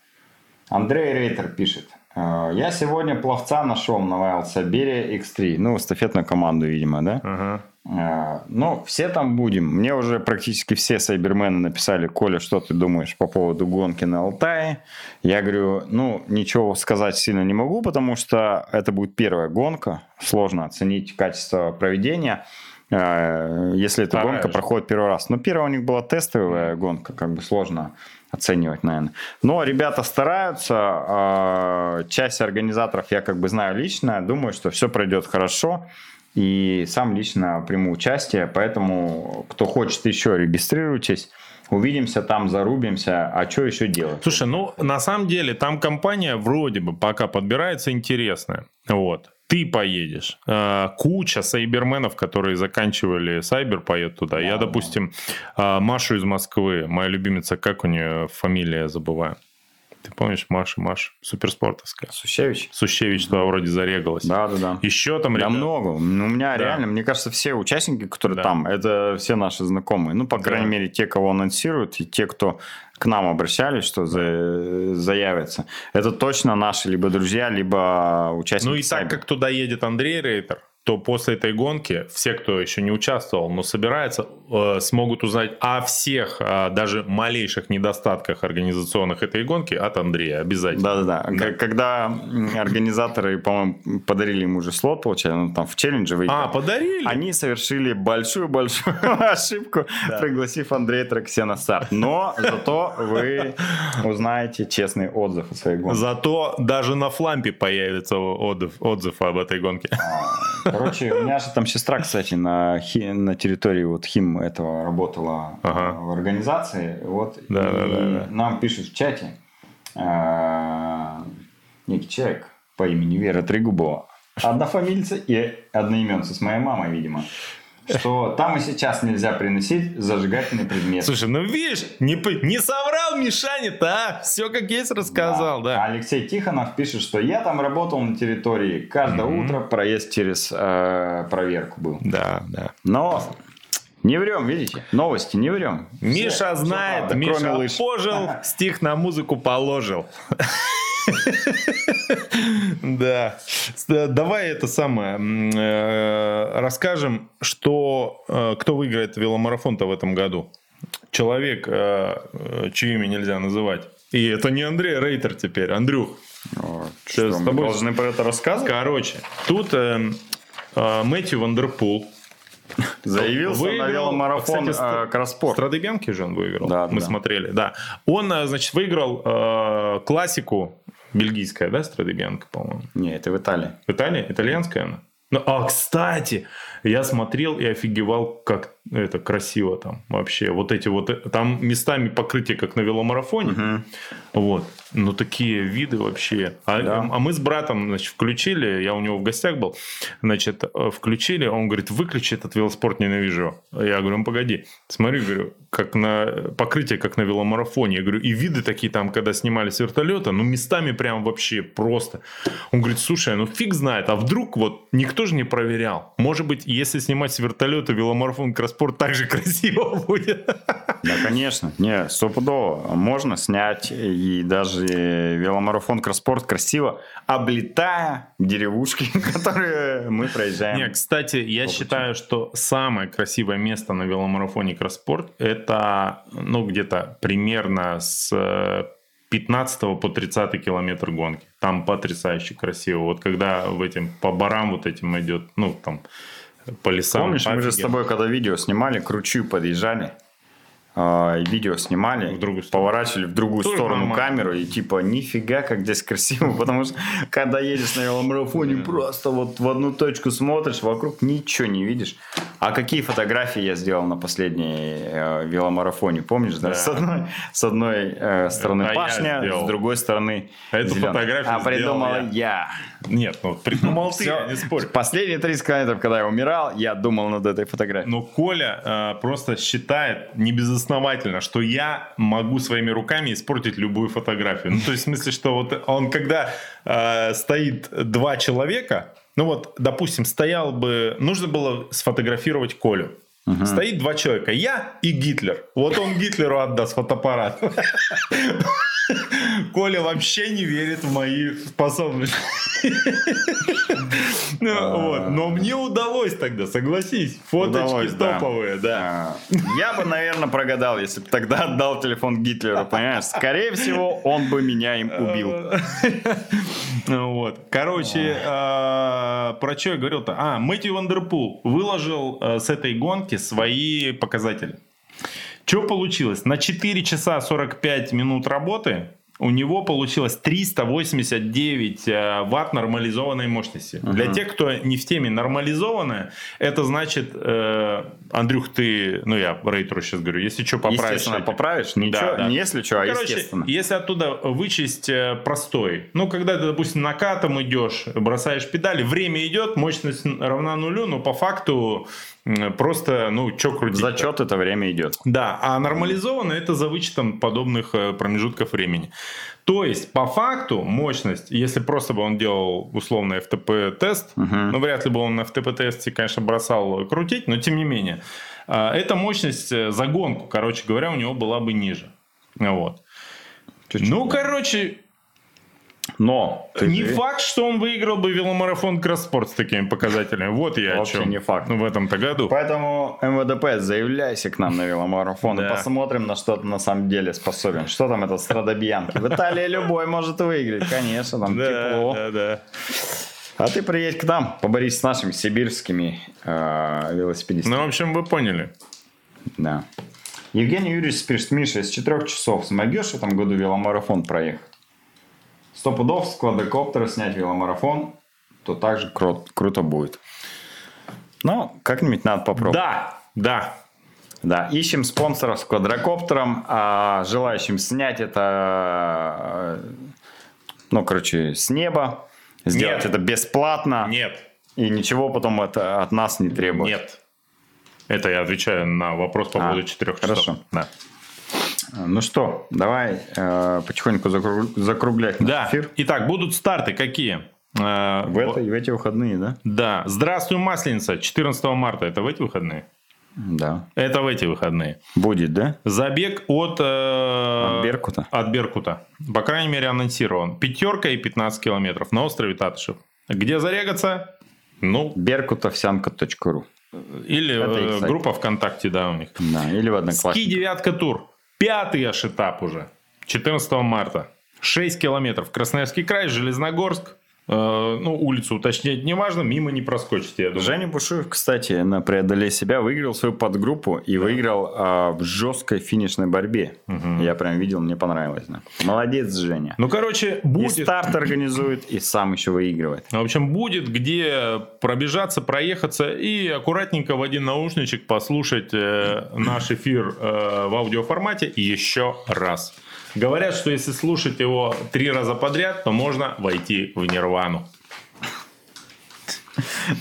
[0.69, 1.89] Андрей Рейтер пишет.
[2.15, 5.57] А, Я сегодня пловца нашел на Wild Siberia X3.
[5.59, 7.21] Ну, эстафетную команду, видимо, да?
[7.23, 7.35] да.
[7.35, 7.63] Ага.
[7.85, 9.65] А, Ну, все там будем.
[9.67, 14.79] Мне уже практически все сайбермены написали, Коля, что ты думаешь по поводу гонки на Алтае?
[15.23, 20.03] Я говорю, ну, ничего сказать сильно не могу, потому что это будет первая гонка.
[20.21, 22.45] Сложно оценить качество проведения,
[22.91, 24.53] э, если эта Вторая гонка же.
[24.53, 25.29] проходит первый раз.
[25.29, 27.91] Но первая у них была тестовая гонка, как бы сложно
[28.31, 29.13] оценивать, наверное.
[29.43, 30.75] Но ребята стараются.
[30.77, 34.21] а, Часть организаторов я как бы знаю лично.
[34.27, 35.87] Думаю, что все пройдет хорошо.
[36.35, 38.47] И сам лично приму участие.
[38.47, 41.31] Поэтому, кто хочет еще, регистрируйтесь.
[41.71, 43.29] Увидимся там, зарубимся.
[43.29, 44.23] А что еще делать?
[44.23, 48.67] Слушай, ну на самом деле там компания вроде бы пока подбирается интересная.
[48.89, 49.31] Вот.
[49.47, 50.39] Ты поедешь.
[50.47, 54.41] Э, Куча сайберменов, которые заканчивали сайбер, поедут туда.
[54.41, 55.13] Я, допустим,
[55.57, 59.37] э, Машу из Москвы, моя любимица, как у нее фамилия, забываю.
[60.03, 62.11] Ты помнишь, Маша, Маша, суперспортовская.
[62.13, 62.69] Сущевич?
[62.73, 64.25] Сущевич туда вроде зарегалась.
[64.25, 64.79] Да, да, да.
[64.83, 65.99] Еще там Да ребята- много.
[65.99, 66.65] Ну, у меня Да.
[66.65, 68.43] реально, мне кажется, все участники, которые Да.
[68.43, 70.15] там, это все наши знакомые.
[70.15, 70.45] Ну, по Да.
[70.45, 72.59] крайней мере, те, кого анонсируют, и те, кто
[72.99, 75.67] к нам обращались, что за- заявятся.
[75.93, 78.69] Это точно наши либо друзья, либо участники.
[78.71, 79.11] Ну и так сайбера.
[79.11, 83.63] как туда едет Андрей Рейтер, то после этой гонки все, кто еще не участвовал, но
[83.63, 90.41] собирается, э, смогут узнать о всех, э, даже малейших недостатках организационных этой гонки от Андрея
[90.41, 90.83] обязательно.
[91.05, 91.37] Да-да-да.
[91.53, 92.07] К- Когда
[92.59, 96.39] организаторы, по-моему, подарили ему уже слот, получается, ну, там в челлендже выиграл.
[96.43, 97.07] А, подарили?
[97.07, 98.97] Они совершили большую-большую
[99.33, 99.87] ошибку,
[100.21, 101.89] пригласив Андрея Траксе на старт.
[101.93, 103.55] Но зато вы
[104.05, 105.97] узнаете честный отзыв о своей гонке.
[105.97, 109.89] Зато даже на флампе появится отзыв, отзыв об этой гонке.
[110.73, 115.59] Короче, у меня же там сестра, кстати, на, Хи- на территории вот Хим этого работала
[115.63, 115.93] э, Ага.
[116.01, 116.99] в организации.
[117.05, 118.27] Вот, Да, и да, да, да.
[118.31, 119.37] нам пишут в чате
[119.95, 121.19] э,
[121.87, 122.47] некий человек
[122.77, 124.09] по имени Вера Трегубова,
[124.43, 127.23] однофамильца и одноименца с моей мамой, видимо,
[127.89, 131.05] что там и сейчас нельзя приносить зажигательный предмет.
[131.05, 132.15] Слушай, ну видишь, не,
[132.45, 134.21] не соврал Мишаня-то, а?
[134.23, 135.85] Все как есть рассказал, да.
[135.85, 138.81] А Алексей Тихонов пишет, что я там работал на территории.
[138.81, 141.99] Каждое утро проезд через э, проверку был.
[142.03, 142.71] Да, да.
[142.85, 143.23] Но
[144.03, 144.85] не врем, видите?
[144.93, 145.89] Новости не врем.
[146.01, 150.07] Миша Все- все знает, правда, Миша пожил, стих на музыку положил.
[152.83, 153.39] Да.
[153.89, 155.19] Давай это самое
[155.55, 160.51] э, расскажем, что э, кто выиграет веломарафон-то в этом году.
[161.11, 163.83] Человек, э, чье имя нельзя называть.
[164.11, 166.11] И это не Андрей Рейтер теперь, Андрюх.
[167.07, 168.71] Что, с мы тобой- должны про это рассказывать?
[168.71, 169.15] Короче,
[169.47, 170.11] тут э,
[170.75, 172.07] э, Мэтью Ван дер Пул.
[173.05, 175.53] Заявился на Выиграл, веломарафон кстати, ст- э.
[175.53, 176.69] Strade Bianche же он выиграл.
[176.69, 177.07] Да, Мы да.
[177.07, 177.75] смотрели, да.
[178.07, 180.79] Он, значит, выиграл э, классику
[181.15, 182.83] бельгийская, да, Strade Bianche, по-моему.
[182.95, 183.73] Не, это в Италии.
[183.87, 184.25] В Италии?
[184.29, 185.01] Итальянская она?
[185.33, 186.47] Ну, а, кстати,
[186.83, 190.51] я смотрел и офигевал, как это красиво там вообще.
[190.51, 193.83] Вот эти вот, там местами покрытие, как на веломарафоне.
[194.35, 194.65] Вот.
[194.95, 196.55] Ну, такие виды вообще.
[196.67, 197.09] А, Да.
[197.11, 199.77] а мы с братом, значит, включили, я у него в гостях был,
[200.23, 203.55] значит, э, включили, он говорит, выключи этот велоспорт, ненавижу.
[203.73, 207.97] Я говорю, ну, погоди, смотри, говорю, как на покрытие, как на веломарафоне.
[207.97, 212.21] Я говорю, и виды такие там, когда снимали с вертолета, ну, местами прям вообще просто.
[212.73, 216.15] Он говорит, слушай, ну, фиг знает, а вдруг вот никто же не проверял.
[216.19, 220.47] Может быть, если снимать с вертолета веломарафон Кросспорт, Кросспорт так же красиво будет.
[220.47, 221.73] Да, конечно.
[221.79, 222.95] Не, стопудово.
[222.95, 230.79] Можно снять и даже веломарафон Кросспорт красиво, облетая деревушки, которые мы проезжаем.
[230.79, 238.01] Не, кстати, я считаю, что самое красивое место на веломарафоне Кросспорт это, ну, где-то примерно
[238.01, 238.33] с
[239.33, 241.47] 15 по 30 километр гонки.
[241.59, 243.01] Там потрясающе красиво.
[243.01, 246.03] Вот когда в этим по барам вот этим идет, ну, там,
[246.83, 247.23] по лесам.
[247.23, 250.13] Помнишь, мы же с тобой, когда видео снимали, к ручью подъезжали,
[250.95, 254.27] а, видео снимали, в другую поворачивали в другую Тоже сторону нормально.
[254.29, 256.95] камеру, и типа, нифига, как здесь красиво, потому что
[257.31, 262.17] когда едешь на веломарафоне, просто вот в одну точку смотришь, вокруг ничего не видишь.
[262.59, 266.69] А какие фотографии я сделал на последней э, веломарафоне, помнишь, да?
[266.69, 266.75] да?
[266.75, 272.15] С одной, с одной э, стороны а пашня, с другой стороны Эту фотографию А придумал
[272.15, 272.29] я.
[272.31, 272.69] я.
[273.09, 274.89] Нет, ну придумал ты, не спорю.
[274.89, 278.11] Последние 30 километров, когда я умирал, я думал над этой фотографией.
[278.11, 280.53] Но Коля э, просто считает не
[280.83, 284.73] безосновательно, что я могу своими руками испортить любую фотографию.
[284.75, 286.53] Ну, то есть в смысле, что вот он когда
[286.85, 293.11] э, стоит два человека, ну вот, допустим, стоял бы, нужно было сфотографировать Колю.
[293.47, 293.67] Угу.
[293.67, 295.65] Стоит два человека, я и Гитлер.
[295.75, 297.61] Вот он Гитлеру отдаст фотоаппарат.
[299.73, 302.35] Коля вообще не верит в мои способности.
[304.61, 305.31] Ну, а.
[305.31, 307.39] Но мне удалось тогда, согласись.
[307.47, 308.99] Фоточки топовые, да.
[309.01, 309.37] А.
[309.79, 313.25] Я бы, наверное, прогадал, если бы тогда отдал телефон Гитлеру, понимаешь?
[313.25, 315.53] Скорее всего, он бы меня им убил.
[317.09, 317.59] Ну вот.
[317.71, 319.55] Короче, а.
[319.61, 320.35] про что я говорил-то?
[320.37, 324.79] А, Мэтью Ван дер Пул выложил с этой гонки свои показатели.
[325.65, 326.45] Что получилось?
[326.45, 329.09] На 4 часа 45 минут работы
[329.43, 333.97] у него получилось 389 э, ватт нормализованной мощности.
[333.97, 334.13] Uh-huh.
[334.13, 340.01] Для тех, кто не в теме нормализованная, это значит, э, Андрюх, ты, ну я рейтеру
[340.01, 341.15] сейчас говорю, если что поправишь.
[341.15, 341.45] Естественно, эти...
[341.45, 342.49] поправишь, ничего, да, да.
[342.49, 343.65] не если что, а Короче, естественно.
[343.67, 349.75] если оттуда вычесть э, простой, ну когда ты, допустим, накатом идешь, бросаешь педали, время идет,
[349.75, 352.07] мощность равна нулю, но по факту
[352.77, 354.01] просто, ну, что крутить.
[354.01, 355.17] Зачет это время идет.
[355.25, 359.11] Да, а нормализованно это за вычетом подобных э, промежутков времени.
[359.65, 364.55] То есть, по факту, мощность, если просто бы он делал условный FTP-тест, угу.
[364.55, 368.23] ну, вряд ли бы он на FTP-тесте, конечно, бросал крутить, но тем не менее,
[368.67, 372.11] э, эта мощность э, за гонку, короче говоря, у него была бы ниже.
[372.57, 373.03] Вот.
[373.89, 375.02] Чуть-чуть, ну, короче,
[376.19, 377.15] но не же...
[377.15, 380.51] факт, что он выиграл бы веломарафон Кросспорт с такими показателями.
[380.51, 381.31] Вот я Вообще о чем.
[381.31, 381.69] не факт.
[381.69, 382.49] Ну, в этом-то году.
[382.49, 387.33] Поэтому МВДП, заявляйся к нам на веломарафон и посмотрим, на что ты на самом деле
[387.35, 387.87] способен.
[387.87, 389.19] Что там этот Страдобьянки?
[389.19, 392.15] В Италии любой может выиграть, конечно, там тепло.
[392.15, 392.63] Да, да.
[393.59, 397.75] А ты приедь к нам, поборись с нашими сибирскими э, велосипедистами.
[397.75, 398.73] Ну, в общем, вы поняли.
[399.59, 399.85] Да.
[400.53, 404.61] Евгений Юрьевич пишет, Миша, из четырех часов смогешь в этом году веломарафон проехать?
[405.83, 408.15] Сто пудов с квадрокоптера снять веломарафон,
[408.63, 410.21] то также кру- круто будет.
[411.43, 412.75] Ну, как-нибудь надо попробовать.
[412.75, 413.75] Да, да.
[414.45, 419.81] Да, ищем спонсоров с квадрокоптером, а желающим снять это,
[420.93, 422.29] ну, короче, с неба,
[422.65, 423.07] сделать Нет.
[423.07, 424.07] это бесплатно.
[424.09, 424.39] Нет.
[424.77, 426.91] И ничего потом это от нас не требует.
[426.91, 427.21] Нет.
[428.07, 430.29] Это я отвечаю на вопрос по а, поводу четырех часов.
[430.29, 430.59] Хорошо.
[430.71, 430.87] Да.
[431.93, 435.69] Ну что, давай э, потихоньку закруглять наш да.
[435.69, 435.91] эфир.
[435.97, 437.43] Итак, будут старты какие?
[437.79, 439.57] Э, в, это, в эти выходные, да?
[439.65, 440.03] Да.
[440.07, 442.07] Здравствуй, Масленица, 14 марта.
[442.07, 442.87] Это в эти выходные?
[443.35, 443.89] Да.
[443.95, 445.01] Это в эти выходные.
[445.15, 445.79] Будет, да?
[445.85, 446.79] Забег от...
[446.81, 448.27] Э, от Беркута.
[448.31, 449.07] От Беркута.
[449.33, 450.59] По крайней мере, анонсирован.
[450.59, 452.97] Пятерка и 15 километров на острове Татышев.
[453.29, 454.37] Где зарегаться?
[454.81, 455.13] Ну...
[455.17, 456.67] Беркутовсянка.ру
[457.27, 459.31] Или э, группа ВКонтакте, да, у них.
[459.39, 460.35] Да, или в Одноклассниках.
[460.35, 461.32] Ски девятка тур.
[461.63, 462.89] Пятый аж этап уже.
[463.25, 464.29] 14 марта.
[464.59, 465.53] 6 километров.
[465.53, 467.15] Красноярский край, Железногорск.
[467.49, 470.65] Э, ну, улицу уточнять не важно, мимо не проскочите, я думаю.
[470.65, 474.23] Женя Бушуев, кстати, на «Преодолей себя» выиграл свою подгруппу и да.
[474.23, 476.77] выиграл а, в жесткой финишной борьбе.
[476.87, 477.23] Угу.
[477.23, 478.45] Я прям видел, мне понравилось.
[478.47, 478.63] Да.
[478.85, 479.75] Молодец, Женя.
[479.77, 480.79] Ну, короче, будет...
[480.79, 483.07] И старт организует, и сам еще выигрывает.
[483.11, 490.15] В общем, будет где пробежаться, проехаться и аккуратненько в один наушничек послушать э, наш эфир
[490.19, 492.73] э, в аудиоформате еще раз.
[493.15, 497.69] Говорят, что если слушать его три раза подряд, то можно войти в нирвану.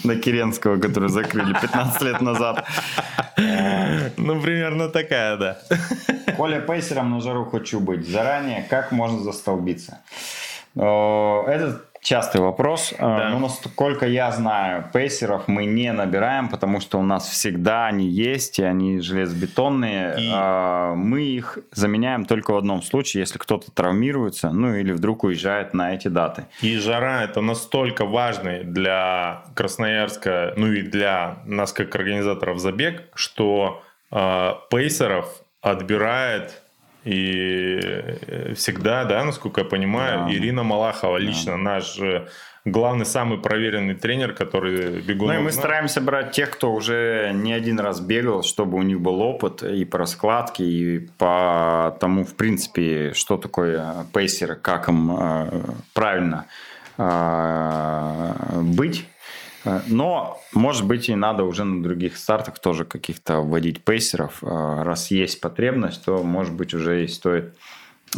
[0.03, 2.65] На Керенского, который закрыли 15 лет назад.
[3.37, 5.57] Ну, примерно такая, да.
[6.37, 8.07] Коля Пейсером на жару хочу быть.
[8.07, 9.99] Заранее, как можно застолбиться?
[10.75, 12.93] Этот частый вопрос.
[12.97, 13.29] А, да.
[13.29, 18.59] Ну, насколько я знаю, пейсеров мы не набираем, потому что у нас всегда они есть,
[18.59, 20.15] и они железобетонные.
[20.19, 20.31] И...
[20.33, 25.73] А, мы их заменяем только в одном случае, если кто-то травмируется, ну или вдруг уезжает
[25.73, 26.45] на эти даты.
[26.61, 33.83] И жара это настолько важный для Красноярска, ну и для нас как организаторов забег, что
[34.11, 35.27] э, пейсеров
[35.61, 36.60] отбирает
[37.03, 40.33] и э, всегда, да, насколько я понимаю, да.
[40.33, 41.57] Ирина Малахова лично да.
[41.57, 42.27] наш э,
[42.63, 45.29] главный, самый проверенный тренер, который бегун.
[45.29, 49.01] Ну и мы стараемся брать тех, кто уже не один раз бегал, чтобы у них
[49.01, 55.17] был опыт и по раскладке, и по тому, в принципе, что такое пейсер, как им
[55.19, 55.61] э,
[55.93, 56.45] правильно
[58.61, 59.07] быть
[59.63, 64.39] но, может быть, и надо уже на других стартах тоже каких-то вводить пейсеров.
[64.41, 67.55] Э, раз есть потребность, то, может быть, уже и стоит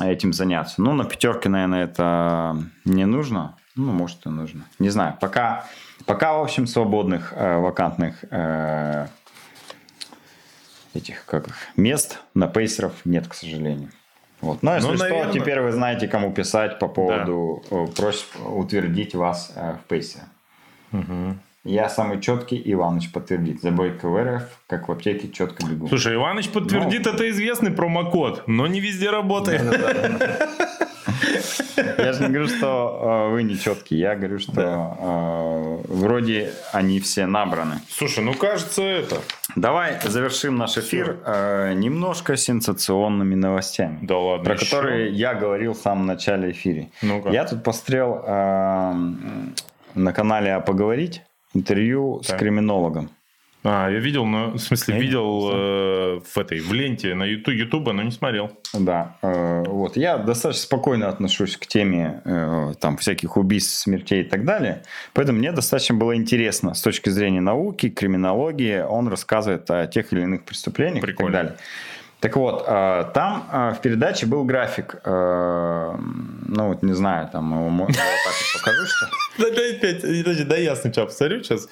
[0.02, 0.82] этим заняться.
[0.82, 3.57] Ну, на пятерке, наверное, это не нужно.
[3.76, 4.64] Ну, может, и нужно.
[4.80, 5.18] Не знаю.
[5.20, 5.65] Пока,
[6.06, 8.24] пока в общем, свободных, э, вакантных
[10.94, 13.90] этих как их, мест на пейсеров нет, к сожалению.
[14.41, 14.61] Вот.
[14.61, 15.32] Но если ну, наверное...
[15.32, 17.88] что, теперь вы знаете, кому писать по поводу да.
[17.95, 20.26] просьб утвердить вас в пейсере.
[20.94, 21.38] Угу.
[21.65, 23.61] Я самый четкий, Иваныч подтвердит.
[23.61, 25.88] Забой КВРФ, как в аптеке, четко бегу.
[25.88, 29.61] Слушай, Иваныч подтвердит, ну, это известный промокод, но не везде работает.
[31.98, 33.99] Я же не говорю, что э, вы не четкие.
[33.99, 37.80] Я говорю, что э, вроде они все набраны.
[37.90, 39.22] Слушай, ну кажется это.
[39.56, 43.99] Давай завершим наш эфир э, немножко сенсационными новостями.
[44.02, 44.44] Да ладно.
[44.44, 46.88] Про которые я говорил в самом начале эфира.
[47.32, 48.24] Я тут пострел
[49.95, 51.22] на канале «А поговорить»
[51.53, 52.38] интервью так.
[52.38, 53.10] с криминологом.
[53.65, 57.56] А, я видел, но в смысле, я видел э, в этой, в ленте на YouTube,
[57.56, 58.52] Ютуба, но не смотрел.
[58.74, 59.95] Да, э, вот.
[59.95, 64.84] Я достаточно спокойно отношусь к теме э, там всяких убийств, смертей и так далее.
[65.14, 68.82] Поэтому мне достаточно было интересно с точки зрения науки, криминологии.
[68.82, 71.30] Он рассказывает о тех или иных преступлениях Прикольно.
[71.30, 71.57] и так далее.
[72.24, 75.95] Так вот, э, там э, в передаче был график, э,
[76.48, 80.45] ну вот не знаю, там его покажу, что...
[80.45, 81.68] Дай я сначала посмотрю сейчас.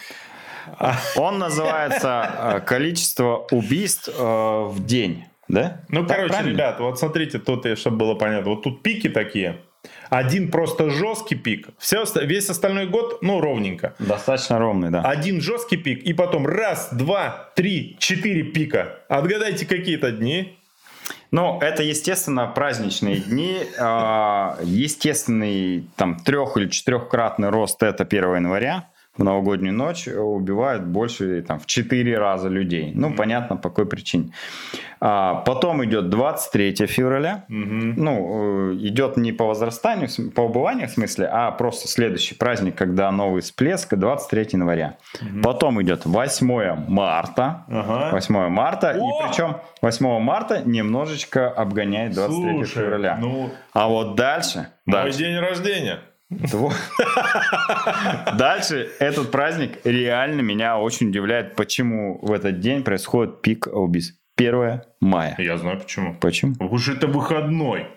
[1.16, 5.24] Он называется «Количество убийств в день».
[5.48, 5.84] Да?
[5.88, 6.54] Ну, так, короче, правильно?
[6.54, 9.62] ребят, вот смотрите, тут, чтобы было понятно, вот тут пики такие–
[10.12, 13.96] один просто жесткий пик, все, весь остальной год, ну, ровненько.
[13.98, 15.02] Достаточно ровный, да.
[15.04, 19.00] Один жесткий пик, и потом раз, два, три, четыре пика.
[19.08, 20.58] Отгадайте, какие это дни?
[21.32, 23.60] Ну, это, естественно, праздничные дни.
[23.80, 31.42] А, естественный там трех- или четырехкратный рост это 1 января в новогоднюю ночь убивают больше
[31.42, 32.92] там, в 4 раза людей.
[32.96, 33.16] Ну, mm-hmm.
[33.16, 34.32] понятно, по какой причине.
[35.02, 37.44] А, потом идет 23 февраля.
[37.50, 37.94] Mm-hmm.
[37.98, 43.12] Ну, э, идет не по возрастанию, по убыванию в смысле, а просто следующий праздник, когда
[43.12, 44.98] новый всплеск, 23 января.
[45.22, 45.42] Mm-hmm.
[45.42, 47.66] Потом идет 8 марта.
[47.68, 48.12] Uh-huh.
[48.12, 48.92] 8 марта.
[48.92, 48.94] О!
[48.94, 53.18] И причем 8 марта немножечко обгоняет 23 Слушай, февраля.
[53.20, 53.50] Ну...
[53.74, 54.68] А вот дальше...
[54.86, 55.20] Мой дальше.
[55.20, 56.00] день рождения.
[58.38, 64.18] Дальше этот праздник реально меня очень удивляет, почему в этот день происходит пик убийств.
[64.38, 65.36] 1 мая.
[65.38, 66.16] Я знаю почему.
[66.20, 66.54] Почему?
[66.54, 67.88] Потому что это выходной.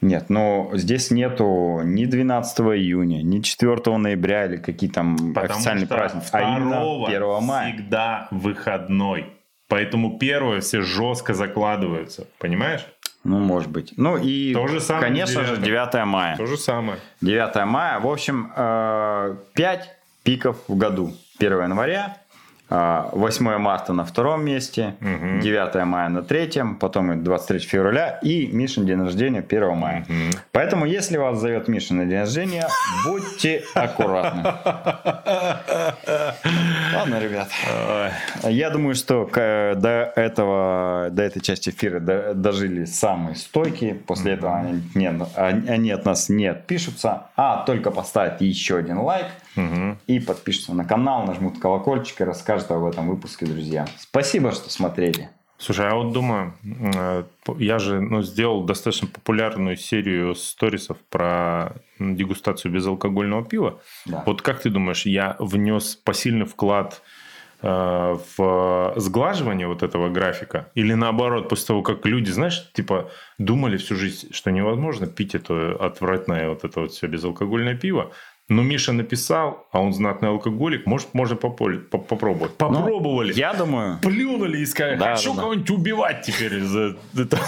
[0.00, 5.86] Нет, но здесь нету ни 12 июня, ни 4 ноября или какие там Потому официальные
[5.86, 7.74] праздники, а именно 1 мая.
[7.74, 9.26] всегда выходной.
[9.68, 12.26] Поэтому первое все жестко закладываются.
[12.38, 12.86] Понимаешь?
[13.22, 13.92] Ну, может быть.
[13.96, 15.56] Ну и, То же самое конечно 9.
[15.56, 16.36] же, 9 мая.
[16.36, 16.98] То же самое.
[17.20, 18.00] 9 мая.
[18.00, 19.80] В общем, 5 э,
[20.22, 21.12] пиков в году.
[21.38, 22.16] 1 января,
[22.70, 25.40] 8 а, марта на втором месте, угу.
[25.40, 30.06] 9 мая на третьем, потом 23 февраля и Мишин день рождения 1 мая.
[30.08, 30.38] Угу.
[30.52, 32.68] Поэтому, если вас зовет Миша на день рождения,
[33.04, 34.42] будьте аккуратны.
[37.10, 37.48] Ладно, ребят.
[38.44, 42.00] Я думаю, что до этого, до этой части эфира
[42.34, 43.94] дожили самые стойкие.
[43.94, 49.26] После этого они, нет, они от нас не отпишутся, а только поставят еще один лайк
[49.56, 49.98] угу.
[50.06, 53.86] и подпишутся на канал, нажмут колокольчик и расскажут об этом выпуске, друзья.
[53.98, 55.30] Спасибо, что смотрели.
[55.60, 57.24] Слушай, я вот думаю, э,
[57.58, 63.78] я же ну, сделал достаточно популярную серию сторисов про дегустацию безалкогольного пива.
[64.06, 64.22] Да.
[64.24, 67.02] Вот как ты думаешь, я внес посильный вклад
[67.60, 67.68] э,
[68.38, 70.70] в сглаживание вот этого графика?
[70.74, 75.76] Или наоборот, после того, как люди, знаешь, типа думали всю жизнь, что невозможно пить это
[75.78, 78.12] отвратное вот это вот все безалкогольное пиво,
[78.50, 81.88] ну, Миша написал, а он знатный алкоголик, может, можно попробовать.
[81.90, 83.32] Ну, Попробовали.
[83.32, 83.98] я думаю...
[84.02, 87.38] Плюнули и сказали, да, хочу да, кого-нибудь убивать теперь за это.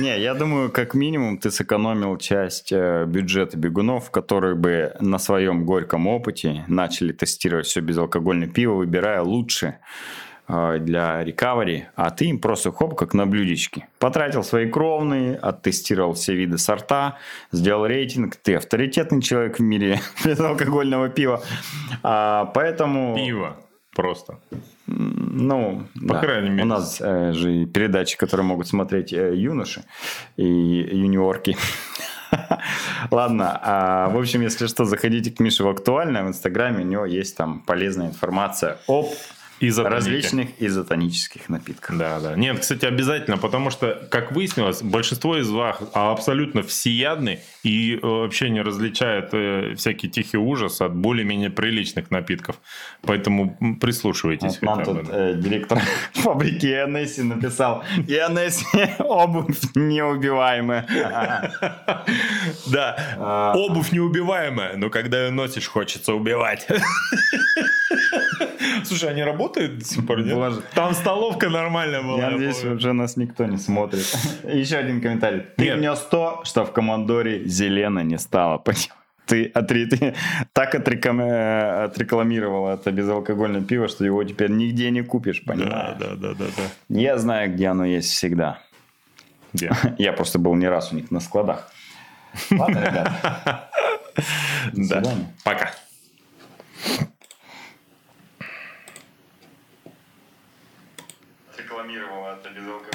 [0.00, 5.66] Не, я думаю, как минимум ты сэкономил часть э, бюджета бегунов, которые бы на своем
[5.66, 9.76] горьком опыте начали тестировать все безалкогольное пиво, выбирая лучше Э,
[10.48, 13.88] для рекавери, а ты им просто хоп, как на блюдечке.
[13.98, 17.16] Потратил свои кровные, оттестировал все виды сорта,
[17.52, 18.36] сделал рейтинг.
[18.36, 21.42] Ты авторитетный человек в мире безалкогольного пива.
[22.02, 23.16] А, поэтому...
[23.16, 23.56] Пиво
[23.94, 24.38] просто.
[24.86, 26.20] Ну, по да.
[26.20, 26.64] крайней мере.
[26.64, 29.84] У нас э, же передачи, которые могут смотреть э, юноши
[30.36, 31.56] и юниорки.
[33.10, 37.04] Ладно, а, в общем, если что, заходите к Мише в актуальное в Инстаграме, у него
[37.06, 39.06] есть там полезная информация об
[39.64, 39.94] Изотоники.
[39.94, 41.96] Различных изотонических напитков.
[41.96, 42.34] Да, да.
[42.34, 48.50] Нет, кстати, обязательно, потому что, как выяснилось, большинство из вас абсолютно всеядны и э, вообще
[48.50, 52.56] не различают э, всякий тихий ужас от более-менее приличных напитков.
[53.02, 54.58] Поэтому прислушивайтесь.
[54.60, 55.80] Вот нам тут э, директор
[56.14, 60.86] фабрики Ионесси написал, Ионесси обувь неубиваемая.
[62.66, 63.52] Да, а.
[63.54, 66.66] обувь неубиваемая, но когда ее носишь, хочется убивать.
[68.84, 70.64] Слушай, они работают до сих пор, нет?
[70.74, 72.18] Там столовка нормальная была.
[72.18, 74.06] Я надеюсь, уже нас никто не смотрит.
[74.44, 75.42] Еще один комментарий.
[75.56, 78.62] Ты внес то, что в Командоре зелено не стало.
[79.24, 80.14] Ты, отри, ты
[80.52, 85.96] так отрекам, э, отрекламировал это безалкогольное пиво, что его теперь нигде не купишь, понимаешь?
[85.98, 86.62] Да, да, да, да, да.
[86.88, 88.58] Я знаю, где оно есть всегда.
[89.52, 89.70] Где?
[89.96, 91.72] Я просто был не раз у них на складах.
[92.50, 93.70] Ладно, ребята.
[94.72, 95.02] Да.
[95.44, 95.70] Пока.
[101.92, 102.92] забронировала безалкогольное